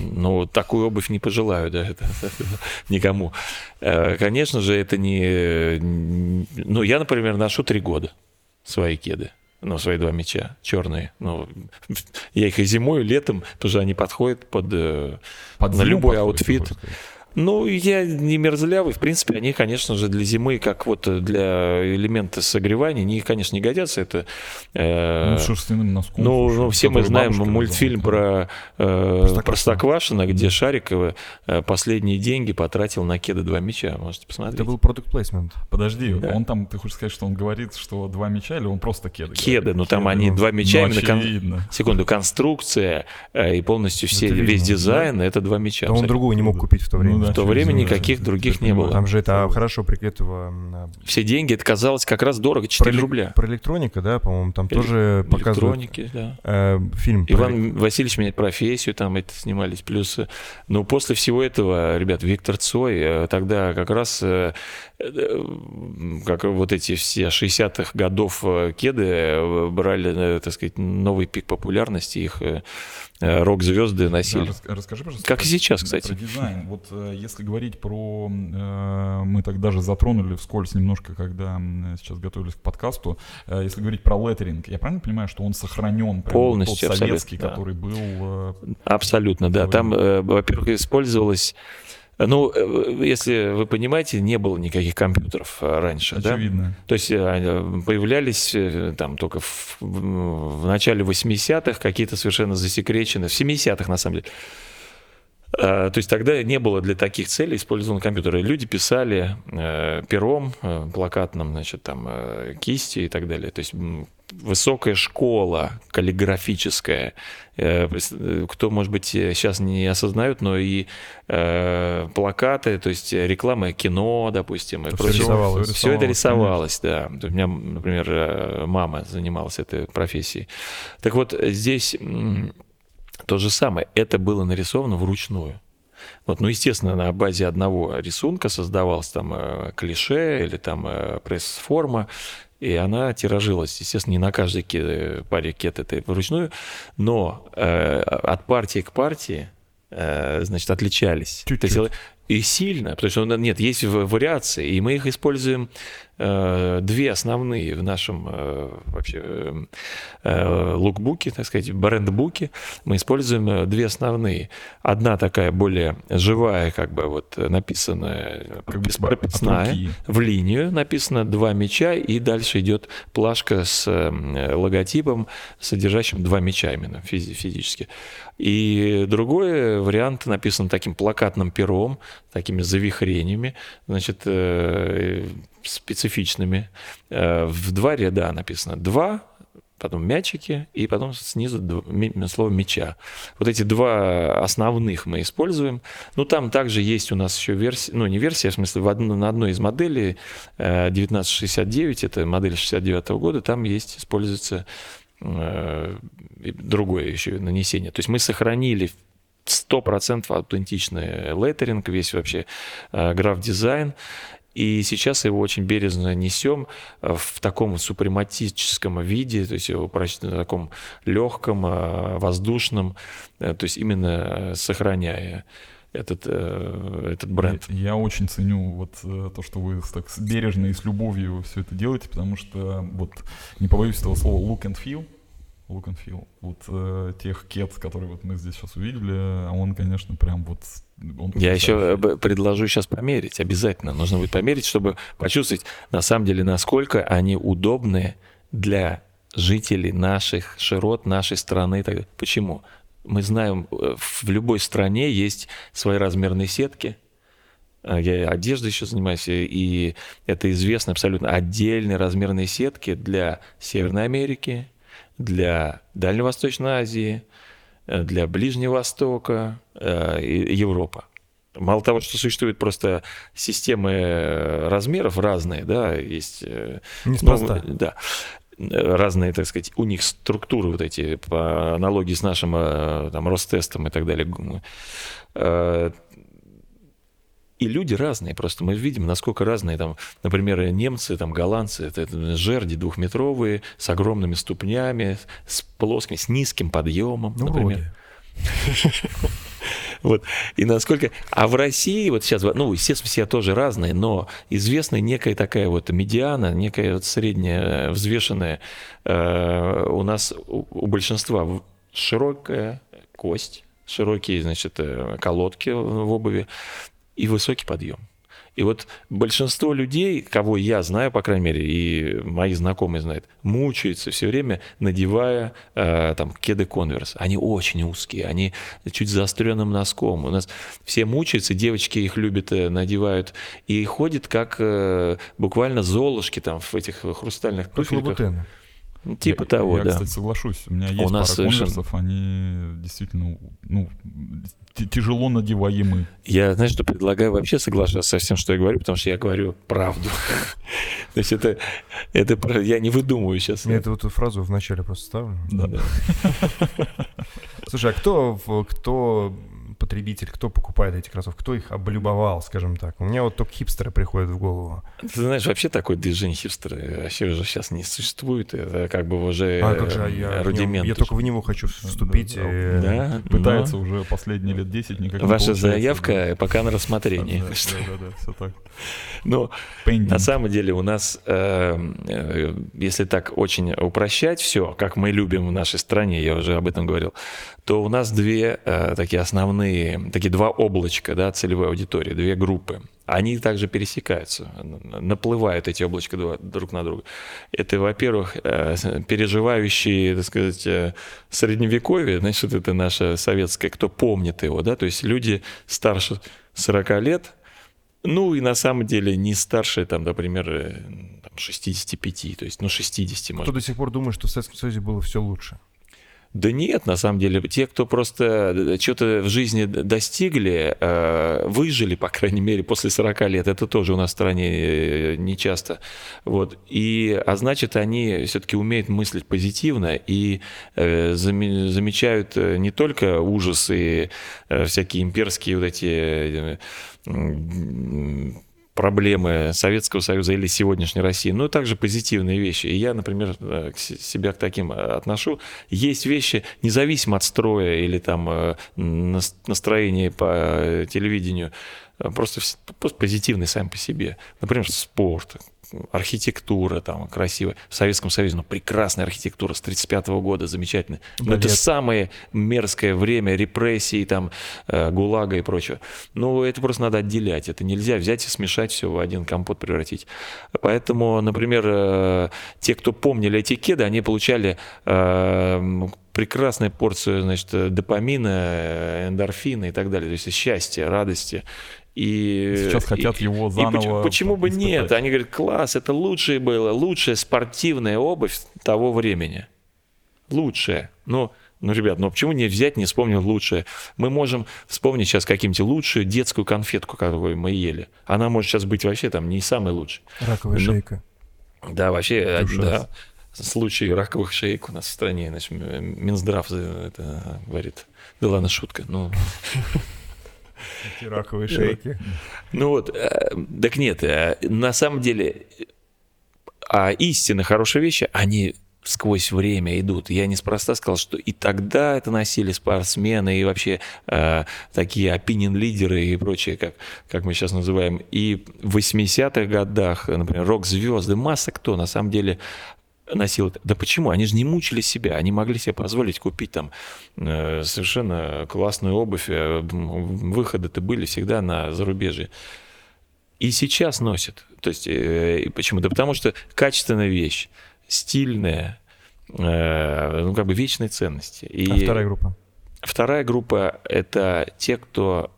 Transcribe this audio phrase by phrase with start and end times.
[0.00, 2.44] ну, такую обувь не пожелаю, да, это, это,
[2.88, 3.32] никому.
[3.80, 5.78] Э, конечно же, это не...
[6.56, 8.12] Ну, я, например, ношу три года
[8.64, 9.30] свои кеды
[9.62, 11.12] ну, свои два мяча черные.
[11.18, 11.48] Ну,
[12.34, 15.18] я их и зимой, и летом, тоже они подходят под, э,
[15.58, 16.72] под на любой outfit.
[17.34, 18.92] Ну, я не мерзлявый.
[18.92, 23.60] В принципе, они, конечно же, для зимы, как вот для элемента согревания, они, конечно, не
[23.60, 24.00] годятся.
[24.00, 24.26] Это,
[24.74, 26.24] э, ну, шерстяным носком.
[26.24, 31.14] Ну, ну все мы знаем мультфильм про э, Простоквашино, где Шарикова
[31.46, 33.96] э, последние деньги потратил на кеды два мяча.
[33.98, 34.54] Можете посмотреть.
[34.54, 35.52] Это был продукт плейсмент.
[35.70, 36.32] Подожди, да.
[36.34, 39.34] он там, ты хочешь сказать, что он говорит, что два мяча, или он просто кеды?
[39.34, 39.76] Кеды, говорит?
[39.76, 41.62] ну там кеды, они ну, два мяча, ну, именно кон...
[41.70, 45.24] секунду, конструкция э, и полностью все, весь дизайн, да?
[45.24, 45.86] это два мяча.
[45.86, 47.16] Да он другого не мог купить в то время.
[47.16, 48.90] Ну, в то время никаких других не было.
[48.90, 50.90] Там же это хорошо этого...
[51.04, 53.32] Все деньги, это казалось как раз дорого, 4 про, рубля.
[53.34, 55.78] Про электроника, да, по-моему, там тоже показывают...
[55.78, 56.38] Электроники, да.
[56.44, 57.26] Э, фильм.
[57.28, 57.80] Иван про...
[57.80, 59.82] Васильевич меняет профессию, там это снимались.
[59.82, 60.18] Плюс,
[60.68, 64.52] ну, после всего этого, ребят, Виктор Цой, э, тогда как раз э,
[66.24, 68.44] как вот эти все 60-х годов
[68.76, 72.40] кеды брали, так сказать, новый пик популярности, их
[73.22, 74.52] рок-звезды носили.
[74.66, 75.26] Да, расскажи, пожалуйста.
[75.26, 76.08] Как и сейчас, кстати.
[76.08, 76.66] Про дизайн.
[76.66, 78.30] Вот э, если говорить про...
[78.30, 81.60] Э, мы так даже затронули вскользь немножко, когда
[81.98, 83.18] сейчас готовились к подкасту.
[83.48, 86.22] Если говорить про леттеринг, я правильно понимаю, что он сохранен?
[86.22, 88.56] Полностью, тот советский, который был...
[88.84, 89.66] Абсолютно, да.
[89.66, 91.54] Там, во-первых, использовалось
[92.26, 96.16] ну, э, если вы понимаете, не было никаких компьютеров э, раньше.
[96.16, 96.62] Очевидно.
[96.62, 96.74] Да?
[96.86, 98.56] То есть э, появлялись
[98.96, 104.26] там только в, в начале 80-х какие-то совершенно засекреченные, в 70-х на самом деле.
[105.54, 108.40] То есть тогда не было для таких целей использованы компьютеры.
[108.40, 109.36] Люди писали
[110.08, 110.54] пером,
[110.94, 112.08] плакатным, значит, там,
[112.58, 113.50] кисти и так далее.
[113.50, 113.74] То есть
[114.40, 117.14] высокая школа каллиграфическая.
[117.56, 117.88] Э,
[118.48, 120.86] кто, может быть, сейчас не осознают, но и
[121.28, 125.68] э, плакаты, то есть реклама кино, допустим, и все, рисовалось.
[125.70, 127.10] все это рисовалось, да.
[127.10, 130.48] У меня, например, э, мама занималась этой профессией.
[131.00, 131.96] Так вот, здесь
[133.26, 133.88] то же самое.
[133.94, 135.60] Это было нарисовано вручную.
[136.26, 142.08] Вот, ну, естественно, на базе одного рисунка создавалась там э, клише или там э, пресс-форма,
[142.62, 144.62] и она тиражилась, естественно, не на каждой
[145.28, 146.52] паре кет это вручную,
[146.96, 149.48] но э, от партии к партии
[149.90, 151.42] э, значит, отличались.
[151.44, 151.74] Чуть-чуть.
[151.74, 151.92] То есть,
[152.28, 155.68] и сильно, потому что нет, есть вариации, и мы их используем
[156.24, 159.66] Э, две основные в нашем э, вообще
[160.22, 162.52] э, лукбуке, так сказать, брендбуке.
[162.84, 164.48] Мы используем две основные.
[164.82, 169.74] Одна такая более живая, как бы вот написанная, Как бы прописная,
[170.06, 175.26] в линию написано два мяча, и дальше идет плашка с логотипом,
[175.58, 177.88] содержащим два мяча именно физи- физически.
[178.42, 182.00] И другой вариант написан таким плакатным пером,
[182.32, 183.54] такими завихрениями,
[183.86, 184.26] значит,
[185.62, 186.68] специфичными.
[187.08, 189.22] Э, в два ряда написано «два»,
[189.78, 191.84] потом мячики, и потом снизу
[192.28, 192.96] слово мяча.
[193.38, 195.80] Вот эти два основных мы используем.
[196.14, 199.16] Ну, там также есть у нас еще версия, ну, не версия, в смысле, в одно,
[199.16, 200.16] на одной из моделей
[200.56, 204.64] 1969, э, это модель 69 -го года, там есть, используется э,
[205.22, 207.90] другое еще нанесение.
[207.90, 208.90] То есть мы сохранили
[209.44, 212.46] 100% аутентичный леттеринг, весь вообще
[212.92, 213.94] э, граф-дизайн,
[214.54, 216.66] и сейчас его очень бережно несем
[217.00, 220.70] э, в таком супрематическом виде, то есть его в таком
[221.04, 222.96] легком, э, воздушном,
[223.38, 225.44] э, то есть именно сохраняя
[225.92, 227.64] этот, этот бренд.
[227.68, 231.74] Я, я очень ценю вот то, что вы так бережно и с любовью все это
[231.74, 233.10] делаете, потому что вот
[233.60, 235.06] не побоюсь этого слова look and feel,
[235.68, 236.26] look and feel.
[236.40, 240.60] Вот э, тех кет, которые вот мы здесь сейчас увидели, а он, конечно, прям вот...
[241.18, 243.92] Он Я еще предложу сейчас померить, обязательно.
[243.92, 248.14] Нужно будет померить, чтобы почувствовать, на самом деле, насколько они удобны
[248.52, 249.02] для
[249.34, 251.82] жителей наших широт, нашей страны.
[252.16, 252.62] Почему?
[253.04, 256.96] Мы знаем, э, в любой стране есть свои размерные сетки,
[257.82, 259.96] э, я одеждой еще занимаюсь, и
[260.26, 264.68] это известно абсолютно отдельные размерные сетки для Северной Америки,
[265.18, 267.22] для Дальневосточной Азии,
[267.86, 271.02] э, для Ближнего Востока и Европы.
[271.56, 273.02] Мало того, что существуют просто
[273.34, 276.44] системы размеров разные, да, есть...
[277.04, 277.62] Неспроста.
[277.64, 277.94] Ну, да,
[278.70, 282.52] разные, так сказать, у них структуры вот эти по аналогии с нашим
[283.10, 284.26] там Ростестом и так далее.
[287.62, 288.64] И люди разные, просто.
[288.64, 294.34] Мы видим, насколько разные там, например, немцы, там голландцы, это, это жерди двухметровые, с огромными
[294.34, 297.94] ступнями, с плоскими, с низким подъемом, ну, например.
[300.02, 300.22] Вот.
[300.56, 301.10] И насколько...
[301.30, 305.90] А в России вот сейчас, ну, естественно, все тоже разные, но известна некая такая вот
[305.90, 308.60] медиана, некая вот средняя взвешенная
[309.04, 312.80] э, у нас у, у большинства широкая
[313.16, 316.46] кость, широкие, значит, э, колодки в обуви,
[317.16, 317.98] и высокий подъем.
[318.54, 324.10] И вот большинство людей, кого я знаю, по крайней мере, и мои знакомые знают, мучаются
[324.10, 327.14] все время, надевая э, там кеды конверс.
[327.16, 328.52] Они очень узкие, они
[328.90, 330.26] чуть заостренным носком.
[330.26, 330.48] У нас
[330.84, 333.32] все мучаются, девочки их любят, э, надевают
[333.66, 338.18] и ходят как э, буквально золушки там в этих хрустальных туфельках.
[339.18, 339.90] Типа я, того, я, да.
[339.90, 340.64] Я, кстати, соглашусь.
[340.68, 341.66] У меня есть у нас пара совершенно...
[341.66, 343.90] конверсов, они действительно, ну,
[344.74, 346.06] тяжело надеваемы.
[346.24, 349.56] Я, знаешь, что предлагаю вообще соглашаться со всем, что я говорю, потому что я говорю
[349.66, 350.08] правду.
[351.14, 351.58] То есть это,
[352.12, 353.66] это я не выдумываю сейчас.
[353.66, 355.38] Я эту, фразу вначале просто ставлю.
[355.50, 355.66] Да.
[355.66, 355.80] да.
[357.68, 359.36] Слушай, а кто, кто
[359.92, 362.98] потребитель, кто покупает эти кроссовки, кто их облюбовал, скажем так.
[362.98, 364.82] У меня вот только хипстеры приходят в голову.
[365.02, 368.54] Ты знаешь, вообще такое движение хипстеры вообще уже сейчас не существует.
[368.54, 370.86] Это как бы уже а, как же, я, рудимент.
[370.86, 372.36] Я только в него хочу вступить.
[372.36, 372.80] Да, и...
[372.80, 373.82] да пытается но...
[373.82, 376.36] уже последние лет 10 никак Ваша заявка да.
[376.36, 377.40] пока на рассмотрении.
[377.40, 378.52] Да, да, да, все так.
[379.24, 379.50] Но
[379.86, 381.78] на самом деле у нас, э,
[382.08, 386.66] э, если так очень упрощать все, как мы любим в нашей стране, я уже об
[386.66, 387.12] этом говорил,
[387.64, 389.81] то у нас две э, такие основные,
[390.12, 392.82] такие два облачка, да, целевой аудитории, две группы.
[393.06, 394.50] Они также пересекаются,
[395.00, 397.02] наплывают эти облачка друг на друга.
[397.50, 398.76] Это, во-первых, э,
[399.08, 400.94] переживающие, так сказать, э,
[401.30, 406.20] средневековье, значит, это наше советское, кто помнит его, да, то есть люди старше
[406.54, 407.34] 40 лет,
[408.04, 410.82] ну и на самом деле не старше, там, например,
[411.36, 414.80] 65, то есть, ну, 60, может Кто до сих пор думает, что в Советском Союзе
[414.80, 415.58] было все лучше?
[416.34, 421.94] Да нет, на самом деле, те, кто просто э, что-то в жизни достигли, э, выжили,
[421.94, 425.80] по крайней мере, после 40 лет, это тоже у нас в стране э, не часто.
[426.24, 426.58] Вот.
[426.70, 430.40] И, а значит, они все-таки умеют мыслить позитивно и
[430.74, 434.10] замечают не только ужасы,
[434.48, 436.58] всякие имперские вот эти
[438.74, 442.66] проблемы Советского Союза или сегодняшней России, но также позитивные вещи.
[442.66, 445.40] И я, например, э, себя к таким э, отношу.
[445.68, 451.52] Есть вещи, независимо от строя или там э, настроения по телевидению,
[451.98, 452.40] просто,
[452.78, 454.16] просто позитивные сами по себе.
[454.40, 455.36] Например, спорт,
[455.90, 457.56] архитектура там красивая.
[457.68, 461.00] В Советском Союзе, ну, прекрасная архитектура с 35 года, замечательная.
[461.20, 464.30] Но это самое мерзкое время репрессий, там,
[464.68, 465.80] э, ГУЛАГа и прочего.
[466.14, 467.48] Ну, это просто надо отделять.
[467.48, 470.06] Это нельзя взять и смешать все в один компот превратить.
[470.60, 472.28] Поэтому, например, э,
[472.60, 479.90] те, кто помнили эти кеды, они получали э, прекрасную порцию, значит, допамина, эндорфина и так
[479.90, 481.44] далее, то есть счастья, радости.
[481.94, 483.70] И сейчас хотят и, его заново.
[483.70, 484.66] И почему, почему бы испытать?
[484.66, 484.92] нет?
[484.92, 489.46] Они говорят, класс, это лучшее было, лучшая спортивная обувь того времени.
[490.30, 490.90] Лучшая.
[491.04, 493.66] Ну, ну, ребят, ну почему не взять, не вспомнить лучшее?
[493.96, 497.88] Мы можем вспомнить сейчас каким-нибудь лучшую детскую конфетку, которую мы ели.
[498.06, 500.02] Она может сейчас быть вообще там не самой лучшей.
[500.20, 501.02] Раковая ну, шейка.
[501.70, 502.58] Да, вообще, Ужас.
[502.58, 502.88] да.
[503.32, 505.28] Случаи раковых шеек у нас в стране.
[505.30, 507.86] Значит, Минздрав это говорит.
[508.20, 508.84] Да ладно, шутка.
[508.88, 509.10] Ну...
[510.96, 511.98] Эти раковые шейки.
[512.52, 515.46] Ну вот, э, так нет, э, на самом деле,
[516.68, 518.54] а истинно хорошие вещи, они
[518.84, 520.10] сквозь время идут.
[520.10, 526.16] Я неспроста сказал, что и тогда это носили спортсмены, и вообще э, такие опинион-лидеры и
[526.16, 526.74] прочее, как,
[527.08, 528.02] как мы сейчас называем.
[528.10, 532.38] И в 80-х годах, например, рок-звезды, масса кто на самом деле
[533.12, 533.60] носил это.
[533.64, 534.10] Да почему?
[534.10, 536.70] Они же не мучили себя, они могли себе позволить купить там
[537.16, 539.28] э, совершенно классную обувь.
[539.28, 542.30] Э, выходы-то были всегда на зарубежье.
[543.38, 544.44] И сейчас носят.
[544.60, 545.80] То есть, э, почему?
[545.80, 547.48] Да потому что качественная вещь,
[547.88, 548.78] стильная,
[549.28, 551.46] ну, как бы вечной ценности.
[551.46, 552.36] И а вторая группа?
[552.82, 555.30] Вторая группа– это те, кто,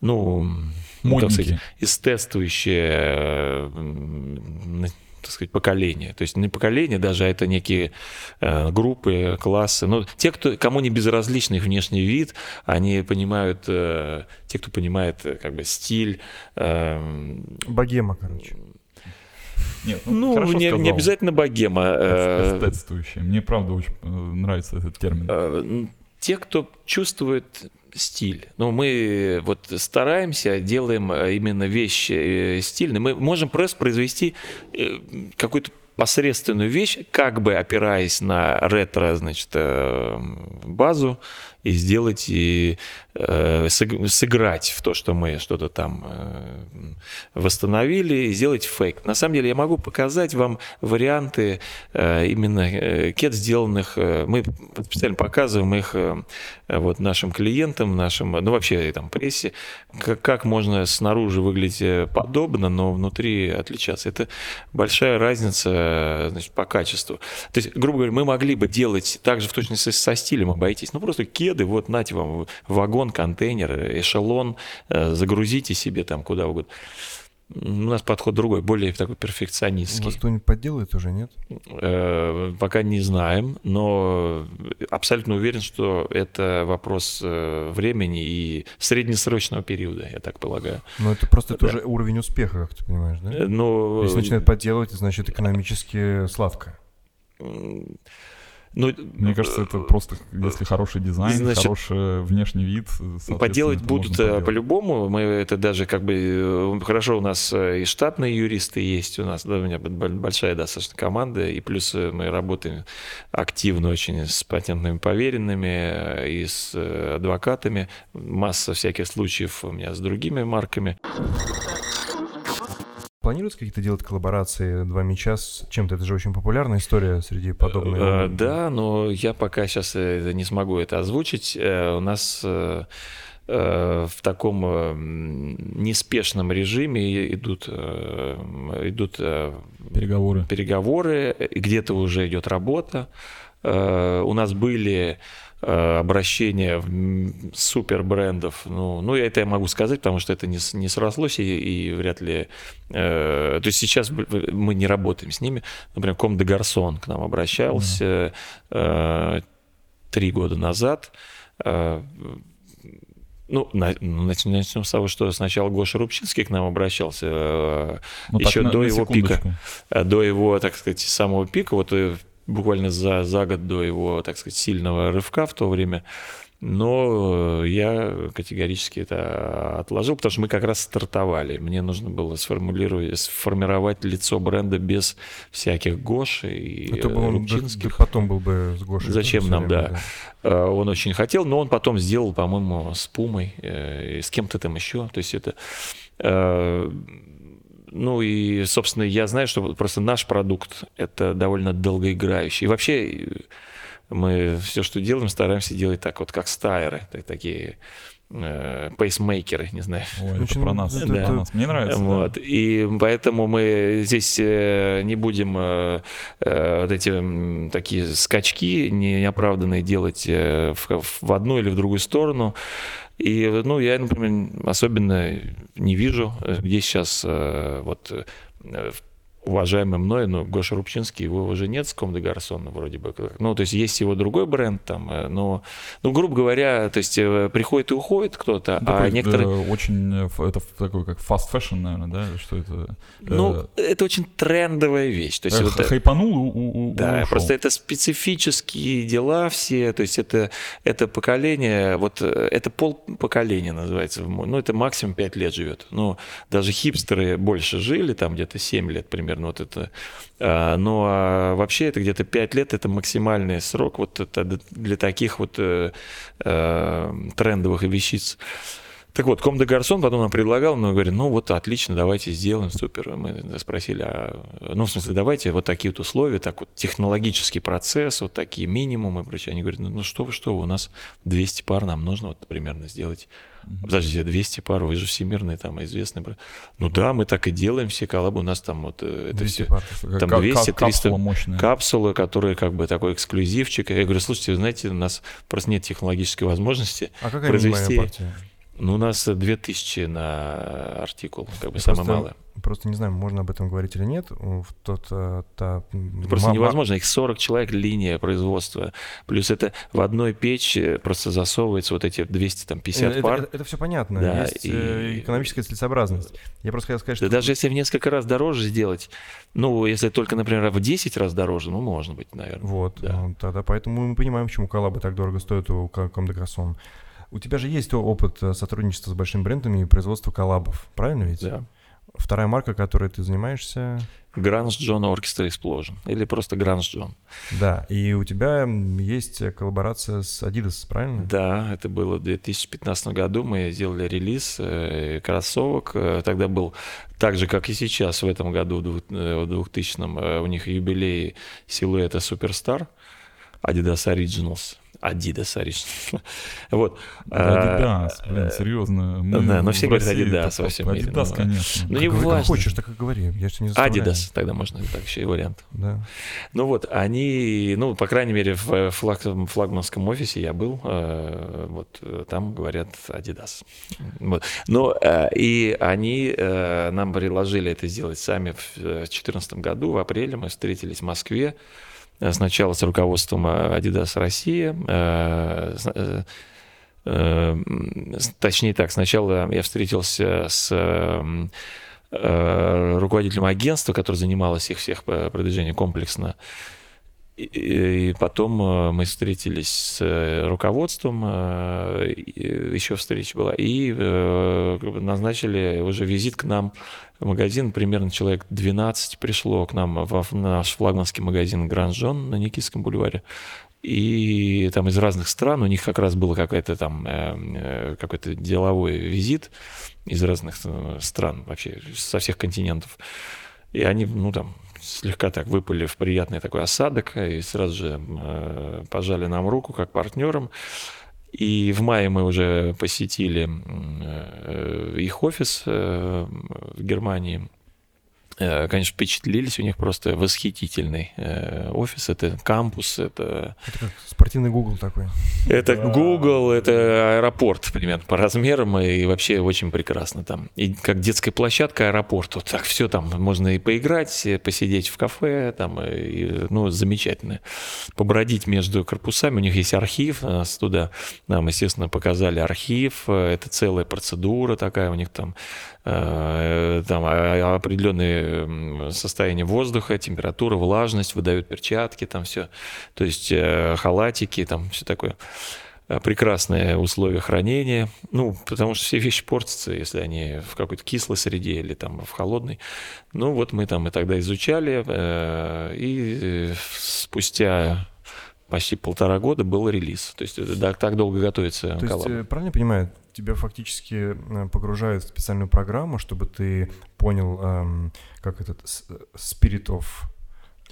[0.00, 0.46] ну,
[1.02, 1.20] Модники.
[1.20, 3.70] так сказать, эстетствующие,
[5.20, 6.14] так сказать, поколения.
[6.14, 7.92] То есть не поколения даже, а это некие
[8.40, 9.86] э, группы, классы.
[9.86, 15.24] Но те, кто, кому не безразличный их внешний вид, они понимают, э, те, кто понимает
[15.24, 16.20] э, как бы стиль.
[16.56, 17.00] Э,
[17.66, 18.56] Богема, короче.
[19.84, 21.96] Нет, ну, ну не, не обязательно богема.
[21.98, 23.22] Эстетствующая.
[23.22, 25.90] Мне правда очень нравится этот термин.
[26.18, 28.48] Те, кто чувствует стиль.
[28.56, 32.12] Но мы вот стараемся, делаем э, именно вещи
[32.58, 33.00] э, стильные.
[33.00, 34.34] Мы можем просто произвести
[34.72, 34.98] э,
[35.36, 39.50] какую-то посредственную вещь, как бы опираясь на ретро, значит,
[40.64, 41.20] базу,
[41.62, 42.78] и сделать и
[43.14, 46.60] э, сыграть в то, что мы что-то там э,
[47.34, 49.04] восстановили, и сделать фейк.
[49.04, 51.60] На самом деле я могу показать вам варианты
[51.92, 53.94] э, именно э, кет сделанных.
[53.96, 54.42] Э, мы
[54.82, 56.22] специально показываем их э,
[56.68, 59.52] вот нашим клиентам, нашим, ну вообще там прессе,
[59.98, 64.08] как, как можно снаружи выглядеть э, подобно, но внутри отличаться.
[64.08, 64.28] Это
[64.72, 67.16] большая разница значит, по качеству.
[67.52, 71.00] То есть, грубо говоря, мы могли бы делать также в точности со стилем обойтись, ну
[71.00, 74.56] просто кет кеды, вот нате вам вагон, контейнер, эшелон,
[74.88, 76.72] э, загрузите себе там куда угодно.
[77.52, 80.04] У нас подход другой, более такой перфекционистский.
[80.04, 81.32] Вас кто-нибудь подделает уже, нет?
[81.82, 84.46] Э, пока не знаем, но
[84.88, 90.80] абсолютно уверен, что это вопрос э, времени и среднесрочного периода, я так полагаю.
[91.00, 91.58] Но это просто да.
[91.58, 93.48] тоже уровень успеха, как ты понимаешь, да?
[93.48, 94.02] Но...
[94.04, 96.78] Если начинают подделывать, значит экономически сладко.
[98.72, 102.86] Ну, Мне кажется, это просто, если хороший дизайн, значит, хороший внешний вид.
[103.40, 105.08] Поделать будут э, по-любому.
[105.08, 109.24] Мы это даже как бы э, хорошо у нас э, и штатные юристы есть у
[109.24, 112.84] нас, да, у меня большая достаточно команда, и плюс мы работаем
[113.32, 116.72] активно очень с патентными поверенными и с
[117.16, 117.88] адвокатами.
[118.12, 120.96] Масса всяких случаев у меня с другими марками.
[123.20, 125.96] Планируется какие-то делать коллаборации «Два мяча» с чем-то?
[125.96, 128.00] Это же очень популярная история среди подобных.
[128.00, 131.54] Э, да, но я пока сейчас не смогу это озвучить.
[131.54, 132.84] Э, у нас э,
[133.46, 140.46] в таком неспешном режиме идут, идут переговоры.
[140.48, 143.10] переговоры, где-то уже идет работа.
[143.62, 145.18] У нас были э,
[145.62, 150.58] обращение в м, супер брендов, ну, ну, это я могу сказать, потому что это не,
[150.72, 152.48] не срослось и, и вряд ли...
[152.88, 155.62] э, то есть сейчас мы не работаем с ними.
[155.94, 158.32] Например, Ком де Гарсон к нам обращался
[158.70, 159.40] э,
[160.10, 161.12] три года назад.
[161.64, 162.02] Э,
[163.48, 167.98] ну, ну, начнем с того, что сначала Гоша Рубчинский к нам обращался, э,
[168.30, 169.52] Ну, так, еще на- до на его пика, секундочку.
[169.90, 172.16] э, до его, так сказать, самого пика, вот э,
[172.50, 176.04] буквально за, за год до его, так сказать, сильного рывка в то время.
[176.62, 181.56] Но э, я категорически это отложил, потому что мы как раз стартовали.
[181.56, 185.16] Мне нужно было сформулировать, сформировать лицо бренда без
[185.50, 187.88] всяких Гош и Это э, бы он да- Рубчинских.
[187.88, 189.10] да потом был бы с Гошей.
[189.10, 190.00] Зачем нам, время,
[190.42, 190.50] да.
[190.50, 195.08] Э, Он очень хотел, но он потом сделал, по-моему, с Пумой, с кем-то там еще.
[195.08, 195.54] То есть это...
[197.92, 202.66] Ну и, собственно, я знаю, что просто наш продукт— это довольно долгоиграющий.
[202.66, 203.26] И вообще э,
[204.08, 207.78] мы все, что делаем, стараемся делать так вот, как стайеры, так- такие
[208.32, 210.04] э, пейсмейкеры, не знаю.
[210.22, 211.24] Ой, это Очень- про нас, это да.
[211.26, 211.52] про нас.
[211.54, 211.98] Мне нравится.
[211.98, 212.04] да.
[212.04, 212.36] Вот.
[212.36, 216.00] И поэтому мы здесь э, не будем э,
[216.40, 220.76] э, вот эти такие скачки не- неоправданные делать в,
[221.22, 222.54] в одну или в другую сторону.
[223.20, 225.38] И, ну, я, например, особенно
[225.76, 228.10] не вижу, э, где сейчас э, вот
[228.64, 228.90] э,
[229.44, 233.14] уважаемый мной, но Гоша Рубчинский, его уже нет с Ком де Гарсона вроде бы.
[233.38, 235.62] Ну, то есть есть его другой бренд там, э, но,
[236.02, 239.48] ну, грубо говоря, то есть э, приходит и уходит кто-то, Такой, а некоторые...
[239.48, 242.26] э, очень, э, это такой, как fast fashion, наверное, да?
[242.38, 242.96] Что это?
[243.20, 245.38] Ну, это очень трендовая вещь.
[245.40, 247.28] То есть, Э, вот, э, хайпанул у- у- да, ушел.
[247.30, 247.70] просто это
[248.20, 250.50] специфические дела все, то есть это,
[250.84, 256.18] это поколение, вот э, это пол поколения называется, ну это максимум 5 лет живет, ну
[256.50, 259.90] даже хипстеры больше жили, там где-то 7 лет примерно, вот это,
[260.38, 265.38] А, ну а вообще это где-то 5 лет, это максимальный срок вот это для таких
[265.38, 265.92] вот э,
[266.44, 268.38] э, трендовых вещиц.
[269.12, 272.70] Так вот, Ком де Гарсон потом нам предлагал, но говорит, ну вот отлично, давайте сделаем,
[272.70, 273.16] супер.
[273.16, 278.20] Мы спросили, а, ну в смысле, давайте вот такие вот условия, так вот технологический процесс,
[278.20, 279.52] вот такие минимумы и прочее.
[279.52, 280.90] Они говорят, ну, ну что вы, что вы, у нас
[281.24, 283.28] 200 пар, нам нужно вот примерно сделать.
[283.82, 286.22] Подождите, 200 пар, вы же всемирный там известный.
[286.22, 286.38] бренд».
[286.78, 289.54] Ну да, мы так и делаем все коллабы, у нас там вот э, это 200
[289.54, 289.82] все пар.
[290.18, 291.58] Там как- 200, как капсула 300 мощная.
[291.58, 293.90] капсулы, которые как бы такой эксклюзивчик.
[293.90, 297.96] Я говорю, слушайте, вы знаете, у нас просто нет технологической возможности А какая произвести-
[298.78, 302.34] ну, у нас 2000 на артикул, как бы самое малое.
[302.62, 304.26] Просто не знаю, можно об этом говорить или нет.
[304.30, 308.92] В тот, э, та, м, Просто ма- ма- невозможно, их 40 человек линия производства.
[309.26, 313.48] Плюс это в одной печи просто засовывается вот эти 250 это, пар.
[313.52, 314.20] это, все понятно.
[314.20, 316.34] Да, Есть и- э, экономическая целесообразность.
[316.62, 317.36] Я просто хотел сказать, Да что...
[317.36, 319.10] даже если в несколько раз дороже сделать,
[319.54, 322.66] ну, если только, например, в 10 раз дороже, ну, может быть, наверное.
[322.66, 323.12] Вот, Да.
[323.28, 326.34] ну, тогда поэтому мы понимаем, почему коллабы так дорого стоят у Comme des.
[327.32, 331.40] У тебя же есть опыт э, сотрудничества с большими брендами и производства коллабов, правильно ведь?
[331.42, 331.62] Да.
[332.20, 333.98] Вторая марка, которой ты занимаешься,
[334.36, 335.94] Grunge John Orchestra Explosion.
[336.06, 337.16] Или просто Grunge John.
[337.58, 338.64] да, и у тебя
[339.02, 341.24] есть коллаборация с Adidas, правильно?
[341.24, 343.42] Да, это было в 2015 году.
[343.42, 345.92] Мы сделали релиз э, кроссовок.
[345.94, 346.74] Э, Тогда был
[347.18, 350.46] так же, как и сейчас, в этом году, в двух- э, в 2000-м, э, у
[350.46, 351.34] них юбилей
[351.66, 352.86] силуэта Суперстар.
[353.62, 354.76] Adidas Originals.
[355.00, 355.56] Adidas
[356.70, 356.98] вот.
[357.26, 359.22] Да, А, Adidas, блин, серьезно.
[359.22, 361.86] мы да, но все говорят Adidas во всем мире, Adidas, ну, конечно.
[361.88, 363.32] ну, не как хочешь, так и говори.
[363.36, 363.70] Я же не.
[363.70, 365.64] Adidas, тогда можно так еще и вариант.
[365.72, 366.04] Да.
[366.52, 371.98] Ну вот, они, ну, по крайней мере, в флаг- флагманском офисе я был, э, вот
[372.02, 373.62] э, там говорят Adidas.
[374.18, 374.42] Вот.
[374.68, 380.36] Но э, и они э, нам предложили это сделать сами в 2014 году, в апреле
[380.36, 381.89] мы встретились в Москве, э,
[382.32, 385.76] сначала с руководством э, Adidas Россия, э,
[387.04, 387.56] э,
[388.38, 390.70] точнее так, сначала я встретился с
[392.12, 396.34] руководителем агентства, который занималось их всех продвижением комплексно.
[397.40, 406.04] И, потом э, мы встретились с э, руководством, э, еще встреча была, и назначили уже
[406.04, 406.72] визит к нам
[407.18, 407.72] в магазин.
[407.72, 413.22] Примерно человек 12 пришло к нам в наш флагманский магазин Гранжон на Никитском бульваре.
[413.82, 417.06] И там из разных стран, у них как раз был какой-то там
[417.98, 419.50] какой-то деловой визит
[420.04, 420.56] из разных
[421.00, 422.98] стран, вообще со всех континентов.
[423.72, 424.54] И они, ну там,
[424.90, 429.90] слегка так выпали в приятный такой осадок и сразу же э, пожали нам руку как
[429.90, 430.50] партнерам.
[431.32, 437.48] И в мае мы уже посетили э, их офис э, в Германии.
[438.40, 443.54] Э, конечно, впечатлились, у них просто восхитительный э, офис, это кампус, это...
[443.66, 445.08] Это как спортивный Google такой.
[445.46, 450.48] Это Google, это аэропорт, примерно, по размерам, и вообще очень прекрасно там.
[450.56, 455.52] И как детская площадка аэропорт, вот так все там, можно и поиграть, посидеть в кафе,
[455.56, 457.40] там, и, ну, замечательно.
[457.94, 460.90] Побродить между корпусами, у них есть архив, нас туда,
[461.28, 465.34] нам, естественно, показали архив, это целая процедура такая, у них там.
[465.79, 465.79] Э,
[466.86, 472.48] там определенные состояния воздуха, температура, влажность, выдают перчатки, там все,
[472.94, 475.16] то есть э, халатики, там все такое
[475.88, 477.88] э, прекрасные условия хранения.
[478.12, 482.10] Ну, потому что все вещи портятся, если они в какой-то кислой среде или там в
[482.10, 482.58] холодной.
[483.12, 484.84] Ну, вот мы там и тогда изучали,
[485.76, 487.86] и спустя
[488.48, 490.12] почти полтора года был релиз.
[490.16, 492.10] То есть да, так долго готовится То коллаба.
[492.10, 498.40] есть, правильно понимаю, тебя фактически э, погружают в специальную программу, чтобы ты понял, эм, как
[498.40, 498.62] этот
[499.14, 499.84] spirit of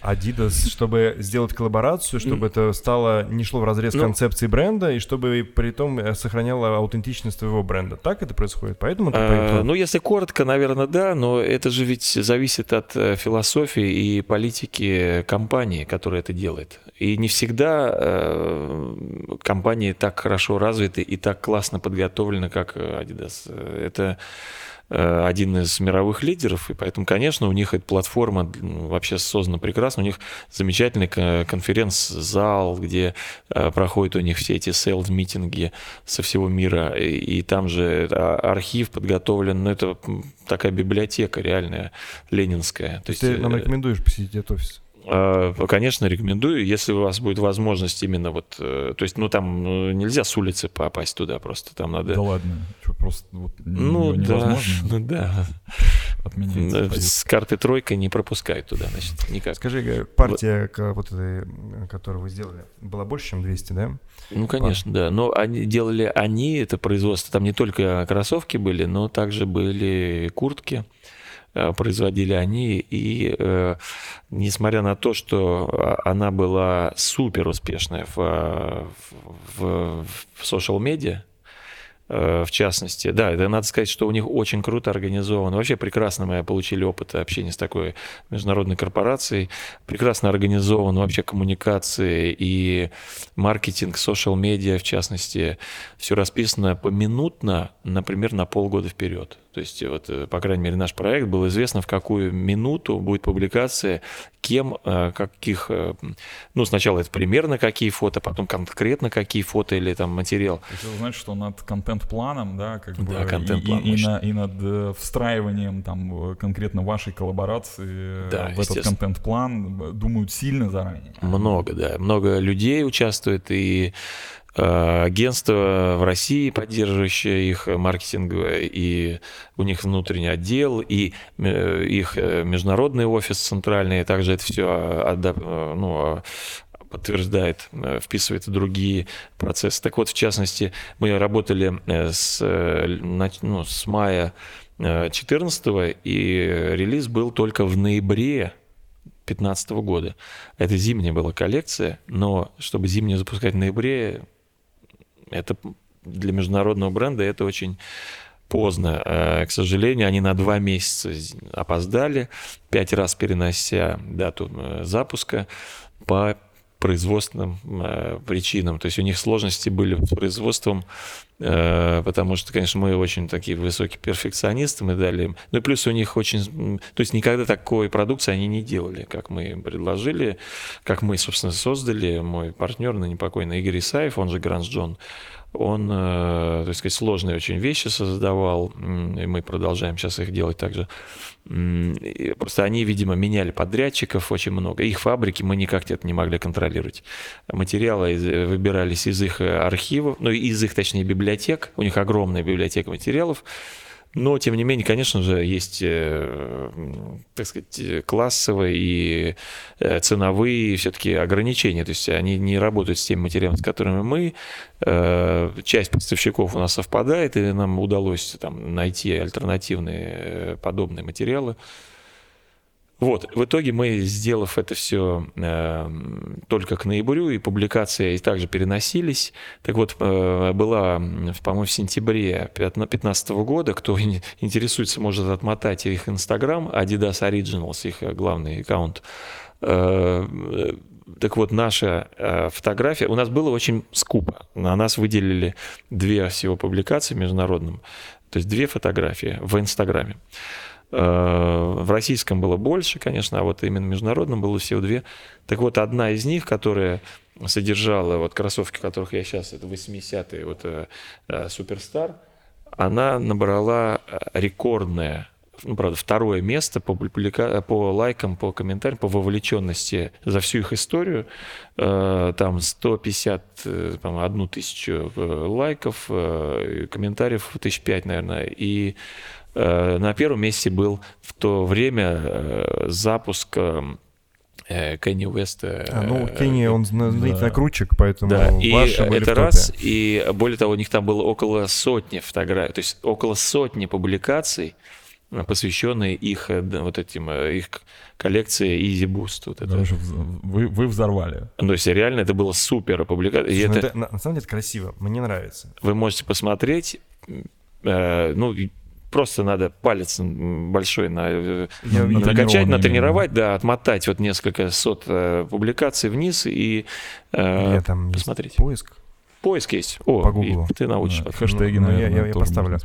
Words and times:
Adidas, 0.02 0.68
чтобы 0.68 1.16
сделать 1.18 1.52
коллаборацию, 1.54 2.20
чтобы 2.20 2.46
это 2.46 2.72
стало 2.72 3.24
не 3.24 3.44
шло 3.44 3.60
в 3.60 3.64
разрез 3.64 3.94
ну, 3.94 4.00
концепции 4.00 4.46
бренда 4.46 4.92
и 4.92 4.98
чтобы 4.98 5.48
при 5.54 5.70
этом 5.70 5.98
э, 5.98 6.14
сохраняло 6.14 6.76
аутентичность 6.76 7.38
твоего 7.38 7.62
бренда. 7.62 7.96
Так 7.96 8.22
это 8.22 8.34
происходит? 8.34 8.78
Поэтому 8.78 9.10
ты 9.10 9.18
а, 9.20 9.62
Ну, 9.62 9.74
если 9.74 9.98
коротко, 9.98 10.44
наверное, 10.44 10.86
да, 10.86 11.14
но 11.14 11.40
это 11.40 11.70
же 11.70 11.84
ведь 11.84 12.04
зависит 12.04 12.72
от 12.72 12.94
э, 12.96 13.16
философии 13.16 13.90
и 13.90 14.22
политики 14.22 15.24
компании, 15.26 15.84
которая 15.84 16.20
это 16.20 16.32
делает. 16.32 16.80
И 16.98 17.16
не 17.16 17.28
всегда 17.28 17.90
э, 17.92 18.96
компании 19.42 19.92
так 19.92 20.20
хорошо 20.20 20.58
развиты 20.58 21.02
и 21.02 21.16
так 21.16 21.40
классно 21.40 21.80
подготовлены, 21.80 22.50
как 22.50 22.76
Adidas. 22.76 23.52
Это 23.52 23.98
Э, 24.08 24.16
один 24.90 25.56
из 25.58 25.80
мировых 25.80 26.22
лидеров, 26.22 26.70
и 26.70 26.74
поэтому, 26.74 27.04
конечно, 27.04 27.48
у 27.48 27.52
них 27.52 27.74
эта 27.74 27.84
платформа 27.84 28.50
вообще 28.60 29.18
создана 29.18 29.58
прекрасно, 29.58 30.02
у 30.02 30.06
них 30.06 30.18
замечательный 30.50 31.08
конференц-зал, 31.44 32.76
где 32.78 33.14
э, 33.50 33.70
проходят 33.70 34.16
у 34.16 34.20
них 34.20 34.38
все 34.38 34.56
эти 34.56 34.70
сейлз-митинги 34.70 35.72
со 36.04 36.22
всего 36.22 36.48
мира, 36.48 36.94
и, 36.96 37.42
там 37.42 37.68
же 37.68 38.06
архив 38.06 38.90
подготовлен, 38.90 39.64
ну, 39.64 39.70
это 39.70 39.96
такая 40.46 40.72
библиотека 40.72 41.40
реальная, 41.40 41.92
ленинская. 42.30 43.02
То 43.04 43.10
есть, 43.10 43.20
Ты 43.20 43.36
нам 43.36 43.54
э, 43.54 43.58
рекомендуешь 43.58 44.02
посетить 44.02 44.34
этот 44.34 44.52
офис? 44.52 44.82
А, 45.10 45.66
конечно, 45.66 46.06
рекомендую, 46.06 46.64
если 46.64 46.92
у 46.92 47.02
вас 47.02 47.20
будет 47.20 47.38
возможность 47.38 48.02
именно 48.02 48.30
вот, 48.30 48.56
э, 48.58 48.94
то 48.96 49.02
есть, 49.02 49.16
ну 49.16 49.28
там 49.28 49.62
ну, 49.62 49.92
нельзя 49.92 50.24
с 50.24 50.36
улицы 50.36 50.68
попасть 50.68 51.16
туда 51.16 51.38
просто, 51.38 51.74
там 51.74 51.92
надо. 51.92 52.14
Да 52.14 52.20
ладно, 52.20 52.56
что 52.82 52.92
просто 52.94 53.26
вот 53.32 53.52
ну 53.64 54.12
да, 54.14 54.58
ну 54.90 55.00
да. 55.00 55.46
Отменяется. 56.24 57.00
С 57.00 57.24
карты 57.24 57.56
тройка 57.56 57.96
не 57.96 58.08
пропускают 58.08 58.66
туда, 58.66 58.86
значит, 58.86 59.30
никак. 59.30 59.54
Скажи, 59.56 60.06
партия, 60.16 60.70
вот, 60.76 60.94
вот 60.94 61.12
этой, 61.12 61.48
которую 61.88 62.22
вы 62.22 62.30
сделали, 62.30 62.64
была 62.80 63.04
больше, 63.04 63.28
чем 63.28 63.42
200, 63.42 63.72
да? 63.72 63.98
Ну, 64.30 64.46
конечно, 64.46 64.92
Пар. 64.92 65.02
да. 65.02 65.10
Но 65.10 65.32
они 65.34 65.64
делали 65.64 66.10
они 66.14 66.56
это 66.56 66.76
производство, 66.76 67.32
там 67.32 67.44
не 67.44 67.52
только 67.52 68.04
кроссовки 68.06 68.56
были, 68.56 68.84
но 68.84 69.08
также 69.08 69.46
были 69.46 70.30
куртки. 70.34 70.84
Э, 71.54 71.72
производили 71.72 72.34
они, 72.34 72.78
и 72.78 73.34
э, 73.38 73.76
несмотря 74.30 74.82
на 74.82 74.96
то, 74.96 75.14
что 75.14 75.68
а, 75.72 76.10
она 76.10 76.30
была 76.30 76.92
супер 76.96 77.48
успешная 77.48 78.06
в, 78.14 78.86
в, 79.56 80.04
в 80.34 80.42
social 80.42 80.78
медиа, 80.78 81.22
Э, 82.10 82.44
в 82.46 82.50
частности. 82.50 83.10
Да, 83.10 83.30
это 83.30 83.48
надо 83.48 83.66
сказать, 83.66 83.88
что 83.88 84.06
у 84.06 84.10
них 84.10 84.28
очень 84.28 84.62
круто 84.62 84.90
организовано. 84.90 85.56
Вообще 85.58 85.76
прекрасно 85.76 86.24
мы 86.24 86.42
получили 86.42 86.82
опыт 86.82 87.14
общения 87.14 87.52
с 87.52 87.56
такой 87.56 87.94
международной 88.30 88.76
корпорацией. 88.76 89.50
Прекрасно 89.84 90.30
организован 90.30 90.96
вообще 90.96 91.22
коммуникации 91.22 92.34
и 92.38 92.90
маркетинг, 93.36 93.96
social 93.96 94.36
медиа 94.36 94.78
в 94.78 94.82
частности. 94.82 95.58
Все 95.98 96.14
расписано 96.14 96.76
поминутно, 96.76 97.72
например, 97.84 98.32
на 98.32 98.46
полгода 98.46 98.88
вперед. 98.88 99.38
То 99.52 99.60
есть, 99.60 99.82
вот, 99.82 100.08
э, 100.08 100.26
по 100.26 100.40
крайней 100.40 100.62
мере, 100.62 100.76
наш 100.76 100.94
проект 100.94 101.26
был 101.26 101.46
известно, 101.48 101.82
в 101.82 101.86
какую 101.86 102.32
минуту 102.32 102.98
будет 103.00 103.22
публикация, 103.22 104.02
кем, 104.40 104.76
э, 104.84 105.12
каких, 105.14 105.70
ну, 106.54 106.64
сначала 106.64 107.00
это 107.00 107.10
примерно 107.10 107.58
какие 107.58 107.90
фото, 107.90 108.20
потом 108.20 108.46
конкретно 108.46 109.10
какие 109.10 109.42
фото 109.42 109.74
или 109.74 109.92
там 109.94 110.10
материал. 110.10 110.60
Это 110.72 110.88
значит, 110.98 111.20
что 111.20 111.34
над 111.34 111.62
контент 111.62 111.88
контент-планом, 111.88 112.56
да, 112.56 112.78
как 112.78 112.96
бы, 112.96 113.14
контент 113.24 113.64
и, 113.64 113.72
и, 113.72 113.94
и, 113.94 114.06
на, 114.06 114.18
и 114.18 114.32
над 114.32 114.52
э, 114.60 114.92
встраиванием 114.98 115.82
там 115.82 116.36
конкретно 116.36 116.82
вашей 116.82 117.12
коллаборации 117.12 118.28
да, 118.30 118.52
в 118.54 118.60
этот 118.60 118.84
контент-план 118.84 119.98
думают 119.98 120.32
сильно 120.32 120.70
заранее. 120.70 121.14
Много, 121.20 121.72
да, 121.74 121.96
много 121.98 122.38
людей 122.38 122.84
участвует, 122.84 123.50
и 123.50 123.88
э, 123.88 123.92
агентство 124.54 125.96
в 125.98 126.04
России, 126.04 126.50
поддерживающее 126.50 127.48
их 127.48 127.66
маркетинг, 127.66 128.32
и 128.34 129.20
у 129.56 129.62
них 129.62 129.84
внутренний 129.84 130.28
отдел, 130.28 130.80
и 130.80 131.12
э, 131.38 131.84
их 131.84 132.16
международный 132.16 133.06
офис 133.06 133.38
центральный, 133.38 134.04
также 134.04 134.32
это 134.32 134.44
все 134.44 134.64
а, 134.66 135.74
ну, 135.76 136.22
подтверждает, 136.88 137.68
э, 137.72 138.00
вписывает 138.00 138.46
в 138.46 138.50
другие 138.50 139.06
процессы. 139.36 139.82
Так 139.82 139.98
вот, 139.98 140.08
в 140.08 140.14
частности, 140.14 140.72
мы 140.98 141.16
работали 141.18 141.80
э, 141.86 142.12
с, 142.12 142.38
э, 142.42 142.86
ну, 143.42 143.64
с 143.64 143.86
мая 143.86 144.32
2014 144.78 145.96
и 146.04 146.14
релиз 146.74 147.08
был 147.08 147.32
только 147.32 147.64
в 147.64 147.76
ноябре 147.76 148.52
2015 149.26 149.70
года. 149.70 150.14
Это 150.56 150.76
зимняя 150.76 151.12
была 151.12 151.32
коллекция, 151.32 151.98
но 152.06 152.54
чтобы 152.58 152.86
зимнюю 152.86 153.18
запускать 153.18 153.54
в 153.54 153.58
ноябре, 153.58 154.22
это 155.30 155.56
для 156.04 156.32
международного 156.32 156.90
бренда 156.90 157.22
это 157.24 157.44
очень 157.44 157.78
поздно. 158.48 159.02
К 159.46 159.50
сожалению, 159.50 160.08
они 160.08 160.20
на 160.20 160.34
два 160.34 160.58
месяца 160.58 161.10
опоздали, 161.52 162.28
пять 162.70 162.92
раз 162.92 163.14
перенося 163.14 164.00
дату 164.02 164.50
запуска 164.82 165.46
по 166.06 166.38
производственным 166.78 167.58
э, 167.64 168.20
причинам. 168.26 168.78
То 168.78 168.86
есть 168.86 168.98
у 168.98 169.02
них 169.02 169.18
сложности 169.18 169.68
были 169.68 169.96
с 170.04 170.10
производством, 170.10 170.84
э, 171.40 172.02
потому 172.04 172.36
что, 172.36 172.52
конечно, 172.52 172.80
мы 172.80 172.96
очень 172.96 173.28
такие 173.28 173.56
высокие 173.56 173.98
перфекционисты, 173.98 174.84
мы 174.84 174.94
дали 174.94 175.24
им. 175.24 175.36
Ну 175.50 175.58
и 175.58 175.62
плюс 175.62 175.86
у 175.86 175.90
них 175.90 176.16
очень... 176.16 176.78
То 176.94 177.00
есть 177.00 177.12
никогда 177.12 177.44
такой 177.44 177.88
продукции 177.88 178.32
они 178.32 178.46
не 178.46 178.62
делали, 178.62 179.04
как 179.08 179.28
мы 179.28 179.46
им 179.46 179.62
предложили, 179.62 180.38
как 180.84 181.02
мы, 181.02 181.18
собственно, 181.18 181.52
создали. 181.52 182.20
Мой 182.20 182.52
партнер, 182.52 182.92
на 182.92 183.06
непокойный 183.06 183.60
Игорь 183.60 183.78
Исаев, 183.78 184.18
он 184.18 184.28
же 184.28 184.38
Гранж 184.38 184.68
Джон, 184.68 184.98
он, 185.52 185.88
э, 185.90 186.64
так 186.66 186.74
сказать, 186.74 186.92
сложные 186.92 187.36
очень 187.36 187.58
вещи 187.58 187.88
создавал, 187.88 188.72
и 188.78 189.26
мы 189.26 189.42
продолжаем 189.42 189.96
сейчас 189.96 190.18
их 190.18 190.30
делать 190.30 190.58
также. 190.58 190.88
Просто 191.44 192.64
они, 192.64 192.84
видимо, 192.84 193.14
меняли 193.14 193.50
подрядчиков 193.50 194.30
очень 194.30 194.52
много. 194.52 194.82
Их 194.82 195.00
фабрики 195.00 195.42
мы 195.42 195.56
никак 195.56 195.90
это 195.90 196.06
не 196.06 196.12
могли 196.12 196.38
контролировать. 196.38 197.02
Материалы 197.50 198.46
выбирались 198.46 199.06
из 199.06 199.22
их 199.22 199.40
архивов, 199.40 200.18
ну, 200.20 200.30
из 200.30 200.62
их, 200.62 200.74
точнее, 200.74 201.04
библиотек. 201.04 201.72
У 201.76 201.82
них 201.82 201.96
огромная 201.96 202.42
библиотека 202.42 202.90
материалов. 202.90 203.42
Но, 204.14 204.38
тем 204.38 204.56
не 204.56 204.64
менее, 204.64 204.86
конечно 204.86 205.22
же, 205.22 205.44
есть, 205.44 205.80
э, 205.82 206.70
так 207.34 207.46
сказать, 207.46 208.04
классовые 208.06 208.76
и 208.76 209.36
э, 209.80 210.00
ценовые 210.00 210.76
все-таки 210.76 211.12
ограничения. 211.12 211.84
То 211.84 211.90
есть 211.90 212.08
они 212.08 212.38
не 212.38 212.58
работают 212.58 212.98
с 212.98 213.04
теми 213.04 213.20
материалами, 213.20 213.58
с 213.58 213.62
которыми 213.62 214.02
мы. 214.02 214.34
Э, 214.80 215.52
часть 215.62 215.90
поставщиков 215.90 216.56
у 216.56 216.58
нас 216.58 216.72
совпадает, 216.72 217.36
и 217.36 217.52
нам 217.52 217.78
удалось 217.78 218.36
там, 218.40 218.74
найти 218.74 219.12
альтернативные 219.12 220.56
подобные 220.62 221.04
материалы. 221.04 221.56
Вот, 223.00 223.32
в 223.34 223.44
итоге 223.44 223.70
мы, 223.72 223.98
сделав 224.00 224.58
это 224.58 224.74
все 224.74 225.26
э, 225.36 225.90
только 226.48 226.76
к 226.76 226.84
ноябрю, 226.84 227.30
и 227.30 227.38
публикации 227.38 228.16
также 228.16 228.48
переносились. 228.48 229.32
Так 229.62 229.76
вот, 229.76 229.96
э, 230.00 230.52
была, 230.52 231.00
по-моему, 231.44 231.64
в 231.64 231.70
сентябре 231.70 232.50
2015 232.56 233.30
года, 233.30 233.74
кто 233.74 233.96
интересуется, 234.40 235.00
может 235.00 235.26
отмотать 235.28 235.86
их 235.86 236.08
Инстаграм, 236.08 236.68
Adidas 236.68 237.22
Originals, 237.22 237.86
их 237.86 238.16
главный 238.16 238.62
аккаунт. 238.62 239.02
Э, 239.60 240.26
так 241.20 241.36
вот, 241.36 241.52
наша 241.52 242.08
э, 242.16 242.48
фотография, 242.50 243.06
у 243.06 243.14
нас 243.14 243.28
было 243.28 243.50
очень 243.50 243.84
скупо. 243.92 244.46
На 244.56 244.74
нас 244.74 244.98
выделили 244.98 245.54
две 245.90 246.28
всего 246.30 246.56
публикации 246.56 247.14
международным, 247.14 247.80
то 248.30 248.38
есть 248.38 248.48
две 248.48 248.66
фотографии 248.66 249.38
в 249.40 249.56
Инстаграме. 249.58 250.16
Э, 250.16 250.67
в 250.90 251.90
российском 251.90 252.40
было 252.40 252.56
больше, 252.56 252.98
конечно, 252.98 253.38
а 253.40 253.42
вот 253.42 253.62
именно 253.62 253.84
международном 253.84 254.40
было 254.40 254.58
всего 254.58 254.80
две. 254.80 255.04
Так 255.46 255.58
вот, 255.58 255.76
одна 255.78 256.10
из 256.10 256.24
них, 256.24 256.46
которая 256.46 257.00
содержала 257.46 258.16
вот 258.16 258.34
кроссовки, 258.34 258.80
которых 258.80 259.12
я 259.12 259.22
сейчас, 259.22 259.52
это 259.52 259.66
80-е, 259.66 260.44
вот 260.46 261.50
Суперстар, 261.52 262.16
она 262.76 263.18
набрала 263.18 264.00
рекордное 264.32 265.28
ну, 265.64 265.76
правда, 265.76 265.96
второе 265.96 266.40
место 266.40 266.80
по, 266.80 266.94
по 266.94 267.92
лайкам, 267.92 268.36
по 268.36 268.52
комментариям, 268.52 268.98
по 268.98 269.08
вовлеченности 269.08 270.12
за 270.24 270.40
всю 270.40 270.58
их 270.58 270.72
историю. 270.72 271.26
Э, 271.76 272.32
там 272.36 272.60
150, 272.60 273.42
э, 273.64 273.96
по 274.00 274.24
одну 274.24 274.46
тысячу 274.46 275.12
э, 275.14 275.20
лайков, 275.20 276.06
комментариев 276.06 277.56
тысяч 277.60 277.80
пять, 277.80 278.04
наверное. 278.04 278.44
И 278.44 278.96
на 279.54 280.14
первом 280.14 280.40
месте 280.40 280.70
был 280.70 281.00
в 281.20 281.32
то 281.32 281.66
время 281.66 282.66
запуск 282.86 283.56
Кенни 284.68 285.24
Уэста. 285.24 285.86
А, 285.90 286.02
ну, 286.02 286.28
Кенни, 286.28 286.66
он 286.66 286.84
знаменитый 286.84 287.32
да. 287.32 287.40
накрутчик, 287.46 287.96
поэтому 287.96 288.30
да. 288.30 288.50
И 288.58 288.70
это 288.70 289.34
раз, 289.34 289.72
и 289.80 290.26
более 290.34 290.58
того, 290.58 290.72
у 290.72 290.76
них 290.76 290.90
там 290.90 291.06
было 291.06 291.22
около 291.22 291.66
сотни 291.66 292.18
фотографий, 292.20 292.74
то 292.74 292.78
есть 292.80 292.98
около 293.02 293.34
сотни 293.34 293.86
публикаций, 293.86 294.74
посвященные 295.46 296.14
их 296.14 296.50
э, 296.50 296.62
вот 296.62 296.98
этим 296.98 297.28
э, 297.28 297.58
их 297.58 297.68
коллекции 298.16 298.80
Easy 298.80 299.06
Boost. 299.06 299.42
Вот 299.46 299.60
это. 299.60 299.76
Вы, 300.42 300.68
вы 300.68 300.86
взорвали. 300.86 301.48
Ну, 301.58 301.66
то 301.68 301.72
есть 301.74 301.86
реально 301.86 302.20
это 302.20 302.34
было 302.34 302.52
супер 302.52 303.04
публикация. 303.04 303.68
Ну, 303.68 303.74
это... 303.74 303.86
это... 303.88 303.98
На, 303.98 304.08
на 304.10 304.18
самом 304.18 304.36
деле 304.36 304.44
это 304.44 304.48
красиво, 304.48 304.94
мне 304.98 305.20
нравится. 305.20 305.72
Вы 305.82 305.94
можете 305.94 306.24
посмотреть, 306.24 307.00
э, 307.82 308.32
ну, 308.34 308.54
просто 309.18 309.42
надо 309.42 309.70
палец 309.70 310.20
большой 310.20 311.08
на, 311.08 311.26
э, 311.28 311.68
Я, 311.82 312.04
накачать, 312.04 312.68
натренировать, 312.68 313.32
да, 313.32 313.56
отмотать 313.56 314.06
вот 314.06 314.20
несколько 314.20 314.70
сот 314.70 315.02
э, 315.08 315.44
публикаций 315.50 316.08
вниз 316.08 316.46
и 316.46 316.86
э, 317.32 317.80
там 317.84 318.12
посмотреть. 318.12 318.54
поиск. 318.54 318.92
Поиск 319.40 319.72
есть. 319.72 319.98
О, 320.06 320.22
По 320.22 320.30
Гуглу. 320.30 320.68
ты 320.76 320.86
научишь. 320.86 321.24
Да, 321.24 321.32
хэштеги, 321.32 321.78
ну, 321.78 321.88
наверное, 321.88 322.20
я, 322.20 322.26
я 322.28 322.32
поставлю 322.32 322.78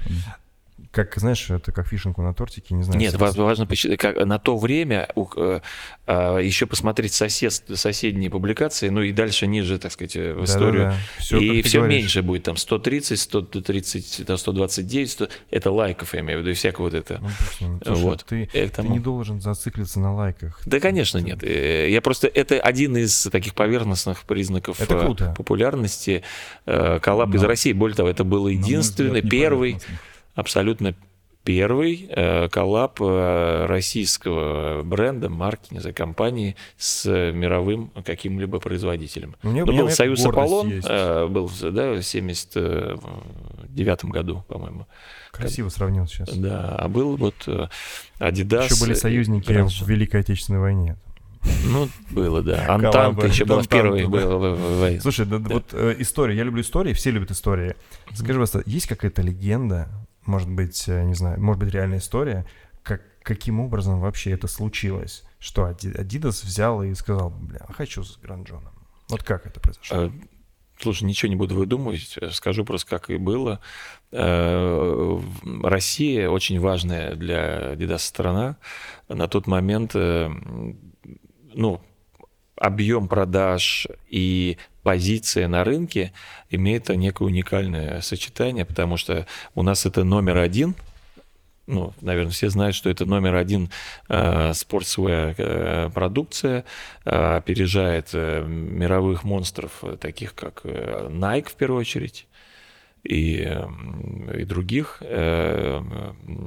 как, 0.93 1.15
знаешь, 1.15 1.49
это 1.49 1.71
как 1.71 1.87
фишенку 1.87 2.21
на 2.21 2.35
тортике, 2.35 2.75
не 2.75 2.83
знаю. 2.83 2.99
Нет, 2.99 3.15
важно, 3.15 3.45
важно 3.45 3.67
как, 3.97 4.15
на 4.23 4.37
то 4.37 4.55
время 4.57 5.09
э, 5.15 5.59
э, 6.05 6.39
еще 6.43 6.67
посмотреть 6.67 7.13
сосед, 7.13 7.63
соседние 7.73 8.29
публикации, 8.29 8.89
ну 8.89 9.01
и 9.01 9.11
дальше 9.11 9.47
ниже, 9.47 9.79
так 9.79 9.91
сказать, 9.91 10.15
в 10.15 10.43
историю. 10.43 10.83
Да, 10.83 10.89
да, 10.89 10.95
да. 10.95 10.97
Все, 11.17 11.39
и 11.39 11.61
все 11.63 11.79
говоришь. 11.79 11.97
меньше 11.97 12.21
будет, 12.21 12.43
там 12.43 12.57
130, 12.57 13.19
130, 13.19 14.27
там 14.27 14.37
129, 14.37 15.11
100, 15.11 15.29
это 15.49 15.71
лайков, 15.71 16.13
я 16.13 16.19
имею 16.19 16.39
в 16.39 16.41
виду, 16.43 16.51
и 16.51 16.53
всякого 16.53 16.85
вот 16.85 16.93
это. 16.93 17.19
Ну, 17.59 17.79
слушай, 17.83 18.01
вот. 18.03 18.25
ты, 18.25 18.47
Этому... 18.53 18.89
ты 18.89 18.93
не 18.93 18.99
должен 18.99 19.41
зациклиться 19.41 19.99
на 19.99 20.13
лайках. 20.13 20.61
Да, 20.67 20.79
конечно, 20.79 21.17
нет. 21.17 21.41
Э, 21.41 21.89
я 21.89 22.01
просто, 22.01 22.27
это 22.27 22.59
один 22.59 22.95
из 22.97 23.23
таких 23.31 23.55
поверхностных 23.55 24.25
признаков 24.25 24.77
популярности. 24.77 26.21
Коллаб 26.65 27.31
да. 27.31 27.37
из 27.39 27.43
России, 27.43 27.73
более 27.73 27.97
того, 27.97 28.09
это 28.09 28.23
был 28.23 28.47
единственный, 28.47 29.23
первый 29.23 29.79
абсолютно 30.35 30.95
первый 31.43 32.07
э, 32.09 32.47
коллаб 32.49 32.99
э, 33.01 33.65
российского 33.65 34.83
бренда, 34.83 35.29
марки, 35.29 35.73
не 35.73 35.79
знаю, 35.79 35.95
компании 35.95 36.55
с 36.77 37.05
мировым 37.05 37.91
каким-либо 38.05 38.59
производителем. 38.59 39.35
Мне, 39.43 39.65
ну, 39.65 39.75
был 39.75 39.89
Союз 39.89 40.25
Аполлон, 40.25 40.71
э, 40.71 41.27
был 41.27 41.51
да, 41.61 41.93
в 41.93 42.01
79 42.01 44.05
году, 44.05 44.43
по-моему. 44.47 44.87
Красиво 45.31 45.69
сравнил 45.69 46.07
сейчас. 46.07 46.35
Да, 46.35 46.75
а 46.77 46.87
был 46.87 47.17
вот 47.17 47.35
э, 47.47 47.67
Adidas. 48.19 48.65
Еще 48.65 48.83
были 48.83 48.93
союзники 48.93 49.51
в 49.51 49.87
Великой 49.87 50.21
Отечественной 50.21 50.59
войне. 50.59 50.95
Ну, 51.65 51.89
было, 52.11 52.41
да. 52.41 52.65
Антанта 52.73 53.27
еще 53.27 53.43
была 53.43 53.63
в 53.63 53.67
первой 53.67 54.05
войне. 54.05 55.01
Слушай, 55.01 55.25
да, 55.25 55.39
да. 55.39 55.55
вот 55.55 55.73
э, 55.73 55.95
история, 55.99 56.37
я 56.37 56.43
люблю 56.43 56.61
истории, 56.61 56.93
все 56.93 57.11
любят 57.11 57.31
истории. 57.31 57.75
Скажи, 58.13 58.39
пожалуйста, 58.39 58.63
есть 58.65 58.87
какая-то 58.87 59.21
легенда 59.21 59.89
может 60.25 60.49
быть, 60.49 60.87
э, 60.87 61.03
не 61.03 61.13
знаю, 61.13 61.39
может 61.41 61.59
быть, 61.59 61.73
реальная 61.73 61.99
история, 61.99 62.45
как, 62.83 63.01
каким 63.21 63.59
образом 63.59 63.99
вообще 63.99 64.31
это 64.31 64.47
случилось, 64.47 65.23
что 65.39 65.69
Adidas 65.69 66.45
взял 66.45 66.83
и 66.83 66.93
сказал, 66.93 67.29
бля, 67.29 67.65
хочу 67.69 68.03
с 68.03 68.17
Гранджоном. 68.17 68.73
Вот 69.09 69.23
как 69.23 69.45
это 69.45 69.59
произошло? 69.59 69.97
А, 69.97 70.11
слушай, 70.79 71.03
ничего 71.03 71.29
не 71.29 71.35
буду 71.35 71.55
выдумывать, 71.55 72.17
скажу 72.31 72.65
просто, 72.65 72.89
как 72.89 73.09
и 73.09 73.17
было. 73.17 73.59
Э, 74.11 75.19
Россия 75.63 76.29
очень 76.29 76.59
важная 76.59 77.15
для 77.15 77.73
Adidas 77.73 77.99
страна. 77.99 78.57
На 79.07 79.27
тот 79.27 79.47
момент, 79.47 79.91
э, 79.95 80.29
ну, 81.53 81.81
объем 82.55 83.07
продаж 83.07 83.87
и 84.07 84.57
позиция 84.83 85.47
на 85.47 85.63
рынке 85.63 86.13
имеет 86.49 86.89
некое 86.89 87.25
уникальное 87.25 88.01
сочетание, 88.01 88.65
потому 88.65 88.97
что 88.97 89.25
у 89.55 89.63
нас 89.63 89.85
это 89.85 90.03
номер 90.03 90.37
один, 90.37 90.75
ну, 91.65 91.93
наверное, 92.01 92.31
все 92.31 92.49
знают, 92.49 92.75
что 92.75 92.89
это 92.89 93.05
номер 93.05 93.35
один 93.35 93.69
э, 94.09 94.51
sportswear 94.51 95.35
э, 95.37 95.89
продукция, 95.93 96.65
э, 97.05 97.35
опережает 97.37 98.09
э, 98.13 98.43
мировых 98.45 99.23
монстров, 99.23 99.71
э, 99.83 99.95
таких 99.99 100.35
как 100.35 100.61
э, 100.65 101.07
Nike 101.09 101.49
в 101.49 101.55
первую 101.55 101.79
очередь, 101.79 102.27
и, 103.03 103.57
и 104.37 104.43
других. 104.45 104.97
Э, 105.01 105.81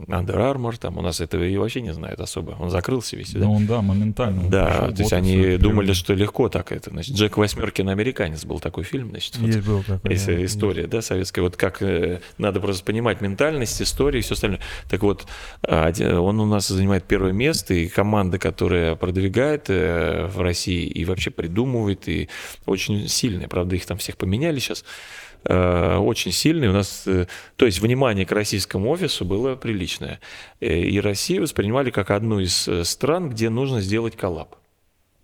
Under 0.09 0.37
Armour, 0.37 0.79
там 0.79 0.99
у 0.99 1.03
нас 1.03 1.21
этого 1.21 1.43
и 1.43 1.57
вообще 1.57 1.83
не 1.83 1.93
знают 1.93 2.21
особо. 2.21 2.53
Он 2.59 2.71
закрылся 2.71 3.17
весь. 3.17 3.35
Ну, 3.35 3.53
он, 3.53 3.67
да, 3.67 3.83
моментально. 3.83 4.49
Да, 4.49 4.91
то 4.91 5.03
есть 5.03 5.13
они 5.13 5.59
думали, 5.59 5.93
что 5.93 6.15
легко 6.15 6.49
так 6.49 6.73
это. 6.73 6.91
Значит, 6.91 7.15
Джек 7.15 7.37
Восьмеркин 7.37 7.89
американец 7.89 8.45
был 8.45 8.59
такой 8.59 8.85
фильм, 8.85 9.11
значит. 9.11 9.37
Есть 9.37 9.59
вот, 9.59 9.67
был 9.67 9.83
такой. 9.83 10.17
Да. 10.17 10.45
История, 10.45 10.87
да, 10.87 11.03
советская. 11.03 11.43
Вот 11.45 11.57
как 11.57 11.83
э, 11.83 12.21
надо 12.39 12.61
просто 12.61 12.85
понимать 12.85 13.21
ментальность, 13.21 13.83
историю 13.83 14.21
и 14.21 14.25
все 14.25 14.35
остальное. 14.35 14.61
Так 14.89 15.03
вот, 15.03 15.27
он 15.69 16.41
у 16.41 16.47
нас 16.47 16.69
занимает 16.69 17.05
первое 17.05 17.33
место, 17.33 17.75
и 17.75 17.89
команда, 17.89 18.39
которая 18.39 18.95
продвигает 18.95 19.69
э, 19.69 20.27
в 20.27 20.41
России 20.41 20.87
и 20.87 21.05
вообще 21.05 21.31
придумывает, 21.31 22.09
и 22.09 22.29
очень 22.65 23.09
сильная. 23.09 23.49
Правда, 23.49 23.77
их 23.77 23.85
там 23.87 23.99
всех 23.99 24.17
поменяли 24.17 24.59
сейчас. 24.59 24.85
Э, 25.49 25.99
очень 25.99 26.33
сильный. 26.33 26.69
У 26.69 26.73
нас, 26.73 27.05
э, 27.07 27.27
то 27.57 27.67
есть 27.67 27.81
внимание 27.81 28.27
к 28.27 28.33
российскому 28.33 28.91
офису 28.91 29.25
было 29.25 29.55
приличное. 29.55 30.21
Э, 30.61 30.79
и 30.79 31.01
Россию 31.01 31.43
воспринимали 31.43 31.91
как 31.91 32.11
одну 32.11 32.41
из 32.41 32.69
стран, 32.85 33.31
где 33.31 33.49
нужно 33.49 33.81
сделать 33.81 34.17
коллаб. 34.17 34.57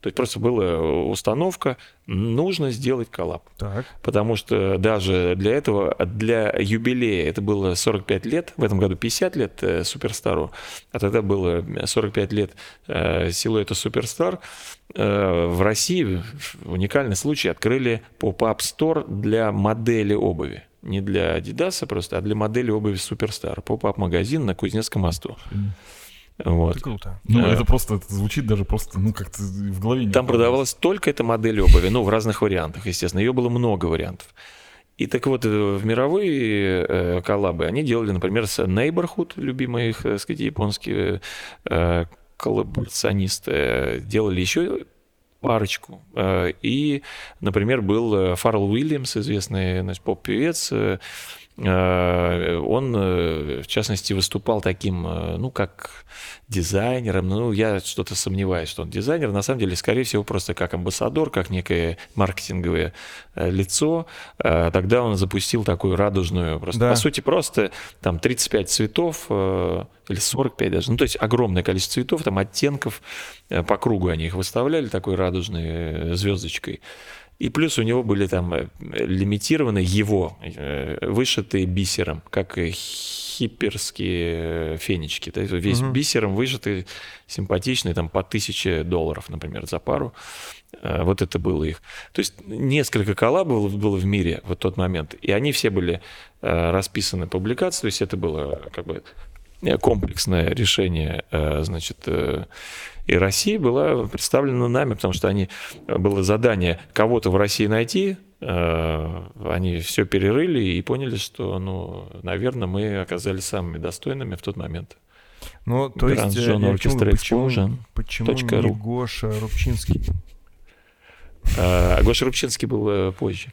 То 0.03 0.09
есть 0.09 0.17
просто 0.17 0.41
была 0.41 0.81
установка, 1.05 1.77
нужно 2.07 2.73
сделать 2.73 3.09
коллаб. 3.09 3.45
Так. 3.57 3.87
Потому 4.03 4.35
что 4.35 4.77
даже 4.77 5.35
для 5.37 5.53
этого, 5.53 5.95
для 6.05 6.53
юбилея, 6.59 7.29
это 7.29 7.41
было 7.41 7.75
45 7.75 8.27
лет, 8.27 8.53
в 8.57 8.65
этом 8.65 8.79
году 8.79 8.97
50 8.97 9.37
лет 9.37 9.63
э, 9.63 9.85
Superstar 9.85 10.39
у, 10.39 10.51
а 10.91 10.99
тогда 10.99 11.23
было 11.23 11.65
45 11.85 12.33
лет 12.33 12.51
э, 12.89 13.31
силуэта 13.31 13.75
Superstar, 13.75 14.41
э, 14.97 15.47
в 15.47 15.63
России 15.63 16.21
уникальный 16.65 17.15
случай 17.15 17.49
открыли 17.49 18.03
pop-up 18.19 18.61
store 18.61 19.07
для 19.07 19.53
модели 19.53 20.15
обуви. 20.15 20.65
Не 20.83 21.01
для 21.01 21.39
Adidas 21.39 21.87
просто, 21.87 22.19
а 22.19 22.21
для 22.23 22.35
модели 22.35 22.73
обуви 22.73 22.97
Superstar. 22.97 23.63
Pop-up 23.63 23.99
магазин 23.99 24.47
на 24.47 24.57
Кузнецком 24.57 25.03
мосту. 25.03 25.37
Mm. 25.53 25.69
Вот. 26.45 26.77
Это 26.77 26.81
круто. 26.81 27.21
Ну, 27.25 27.45
а, 27.45 27.49
это 27.49 27.65
просто 27.65 27.97
это 27.97 28.13
звучит 28.13 28.47
даже 28.47 28.65
просто, 28.65 28.99
ну, 28.99 29.13
как-то 29.13 29.43
в 29.43 29.81
голове 29.81 30.07
не 30.07 30.13
Там 30.13 30.27
продавалась 30.27 30.75
только 30.75 31.11
эта 31.11 31.25
модель 31.25 31.61
обуви, 31.61 31.89
ну, 31.89 32.03
в 32.03 32.09
разных 32.09 32.43
вариантах, 32.43 32.87
естественно. 32.87 33.21
Ее 33.21 33.33
было 33.33 33.49
много 33.49 33.87
вариантов. 33.87 34.29
И 34.99 35.07
так 35.07 35.27
вот, 35.27 35.45
э, 35.45 35.49
в 35.49 35.85
мировые 35.85 36.87
э, 36.89 37.23
коллабы 37.23 37.67
они 37.67 37.83
делали, 37.83 38.13
например, 38.13 38.47
с 38.47 38.59
Neighborhood, 38.63 39.33
любимые 39.37 39.91
их, 39.91 40.03
так 40.03 40.21
сказать, 40.21 40.41
японские 40.41 41.21
э, 41.65 42.05
коллаборационисты, 42.37 44.03
делали 44.05 44.41
еще 44.41 44.87
парочку. 45.41 46.03
Э, 46.15 46.53
и, 46.63 47.03
например, 47.41 47.83
был 47.83 48.37
Фаррелл 48.37 48.71
Уильямс, 48.71 49.17
известный 49.17 49.81
значит, 49.81 50.03
поп-певец, 50.03 50.73
Э, 50.73 50.99
он, 51.59 52.95
э, 52.97 53.61
в 53.63 53.67
частности, 53.67 54.15
выступал 54.15 54.63
таким, 54.63 55.07
э, 55.07 55.37
ну, 55.37 55.51
как 55.51 56.05
дизайнером. 56.49 57.29
Ну, 57.29 57.53
я 57.53 57.81
что-то 57.81 58.15
сомневаюсь, 58.15 58.69
что 58.71 58.83
он 58.83 58.91
дизайнер. 58.91 59.31
На 59.33 59.43
самом 59.43 59.61
деле, 59.61 59.77
скорее 59.77 60.05
всего, 60.05 60.25
просто 60.25 60.55
как 60.55 60.73
амбассадор, 60.73 61.31
как 61.31 61.51
некое 61.51 61.99
маркетинговое 62.15 62.93
лицо. 63.35 64.07
Тогда 64.37 65.03
он 65.03 65.17
запустил 65.17 65.65
такую 65.65 65.97
радужную, 65.97 66.61
просто, 66.61 66.81
да. 66.81 66.91
по 66.91 66.97
сути, 66.97 67.23
просто 67.23 67.71
там 68.03 68.19
35 68.19 68.69
цветов 68.69 69.31
или 69.31 70.19
45 70.19 70.71
даже. 70.71 70.91
Ну, 70.91 70.99
то 70.99 71.05
есть 71.05 71.17
огромное 71.19 71.63
количество 71.63 71.95
цветов, 71.95 72.23
там 72.23 72.37
оттенков 72.37 73.01
по 73.49 73.79
кругу 73.79 74.09
они 74.09 74.27
их 74.27 74.35
выставляли 74.35 74.89
такой 74.89 75.15
радужной 75.15 76.15
звездочкой. 76.17 76.81
И 77.43 77.49
плюс 77.49 77.77
у 77.77 77.83
него 77.83 78.05
были 78.05 78.29
там 78.29 78.55
э, 78.55 78.69
лимитированы 78.79 79.81
его, 79.85 80.39
э, 80.43 81.05
вышитые 81.05 81.67
бисером, 81.67 82.23
как 82.31 82.57
хиперские 82.57 83.97
фенечки. 84.77 85.31
То 85.33 85.41
есть 85.41 85.53
весь 85.53 85.81
угу. 85.81 85.91
бисером 85.91 86.37
вышитый, 86.37 86.87
симпатичный, 87.27 87.95
там 87.95 88.09
по 88.09 88.23
тысяче 88.23 88.85
долларов, 88.85 89.29
например, 89.29 89.67
за 89.67 89.81
пару. 89.81 90.15
Э, 90.83 91.03
вот 91.03 91.21
это 91.21 91.41
было 91.41 91.65
их. 91.65 91.83
То 92.13 92.21
есть 92.21 92.35
несколько 92.47 93.17
коллабов 93.17 93.77
было 93.77 93.97
в 93.97 94.05
мире 94.05 94.41
в 94.45 94.55
тот 94.55 94.77
момент, 94.77 95.17
и 95.21 95.33
они 95.33 95.51
все 95.51 95.71
были 95.71 96.01
расписаны 96.43 97.27
публикации, 97.27 97.81
то 97.81 97.87
есть 97.87 98.03
это 98.03 98.17
было 98.17 98.63
как 98.73 98.87
бы 98.87 99.03
комплексное 99.81 100.51
решение, 100.51 101.25
значит, 101.31 102.09
и 103.07 103.17
Россия 103.17 103.59
была 103.59 104.07
представлена 104.07 104.69
нами, 104.69 104.95
потому 104.95 105.13
что 105.13 105.29
они, 105.29 105.49
было 105.87 106.23
задание 106.23 106.81
кого-то 106.93 107.31
в 107.31 107.37
России 107.37 107.67
найти, 107.67 108.17
э, 108.41 109.23
они 109.45 109.79
все 109.81 110.05
перерыли 110.05 110.61
и 110.61 110.83
поняли, 110.83 111.17
что, 111.17 111.59
ну, 111.59 112.09
наверное, 112.23 112.69
мы 112.69 113.01
оказались 113.01 113.45
самыми 113.45 113.79
достойными 113.79 114.37
в 114.37 114.43
тот 114.43 114.57
момент. 114.57 114.97
Ну, 115.67 115.91
то 115.91 116.09
есть, 116.09 116.37
э, 116.37 116.41
John 116.41 116.73
Orchestra 116.73 117.11
почему. 117.11 117.79
Почему 117.95 118.33
не 118.33 118.71
Гоша 118.71 119.33
Рубчинский? 119.41 120.03
А, 121.59 122.01
Гоша 122.03 122.25
Рубчинский 122.25 122.69
был 122.69 123.13
позже. 123.13 123.49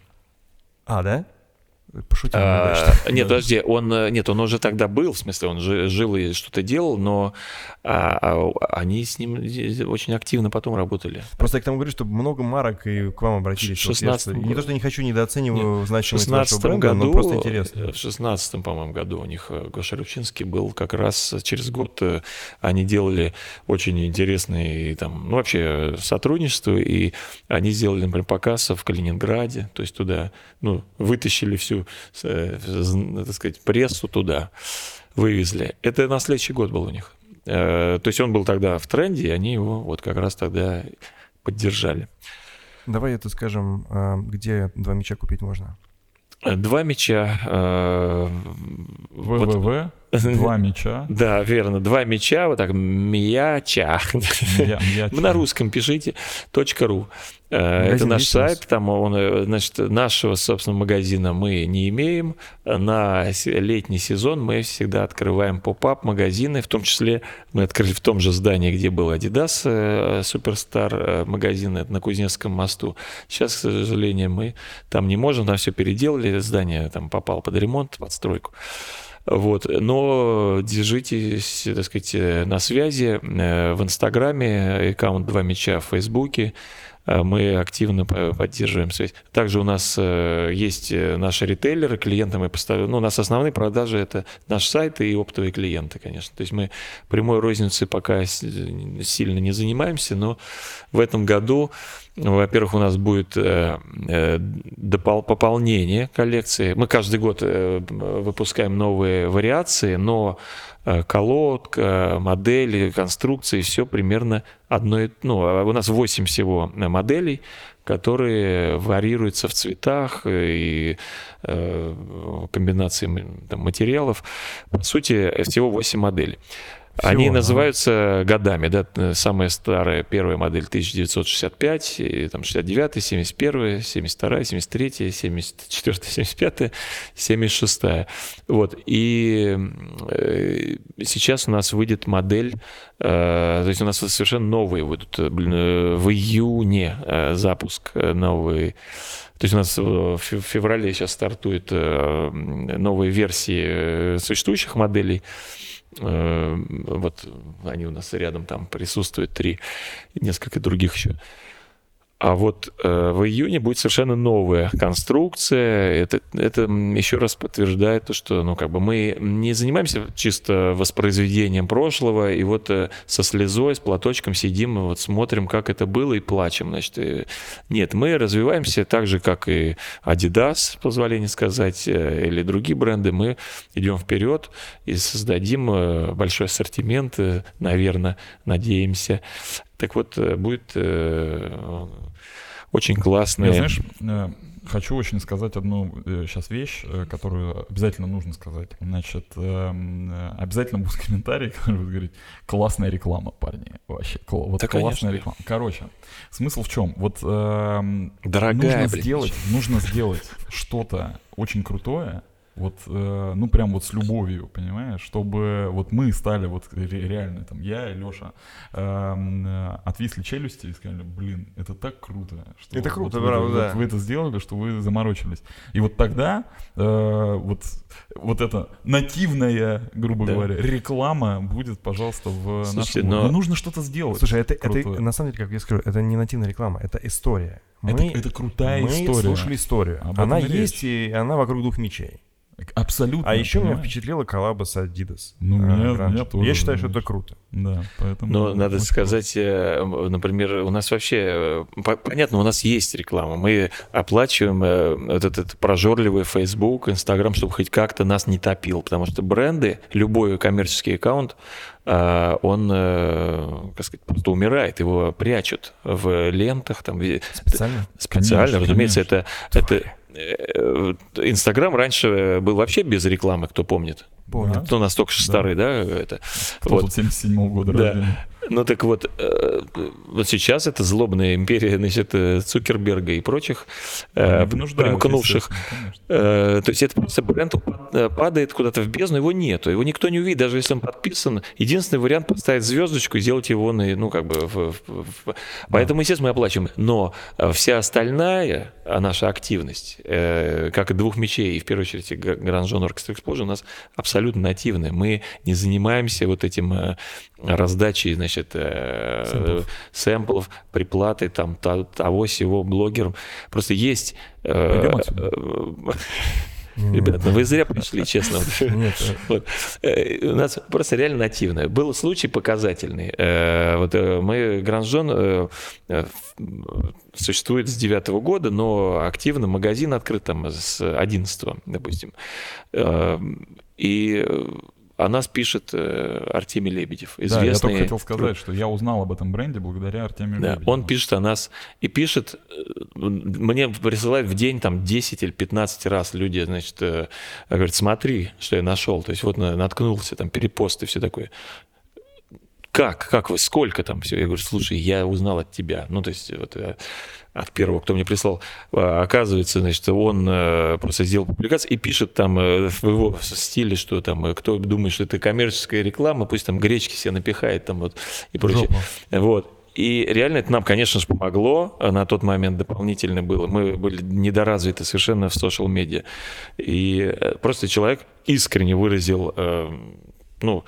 А, 0.86 1.02
да? 1.02 1.26
Пошутил. 2.08 2.40
А, 2.40 2.94
нет, 3.10 3.28
подожди, 3.28 3.62
он 3.62 3.90
нет, 4.12 4.30
он 4.30 4.40
уже 4.40 4.60
тогда 4.60 4.88
был, 4.88 5.14
в 5.14 5.18
смысле, 5.18 5.48
он 5.48 5.60
жил 5.60 6.16
и 6.16 6.34
что-то 6.34 6.62
делал, 6.62 6.98
но 6.98 7.34
а, 7.84 8.18
а, 8.22 8.52
они 8.70 9.04
с 9.04 9.18
ним 9.18 9.40
очень 9.90 10.14
активно 10.14 10.52
потом 10.52 10.76
работали. 10.76 11.24
Просто 11.38 11.58
я 11.58 11.62
к 11.62 11.66
тому 11.66 11.78
говорю, 11.78 11.92
что 11.92 12.06
много 12.06 12.44
марок 12.44 12.86
и 12.86 13.10
к 13.10 13.22
вам 13.22 13.38
обратились. 13.38 13.80
16 13.80 14.28
вот 14.28 14.36
не 14.36 14.54
то, 14.54 14.62
что 14.62 14.74
не 14.74 14.80
хочу 14.80 15.02
недооцениваю 15.02 15.86
значимость 15.88 16.28
вашего 16.28 16.60
бренда, 16.60 16.88
году, 16.90 17.06
но 17.06 17.12
просто 17.12 17.36
интересно. 17.36 17.92
В 17.92 17.96
16 17.96 18.64
по-моему, 18.64 18.94
году 18.94 19.22
у 19.22 19.26
них 19.26 19.48
э, 19.50 19.70
Гоша 19.74 19.96
Рубчинский 19.96 20.46
был 20.46 20.72
как 20.72 20.94
раз 20.94 21.34
через 21.44 21.72
год. 21.72 21.98
Э, 22.02 22.22
они 22.62 22.86
делали 22.86 23.34
очень 23.66 24.06
интересные 24.06 24.96
там, 24.96 25.30
ну 25.30 25.38
вообще 25.38 25.96
сотрудничество, 25.98 26.78
и 26.78 27.14
они 27.48 27.72
сделали, 27.72 28.06
например, 28.06 28.26
показ 28.26 28.70
в 28.70 28.84
Калининграде, 28.84 29.70
то 29.74 29.82
есть 29.82 29.96
туда, 29.96 30.32
ну, 30.62 30.84
вытащили 30.98 31.56
всю 31.56 31.79
Э, 32.24 32.58
так 33.26 33.34
сказать, 33.34 33.62
прессу 33.62 34.08
туда 34.08 34.52
вывезли. 35.16 35.76
Это 35.82 36.08
на 36.08 36.20
следующий 36.20 36.54
год 36.54 36.72
был 36.72 36.84
у 36.84 36.90
них. 36.90 37.16
Э, 37.46 38.00
то 38.02 38.08
есть 38.08 38.20
он 38.22 38.34
был 38.34 38.46
тогда 38.46 38.78
в 38.78 38.88
тренде, 38.88 39.28
и 39.28 39.32
они 39.32 39.54
его 39.54 39.82
вот 39.82 40.02
как 40.02 40.18
раз 40.18 40.36
тогда 40.36 40.84
поддержали. 41.44 42.08
Давай 42.86 43.14
это 43.14 43.30
скажем, 43.30 43.86
а, 43.90 44.18
где 44.18 44.72
два 44.76 44.94
мяча 44.94 45.16
купить 45.16 45.42
можно? 45.42 45.78
Э, 46.44 46.56
два 46.56 46.84
мяча. 46.84 47.40
ВВВ, 49.12 49.40
вот, 49.40 49.92
два 50.12 50.58
мяча. 50.58 51.06
Да, 51.10 51.44
верно, 51.44 51.80
два 51.80 52.04
мяча, 52.04 52.48
вот 52.48 52.58
так, 52.58 52.72
мяча. 52.74 54.00
На 55.12 55.34
русском 55.34 55.70
пишите, 55.70 56.16
.ру. 56.80 57.08
Э, 57.52 57.94
это 57.94 58.06
наш 58.06 58.28
сайт, 58.28 58.66
там 58.68 58.90
он, 58.90 59.16
э, 59.16 59.44
значит, 59.46 59.78
нашего, 59.78 60.36
собственно, 60.36 60.76
магазина 60.76 61.34
мы 61.34 61.66
не 61.66 61.90
имеем. 61.90 62.36
На 62.66 63.32
летний 63.46 63.98
сезон 63.98 64.42
мы 64.42 64.62
всегда 64.62 65.04
открываем 65.04 65.60
поп-ап 65.60 66.04
магазины, 66.04 66.62
в 66.62 66.68
том 66.68 66.84
числе 66.84 67.22
мы 67.54 67.64
открыли 67.64 67.94
в 67.94 68.02
том 68.02 68.20
же 68.20 68.32
здании, 68.32 68.72
где 68.72 68.90
был 68.90 69.12
Adidas 69.12 69.62
э, 69.66 70.22
Superstar 70.22 71.26
магазин, 71.26 71.86
на 71.88 72.00
Кузнецком 72.00 72.52
мосту. 72.52 72.96
Сейчас, 73.28 73.56
к 73.56 73.60
сожалению, 73.60 74.32
мы 74.32 74.56
там 74.90 75.08
не 75.08 75.18
можем, 75.18 75.46
там 75.46 75.58
все 75.58 75.72
переделали, 75.72 76.40
здание 76.40 76.90
там 76.90 77.10
попало 77.10 77.42
под 77.42 77.56
ремонт, 77.56 77.98
под 77.98 78.12
стройку. 78.12 78.54
Вот. 79.30 79.66
Но 79.70 80.60
держитесь, 80.64 81.68
так 81.76 81.84
сказать, 81.86 82.48
на 82.48 82.60
связи 82.60 83.20
в 83.22 83.84
Инстаграме, 83.84 84.92
аккаунт 84.92 85.28
«Два 85.28 85.42
мяча» 85.44 85.80
в 85.80 85.86
Фейсбуке, 85.86 86.54
Э, 87.10 87.24
мы 87.24 87.56
активно 87.56 88.06
поддерживаем 88.06 88.92
связь. 88.92 89.14
Также 89.32 89.60
у 89.60 89.64
нас 89.64 89.96
э, 89.98 90.52
есть 90.54 90.92
э, 90.92 91.18
наши 91.18 91.46
ритейлеры, 91.46 91.98
клиенты 91.98 92.38
мы 92.38 92.50
поставим. 92.50 92.92
Ну, 92.92 92.98
у 92.98 93.02
нас 93.02 93.18
основные 93.18 93.52
продажи 93.52 93.98
это 93.98 94.26
наш 94.48 94.68
сайт 94.68 95.02
и 95.02 95.16
оптовые 95.16 95.52
клиенты, 95.52 95.98
конечно. 95.98 96.36
То 96.36 96.42
есть 96.42 96.54
мы 96.54 96.70
прямой 97.08 97.40
розницей 97.40 97.88
пока 97.88 98.26
сильно 98.26 99.40
не 99.40 99.52
занимаемся, 99.52 100.16
но 100.16 100.38
в 100.92 101.00
этом 101.00 101.26
году, 101.26 101.72
во-первых, 102.24 102.74
у 102.74 102.80
нас 102.80 102.98
будет 102.98 103.38
пополнение 105.26 106.10
коллекции. 106.14 106.74
Мы 106.74 106.88
каждый 106.88 107.20
год 107.20 107.42
выпускаем 107.42 108.78
новые 108.78 109.30
вариации, 109.30 109.96
но 109.96 110.38
Э, 110.86 111.04
колодка, 111.04 112.18
модели, 112.20 112.90
конструкции, 112.90 113.62
все 113.62 113.86
примерно 113.86 114.44
одно. 114.70 115.10
Ну, 115.24 115.46
а 115.46 115.64
у 115.64 115.72
нас 115.74 115.88
8 115.90 116.26
всего 116.26 116.72
моделей, 116.74 117.42
которые 117.84 118.78
варьируются 118.78 119.48
в 119.48 119.54
цветах 119.54 120.22
и 120.26 120.98
э, 121.44 121.96
комбинации 122.52 123.28
там, 123.50 123.60
материалов. 123.60 124.24
По 124.72 124.82
сути, 124.82 125.44
всего 125.44 125.70
8 125.70 126.00
моделей. 126.00 126.40
Всего, 127.00 127.12
Они 127.12 127.30
называются 127.30 128.24
годами, 128.26 128.68
да, 128.68 129.14
самая 129.14 129.48
старая 129.50 130.04
первая 130.04 130.36
модель 130.36 130.66
1965, 130.66 132.00
и, 132.00 132.28
там 132.28 132.44
69, 132.44 133.02
71, 133.02 133.82
72, 133.82 134.44
73, 134.44 135.12
74, 135.12 135.98
75, 136.04 136.72
76. 137.16 137.82
Вот, 138.48 138.78
и 138.86 139.58
э, 140.10 140.76
сейчас 141.04 141.48
у 141.48 141.52
нас 141.52 141.72
выйдет 141.72 142.06
модель, 142.06 142.56
э, 143.00 143.62
то 143.64 143.68
есть 143.68 143.82
у 143.82 143.86
нас 143.86 143.98
совершенно 143.98 144.48
новые 144.48 144.84
выйдут, 144.84 145.18
э, 145.20 145.30
в 145.30 146.10
июне 146.10 146.98
э, 147.06 147.34
запуск 147.36 147.92
э, 147.94 148.14
новый 148.14 148.76
то 149.38 149.46
есть 149.46 149.54
у 149.54 149.58
нас 149.58 149.78
в 149.78 150.18
феврале 150.18 150.94
сейчас 150.94 151.14
стартуют 151.14 151.70
э, 151.72 152.30
новые 152.30 153.10
версии 153.10 154.18
существующих 154.18 154.76
моделей. 154.76 155.24
Э, 155.98 156.56
вот 156.68 157.28
они 157.64 157.86
у 157.86 157.92
нас 157.92 158.14
рядом 158.14 158.46
там 158.46 158.68
присутствуют, 158.68 159.32
три, 159.32 159.60
несколько 160.16 160.60
других 160.60 160.96
еще. 160.96 161.20
А 162.20 162.36
вот 162.36 162.74
э, 162.84 163.12
в 163.12 163.24
июне 163.26 163.62
будет 163.62 163.78
совершенно 163.78 164.18
новая 164.18 164.70
конструкция. 164.78 166.04
Это, 166.04 166.20
это 166.34 166.64
еще 166.64 167.18
раз 167.18 167.36
подтверждает 167.36 168.08
то, 168.08 168.14
что 168.14 168.44
ну, 168.44 168.58
как 168.58 168.70
бы 168.70 168.82
мы 168.82 169.16
не 169.22 169.54
занимаемся 169.54 170.06
чисто 170.16 170.74
воспроизведением 170.76 171.66
прошлого, 171.70 172.34
и 172.34 172.44
вот 172.44 172.70
э, 172.72 172.90
со 173.06 173.24
слезой, 173.24 173.76
с 173.76 173.80
платочком 173.80 174.34
сидим 174.34 174.78
и 174.78 174.82
вот 174.82 175.00
смотрим, 175.00 175.48
как 175.48 175.70
это 175.70 175.86
было, 175.86 176.14
и 176.14 176.20
плачем. 176.20 176.72
Значит, 176.72 176.98
э, 176.98 177.26
нет, 177.70 177.94
мы 177.94 178.18
развиваемся 178.18 178.84
так 178.84 179.08
же, 179.08 179.22
как 179.22 179.48
и 179.48 179.78
Adidas, 180.04 180.78
позволение 180.82 181.30
сказать, 181.30 181.88
э, 181.88 182.28
или 182.28 182.44
другие 182.44 182.76
бренды. 182.76 183.14
Мы 183.14 183.38
идем 183.76 183.98
вперед 183.98 184.50
и 184.86 184.96
создадим 184.96 185.72
э, 185.72 186.12
большой 186.12 186.48
ассортимент, 186.48 187.18
э, 187.18 187.44
наверное, 187.60 188.18
надеемся. 188.44 189.22
Так 189.80 189.96
вот, 189.96 190.18
э, 190.18 190.36
будет 190.36 190.74
э, 190.76 191.88
очень 192.72 192.96
классная... 192.96 193.50
Я, 193.50 193.54
знаешь, 193.54 193.80
э, 194.02 194.30
хочу 194.66 194.96
очень 194.96 195.20
сказать 195.20 195.56
одну 195.56 195.94
сейчас 196.06 196.50
вещь, 196.50 196.86
которую 197.10 197.66
обязательно 197.70 198.08
нужно 198.08 198.34
сказать. 198.34 198.70
Значит, 198.80 199.26
обязательно 199.36 200.80
будет 200.80 200.96
комментарий, 201.06 201.50
который 201.52 201.78
будет 201.78 201.90
говорить, 201.90 202.12
классная 202.46 202.90
реклама, 202.90 203.32
парни. 203.32 203.72
Вообще, 203.88 204.20
вот 204.28 204.62
да, 204.62 204.68
классная 204.68 205.10
конечно. 205.10 205.18
реклама. 205.18 205.38
Короче, 205.46 205.86
смысл 206.32 206.64
в 206.64 206.70
чем? 206.70 206.94
Вот 206.98 207.20
Дорогая, 207.22 208.84
нужно 208.84 208.88
сделать, 208.88 209.34
нужно 209.52 209.80
сделать 209.80 210.30
что-то 210.50 211.20
очень 211.36 211.64
крутое, 211.64 212.22
вот, 212.60 212.80
э, 212.88 213.34
ну 213.36 213.48
прям 213.48 213.72
вот 213.72 213.84
с 213.84 213.94
любовью, 213.94 214.48
понимаешь, 214.48 215.02
чтобы 215.02 215.70
вот 215.72 215.92
мы 215.92 216.12
стали 216.12 216.46
вот 216.46 216.66
реально, 216.74 217.46
там, 217.46 217.62
я 217.62 217.92
и 217.92 217.96
Леша, 217.96 218.34
эм, 218.74 219.48
э, 219.48 219.80
отвисли 219.86 220.22
челюсти 220.22 220.68
и 220.68 220.74
сказали, 220.74 221.02
блин, 221.04 221.54
это 221.56 221.74
так 221.74 222.00
круто. 222.00 222.56
Что 222.60 222.78
это 222.78 222.90
круто, 222.90 223.20
вот, 223.20 223.28
правда, 223.28 223.48
вы, 223.48 223.54
да. 223.54 223.68
вот 223.68 223.76
вы 223.76 223.84
это 223.86 223.98
сделали, 223.98 224.40
что 224.40 224.56
вы 224.56 224.82
заморочились. 224.82 225.42
И 225.74 225.80
вот 225.80 225.96
тогда 225.96 226.46
э, 226.76 227.36
вот, 227.36 227.64
вот 228.16 228.42
эта 228.42 228.70
нативная, 228.84 229.90
грубо 229.94 230.26
да. 230.26 230.34
говоря, 230.34 230.56
реклама 230.58 231.42
будет, 231.42 231.80
пожалуйста, 231.80 232.30
в 232.30 232.66
Слушайте, 232.66 233.04
нашем... 233.04 233.10
Но... 233.10 233.24
но 233.24 233.32
нужно 233.32 233.56
что-то 233.56 233.82
сделать. 233.82 234.20
Слушай, 234.20 234.42
это, 234.42 234.54
это, 234.54 235.02
на 235.02 235.12
самом 235.14 235.32
деле, 235.32 235.46
как 235.46 235.54
я 235.54 235.60
скажу, 235.60 235.82
это 235.86 236.02
не 236.02 236.18
нативная 236.18 236.50
реклама, 236.50 236.80
это 236.84 237.00
история. 237.04 237.62
Мы, 237.82 237.92
это, 237.92 238.04
это 238.20 238.30
крутая 238.32 238.82
мы 238.82 238.90
история. 238.90 239.30
Мы 239.30 239.36
слушали 239.36 239.56
историю. 239.56 240.00
Об 240.06 240.20
она 240.20 240.38
есть, 240.38 240.84
и 240.84 241.12
она 241.12 241.38
вокруг 241.38 241.62
двух 241.62 241.78
мечей. 241.78 242.22
Абсолютно. 242.76 243.30
А 243.30 243.36
еще 243.36 243.62
меня 243.62 243.76
впечатлила 243.76 244.24
коллаба 244.24 244.64
с 244.64 244.76
Adidas. 244.76 245.34
Ну, 245.40 245.58
меня, 245.58 246.06
а, 246.06 246.10
меня 246.10 246.26
тоже. 246.26 246.48
Я 246.48 246.54
считаю, 246.54 246.78
что 246.78 246.88
это 246.88 247.02
круто. 247.02 247.36
Да, 247.52 247.84
поэтому... 247.98 248.32
Но 248.32 248.54
надо 248.54 248.80
сказать, 248.80 249.34
круто. 249.34 249.48
Э, 249.48 250.08
например, 250.10 250.54
у 250.58 250.70
нас 250.70 250.92
вообще... 250.92 251.66
Э, 251.76 251.96
понятно, 252.04 252.40
у 252.40 252.44
нас 252.44 252.64
есть 252.64 252.94
реклама. 252.96 253.36
Мы 253.36 253.72
оплачиваем 253.92 254.64
э, 254.64 254.96
вот 254.96 255.26
этот 255.26 255.58
прожорливый 255.58 256.24
Facebook, 256.24 256.90
Instagram, 256.90 257.34
чтобы 257.34 257.54
хоть 257.54 257.70
как-то 257.70 258.04
нас 258.04 258.28
не 258.28 258.38
топил. 258.38 258.82
Потому 258.82 259.06
что 259.06 259.22
бренды, 259.22 259.80
любой 259.94 260.38
коммерческий 260.38 260.96
аккаунт, 260.96 261.36
он, 261.86 262.70
как 262.70 263.86
сказать, 263.86 264.02
просто 264.06 264.30
умирает, 264.30 264.80
его 264.80 265.12
прячут 265.12 265.74
в 265.84 266.30
лентах. 266.30 266.84
Там, 266.84 267.02
специально? 267.34 267.88
Специально, 267.98 268.46
конечно, 268.46 268.60
разумеется, 268.60 269.04
конечно. 269.04 269.26
это... 269.50 269.60
это 269.60 269.90
Э, 269.90 269.99
Инстаграм 270.14 271.76
раньше 271.76 272.40
был 272.42 272.56
вообще 272.56 272.82
без 272.82 273.06
рекламы, 273.06 273.48
кто 273.48 273.64
помнит. 273.64 274.06
Помню. 274.32 274.62
Кто 274.66 274.80
настолько 274.80 275.12
же 275.12 275.20
да. 275.20 275.24
старый, 275.24 275.56
да? 275.56 275.70
Это. 275.72 276.20
Кто 276.60 276.76
вот. 276.76 276.94
77 276.94 277.40
-го 277.40 277.50
года 277.50 277.74
да. 277.74 277.84
рождения. 277.84 278.28
Ну 278.48 278.64
так 278.64 278.84
вот, 278.84 279.10
э, 279.18 279.62
вот 280.08 280.28
сейчас 280.28 280.66
это 280.66 280.84
злобная 280.84 281.36
империя, 281.36 281.78
значит, 281.78 282.12
э, 282.14 282.42
Цукерберга 282.42 283.12
и 283.12 283.22
прочих, 283.22 283.68
э, 284.16 284.46
примкнувших. 284.48 285.50
То 286.08 286.64
есть 286.66 286.84
это 286.84 286.96
просто 286.96 287.22
бренд 287.22 287.54
падает 288.16 288.54
куда-то 288.54 288.82
в 288.82 288.88
бездну, 288.88 289.18
его 289.18 289.32
нету, 289.32 289.70
его 289.70 289.84
никто 289.84 290.10
не 290.10 290.20
увидит, 290.20 290.40
даже 290.40 290.58
если 290.58 290.74
он 290.74 290.80
подписан. 290.80 291.44
Единственный 291.58 292.00
вариант 292.00 292.28
поставить 292.28 292.64
звездочку 292.64 293.18
и 293.18 293.22
сделать 293.22 293.50
его, 293.50 293.72
ну 293.72 294.10
как 294.10 294.26
бы, 294.26 294.48
в, 294.48 294.74
в, 294.88 295.06
в... 295.26 295.36
поэтому, 295.70 296.02
естественно, 296.02 296.30
мы 296.30 296.32
оплачиваем. 296.32 296.70
Но 296.78 297.14
вся 297.52 297.78
остальная 297.78 298.74
наша 298.86 299.28
активность, 299.28 299.98
как 300.04 300.92
и 300.92 300.94
двух 300.94 301.18
мечей, 301.18 301.58
и 301.58 301.60
в 301.60 301.66
первую 301.66 301.84
очередь 301.84 302.12
John 302.12 302.88
Orchestra 302.88 303.16
Explosion, 303.16 303.44
у 303.44 303.46
нас 303.46 303.64
абсолютно 303.96 304.42
нативная. 304.42 304.92
Мы 304.92 305.22
не 305.46 305.54
занимаемся 305.54 306.28
вот 306.28 306.44
этим 306.44 306.96
раздачей, 307.42 308.14
значит, 308.14 308.29
значит, 308.30 308.52
э, 308.54 309.26
сэмплов, 309.26 309.68
сэмплов 309.92 310.50
приплаты 310.72 311.30
там 311.30 311.56
того 311.56 312.26
всего 312.26 312.64
блогерам. 312.64 313.16
Просто 313.50 313.74
есть... 313.74 314.16
Э, 314.44 314.92
Ребята, 316.94 317.20
ну 317.26 317.32
вы 317.32 317.44
зря 317.44 317.66
пришли, 317.66 318.06
честно. 318.06 318.40
Вот. 319.28 319.46
У 320.22 320.36
нас 320.36 320.58
просто 320.72 320.96
реально 320.96 321.18
нативное. 321.18 321.68
Был 321.68 321.94
случай 321.94 322.30
показательный. 322.30 323.14
Вот 323.78 323.94
мы, 323.94 324.62
Гранжон, 324.62 325.50
существует 327.14 327.68
с 327.68 327.76
девятого 327.76 328.22
года, 328.22 328.50
но 328.50 329.02
активно 329.06 329.48
магазин 329.48 329.94
открыт 329.94 330.24
там 330.24 330.46
с 330.50 330.80
11 330.80 331.48
допустим. 331.66 332.14
И 333.76 334.26
о 335.00 335.08
нас 335.08 335.30
пишет 335.30 335.70
э, 335.72 336.30
Артемий 336.34 336.74
Лебедев, 336.74 337.14
известный. 337.18 337.40
Да, 337.40 337.46
я 337.46 337.58
только 337.58 337.78
хотел 337.78 338.00
сказать, 338.00 338.36
что 338.36 338.52
я 338.52 338.68
узнал 338.68 339.02
об 339.02 339.14
этом 339.14 339.32
бренде 339.32 339.60
благодаря 339.60 340.04
Артемию 340.04 340.42
да, 340.42 340.52
Лебедеву. 340.52 340.72
Он 340.72 340.86
пишет 340.86 341.14
о 341.14 341.22
нас 341.22 341.52
и 341.80 341.88
пишет, 341.88 342.36
э, 342.36 342.84
мне 342.96 343.70
присылают 343.70 344.28
в 344.28 344.34
день 344.34 344.60
там 344.60 344.84
10 344.84 345.24
или 345.24 345.32
15 345.32 345.86
раз 345.86 346.14
люди, 346.14 346.42
значит, 346.42 346.82
э, 346.82 347.08
говорят, 347.50 347.74
смотри, 347.74 348.32
что 348.40 348.58
я 348.58 348.62
нашел, 348.62 349.02
то 349.02 349.12
есть 349.12 349.24
вот 349.24 349.38
наткнулся, 349.38 350.18
там 350.18 350.30
перепосты, 350.30 350.86
все 350.86 351.00
такое 351.00 351.32
как, 352.72 353.10
как 353.10 353.30
вы, 353.30 353.38
сколько 353.38 353.84
там 353.84 354.02
все? 354.02 354.18
Я 354.18 354.26
говорю, 354.26 354.42
слушай, 354.42 354.78
я 354.78 355.06
узнал 355.06 355.40
от 355.40 355.52
тебя. 355.52 355.88
Ну, 355.90 356.02
то 356.02 356.10
есть 356.10 356.32
вот 356.38 356.56
от 357.34 357.52
первого, 357.52 357.80
кто 357.80 357.94
мне 357.94 358.06
прислал. 358.06 358.42
А, 358.72 359.02
оказывается, 359.02 359.60
значит, 359.60 359.88
он 359.90 360.28
э, 360.28 360.78
просто 360.80 361.04
сделал 361.04 361.26
публикацию 361.26 361.72
и 361.72 361.78
пишет 361.78 362.14
там 362.14 362.40
э, 362.40 362.70
в 362.70 362.84
его 362.84 363.18
стиле, 363.22 363.76
что 363.76 364.02
там, 364.02 364.34
кто 364.36 364.58
думает, 364.58 364.94
что 364.94 365.04
это 365.04 365.20
коммерческая 365.20 365.82
реклама, 365.82 366.26
пусть 366.26 366.46
там 366.46 366.60
гречки 366.60 366.96
себе 366.96 367.12
напихает 367.12 367.66
там 367.66 367.80
вот 367.80 367.96
и 368.34 368.38
прочее. 368.38 368.68
Жопа. 368.70 369.20
Вот. 369.20 369.54
И 369.76 370.06
реально 370.10 370.38
это 370.38 370.52
нам, 370.52 370.64
конечно 370.64 371.00
же, 371.00 371.08
помогло. 371.08 371.78
На 371.80 372.06
тот 372.06 372.24
момент 372.24 372.58
дополнительно 372.58 373.24
было. 373.24 373.48
Мы 373.48 373.78
были 373.78 374.02
недоразвиты 374.02 374.84
совершенно 374.84 375.30
в 375.30 375.34
социал-медиа. 375.34 376.04
И 376.58 377.16
просто 377.42 377.68
человек 377.70 378.02
искренне 378.26 378.76
выразил, 378.76 379.34
ну, 380.42 380.66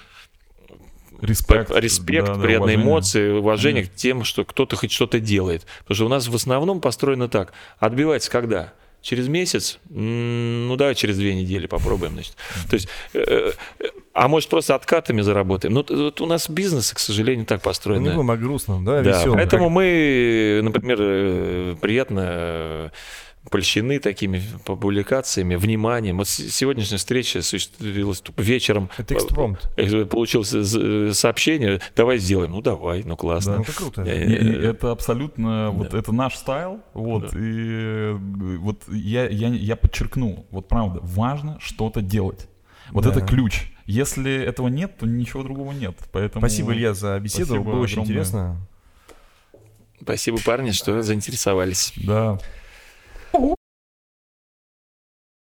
респект, 1.21 1.71
респект 1.75 2.27
да, 2.27 2.33
приятные 2.35 2.77
уважение. 2.77 2.85
эмоции, 2.85 3.31
уважение 3.31 3.83
mm. 3.83 3.87
к 3.87 3.95
тем, 3.95 4.23
что 4.23 4.43
кто-то 4.45 4.75
хоть 4.75 4.91
что-то 4.91 5.19
делает. 5.19 5.65
Потому 5.79 5.95
что 5.95 6.05
у 6.05 6.09
нас 6.09 6.27
в 6.27 6.35
основном 6.35 6.81
построено 6.81 7.27
так. 7.27 7.53
Отбивается 7.79 8.29
когда? 8.29 8.73
Через 9.01 9.27
месяц? 9.27 9.79
Ну, 9.89 10.75
давай 10.75 10.93
через 10.93 11.17
две 11.17 11.33
недели 11.33 11.65
попробуем, 11.65 12.13
значит. 12.13 12.35
То 12.69 12.75
есть, 12.75 12.87
э, 13.13 13.51
э, 13.79 13.85
а 14.13 14.27
может, 14.27 14.47
просто 14.47 14.75
откатами 14.75 15.21
заработаем. 15.21 15.73
Ну, 15.73 15.85
вот 15.89 16.21
у 16.21 16.25
нас 16.27 16.47
бизнес, 16.47 16.93
к 16.93 16.99
сожалению, 16.99 17.47
так 17.47 17.63
построен. 17.63 18.03
Будем 18.03 18.29
о 18.29 18.37
грустном, 18.37 18.85
да, 18.85 19.01
да 19.01 19.09
веселом. 19.09 19.37
Поэтому 19.37 19.65
как... 19.65 19.73
мы, 19.73 20.61
например, 20.63 20.97
э, 21.01 21.75
приятно 21.81 22.91
польщены 23.49 23.99
такими 23.99 24.41
публикациями, 24.65 25.55
вниманием. 25.55 26.17
Вот 26.17 26.27
сегодняшняя 26.27 26.97
встреча 26.97 27.39
осуществилась 27.39 28.21
вечером. 28.37 28.89
Это 28.97 29.15
экспромт. 29.15 29.69
Э, 29.77 30.05
получилось 30.05 30.53
э, 30.53 31.11
сообщение, 31.13 31.81
давай 31.95 32.17
сделаем. 32.19 32.51
Ну, 32.51 32.61
давай, 32.61 33.03
ну, 33.03 33.17
классно. 33.17 33.53
Да, 33.53 33.57
ну, 33.57 33.63
это 33.63 33.73
круто. 33.73 34.03
И, 34.03 34.33
и 34.33 34.65
это 34.65 34.91
абсолютно, 34.91 35.65
да. 35.65 35.69
вот 35.71 35.93
это 35.93 36.11
наш 36.11 36.35
стайл, 36.35 36.81
вот, 36.93 37.31
да. 37.31 37.39
и 37.39 38.13
вот 38.59 38.83
я, 38.89 39.27
я, 39.27 39.47
я 39.47 39.75
подчеркну, 39.75 40.45
вот 40.51 40.67
правда, 40.67 40.99
важно 41.01 41.57
что-то 41.59 42.01
делать. 42.01 42.47
Вот 42.91 43.05
да. 43.05 43.11
это 43.11 43.21
ключ. 43.21 43.71
Если 43.85 44.33
этого 44.33 44.67
нет, 44.67 44.97
то 44.99 45.07
ничего 45.07 45.43
другого 45.43 45.71
нет. 45.71 45.95
Поэтому... 46.11 46.45
Спасибо, 46.45 46.73
Илья, 46.73 46.93
за 46.93 47.19
беседу. 47.19 47.55
Было 47.55 47.61
огромное. 47.61 47.83
очень 47.83 48.01
интересно. 48.03 48.57
Спасибо, 50.01 50.37
парни, 50.43 50.71
что 50.71 51.01
заинтересовались. 51.01 51.93
Да. 51.97 52.39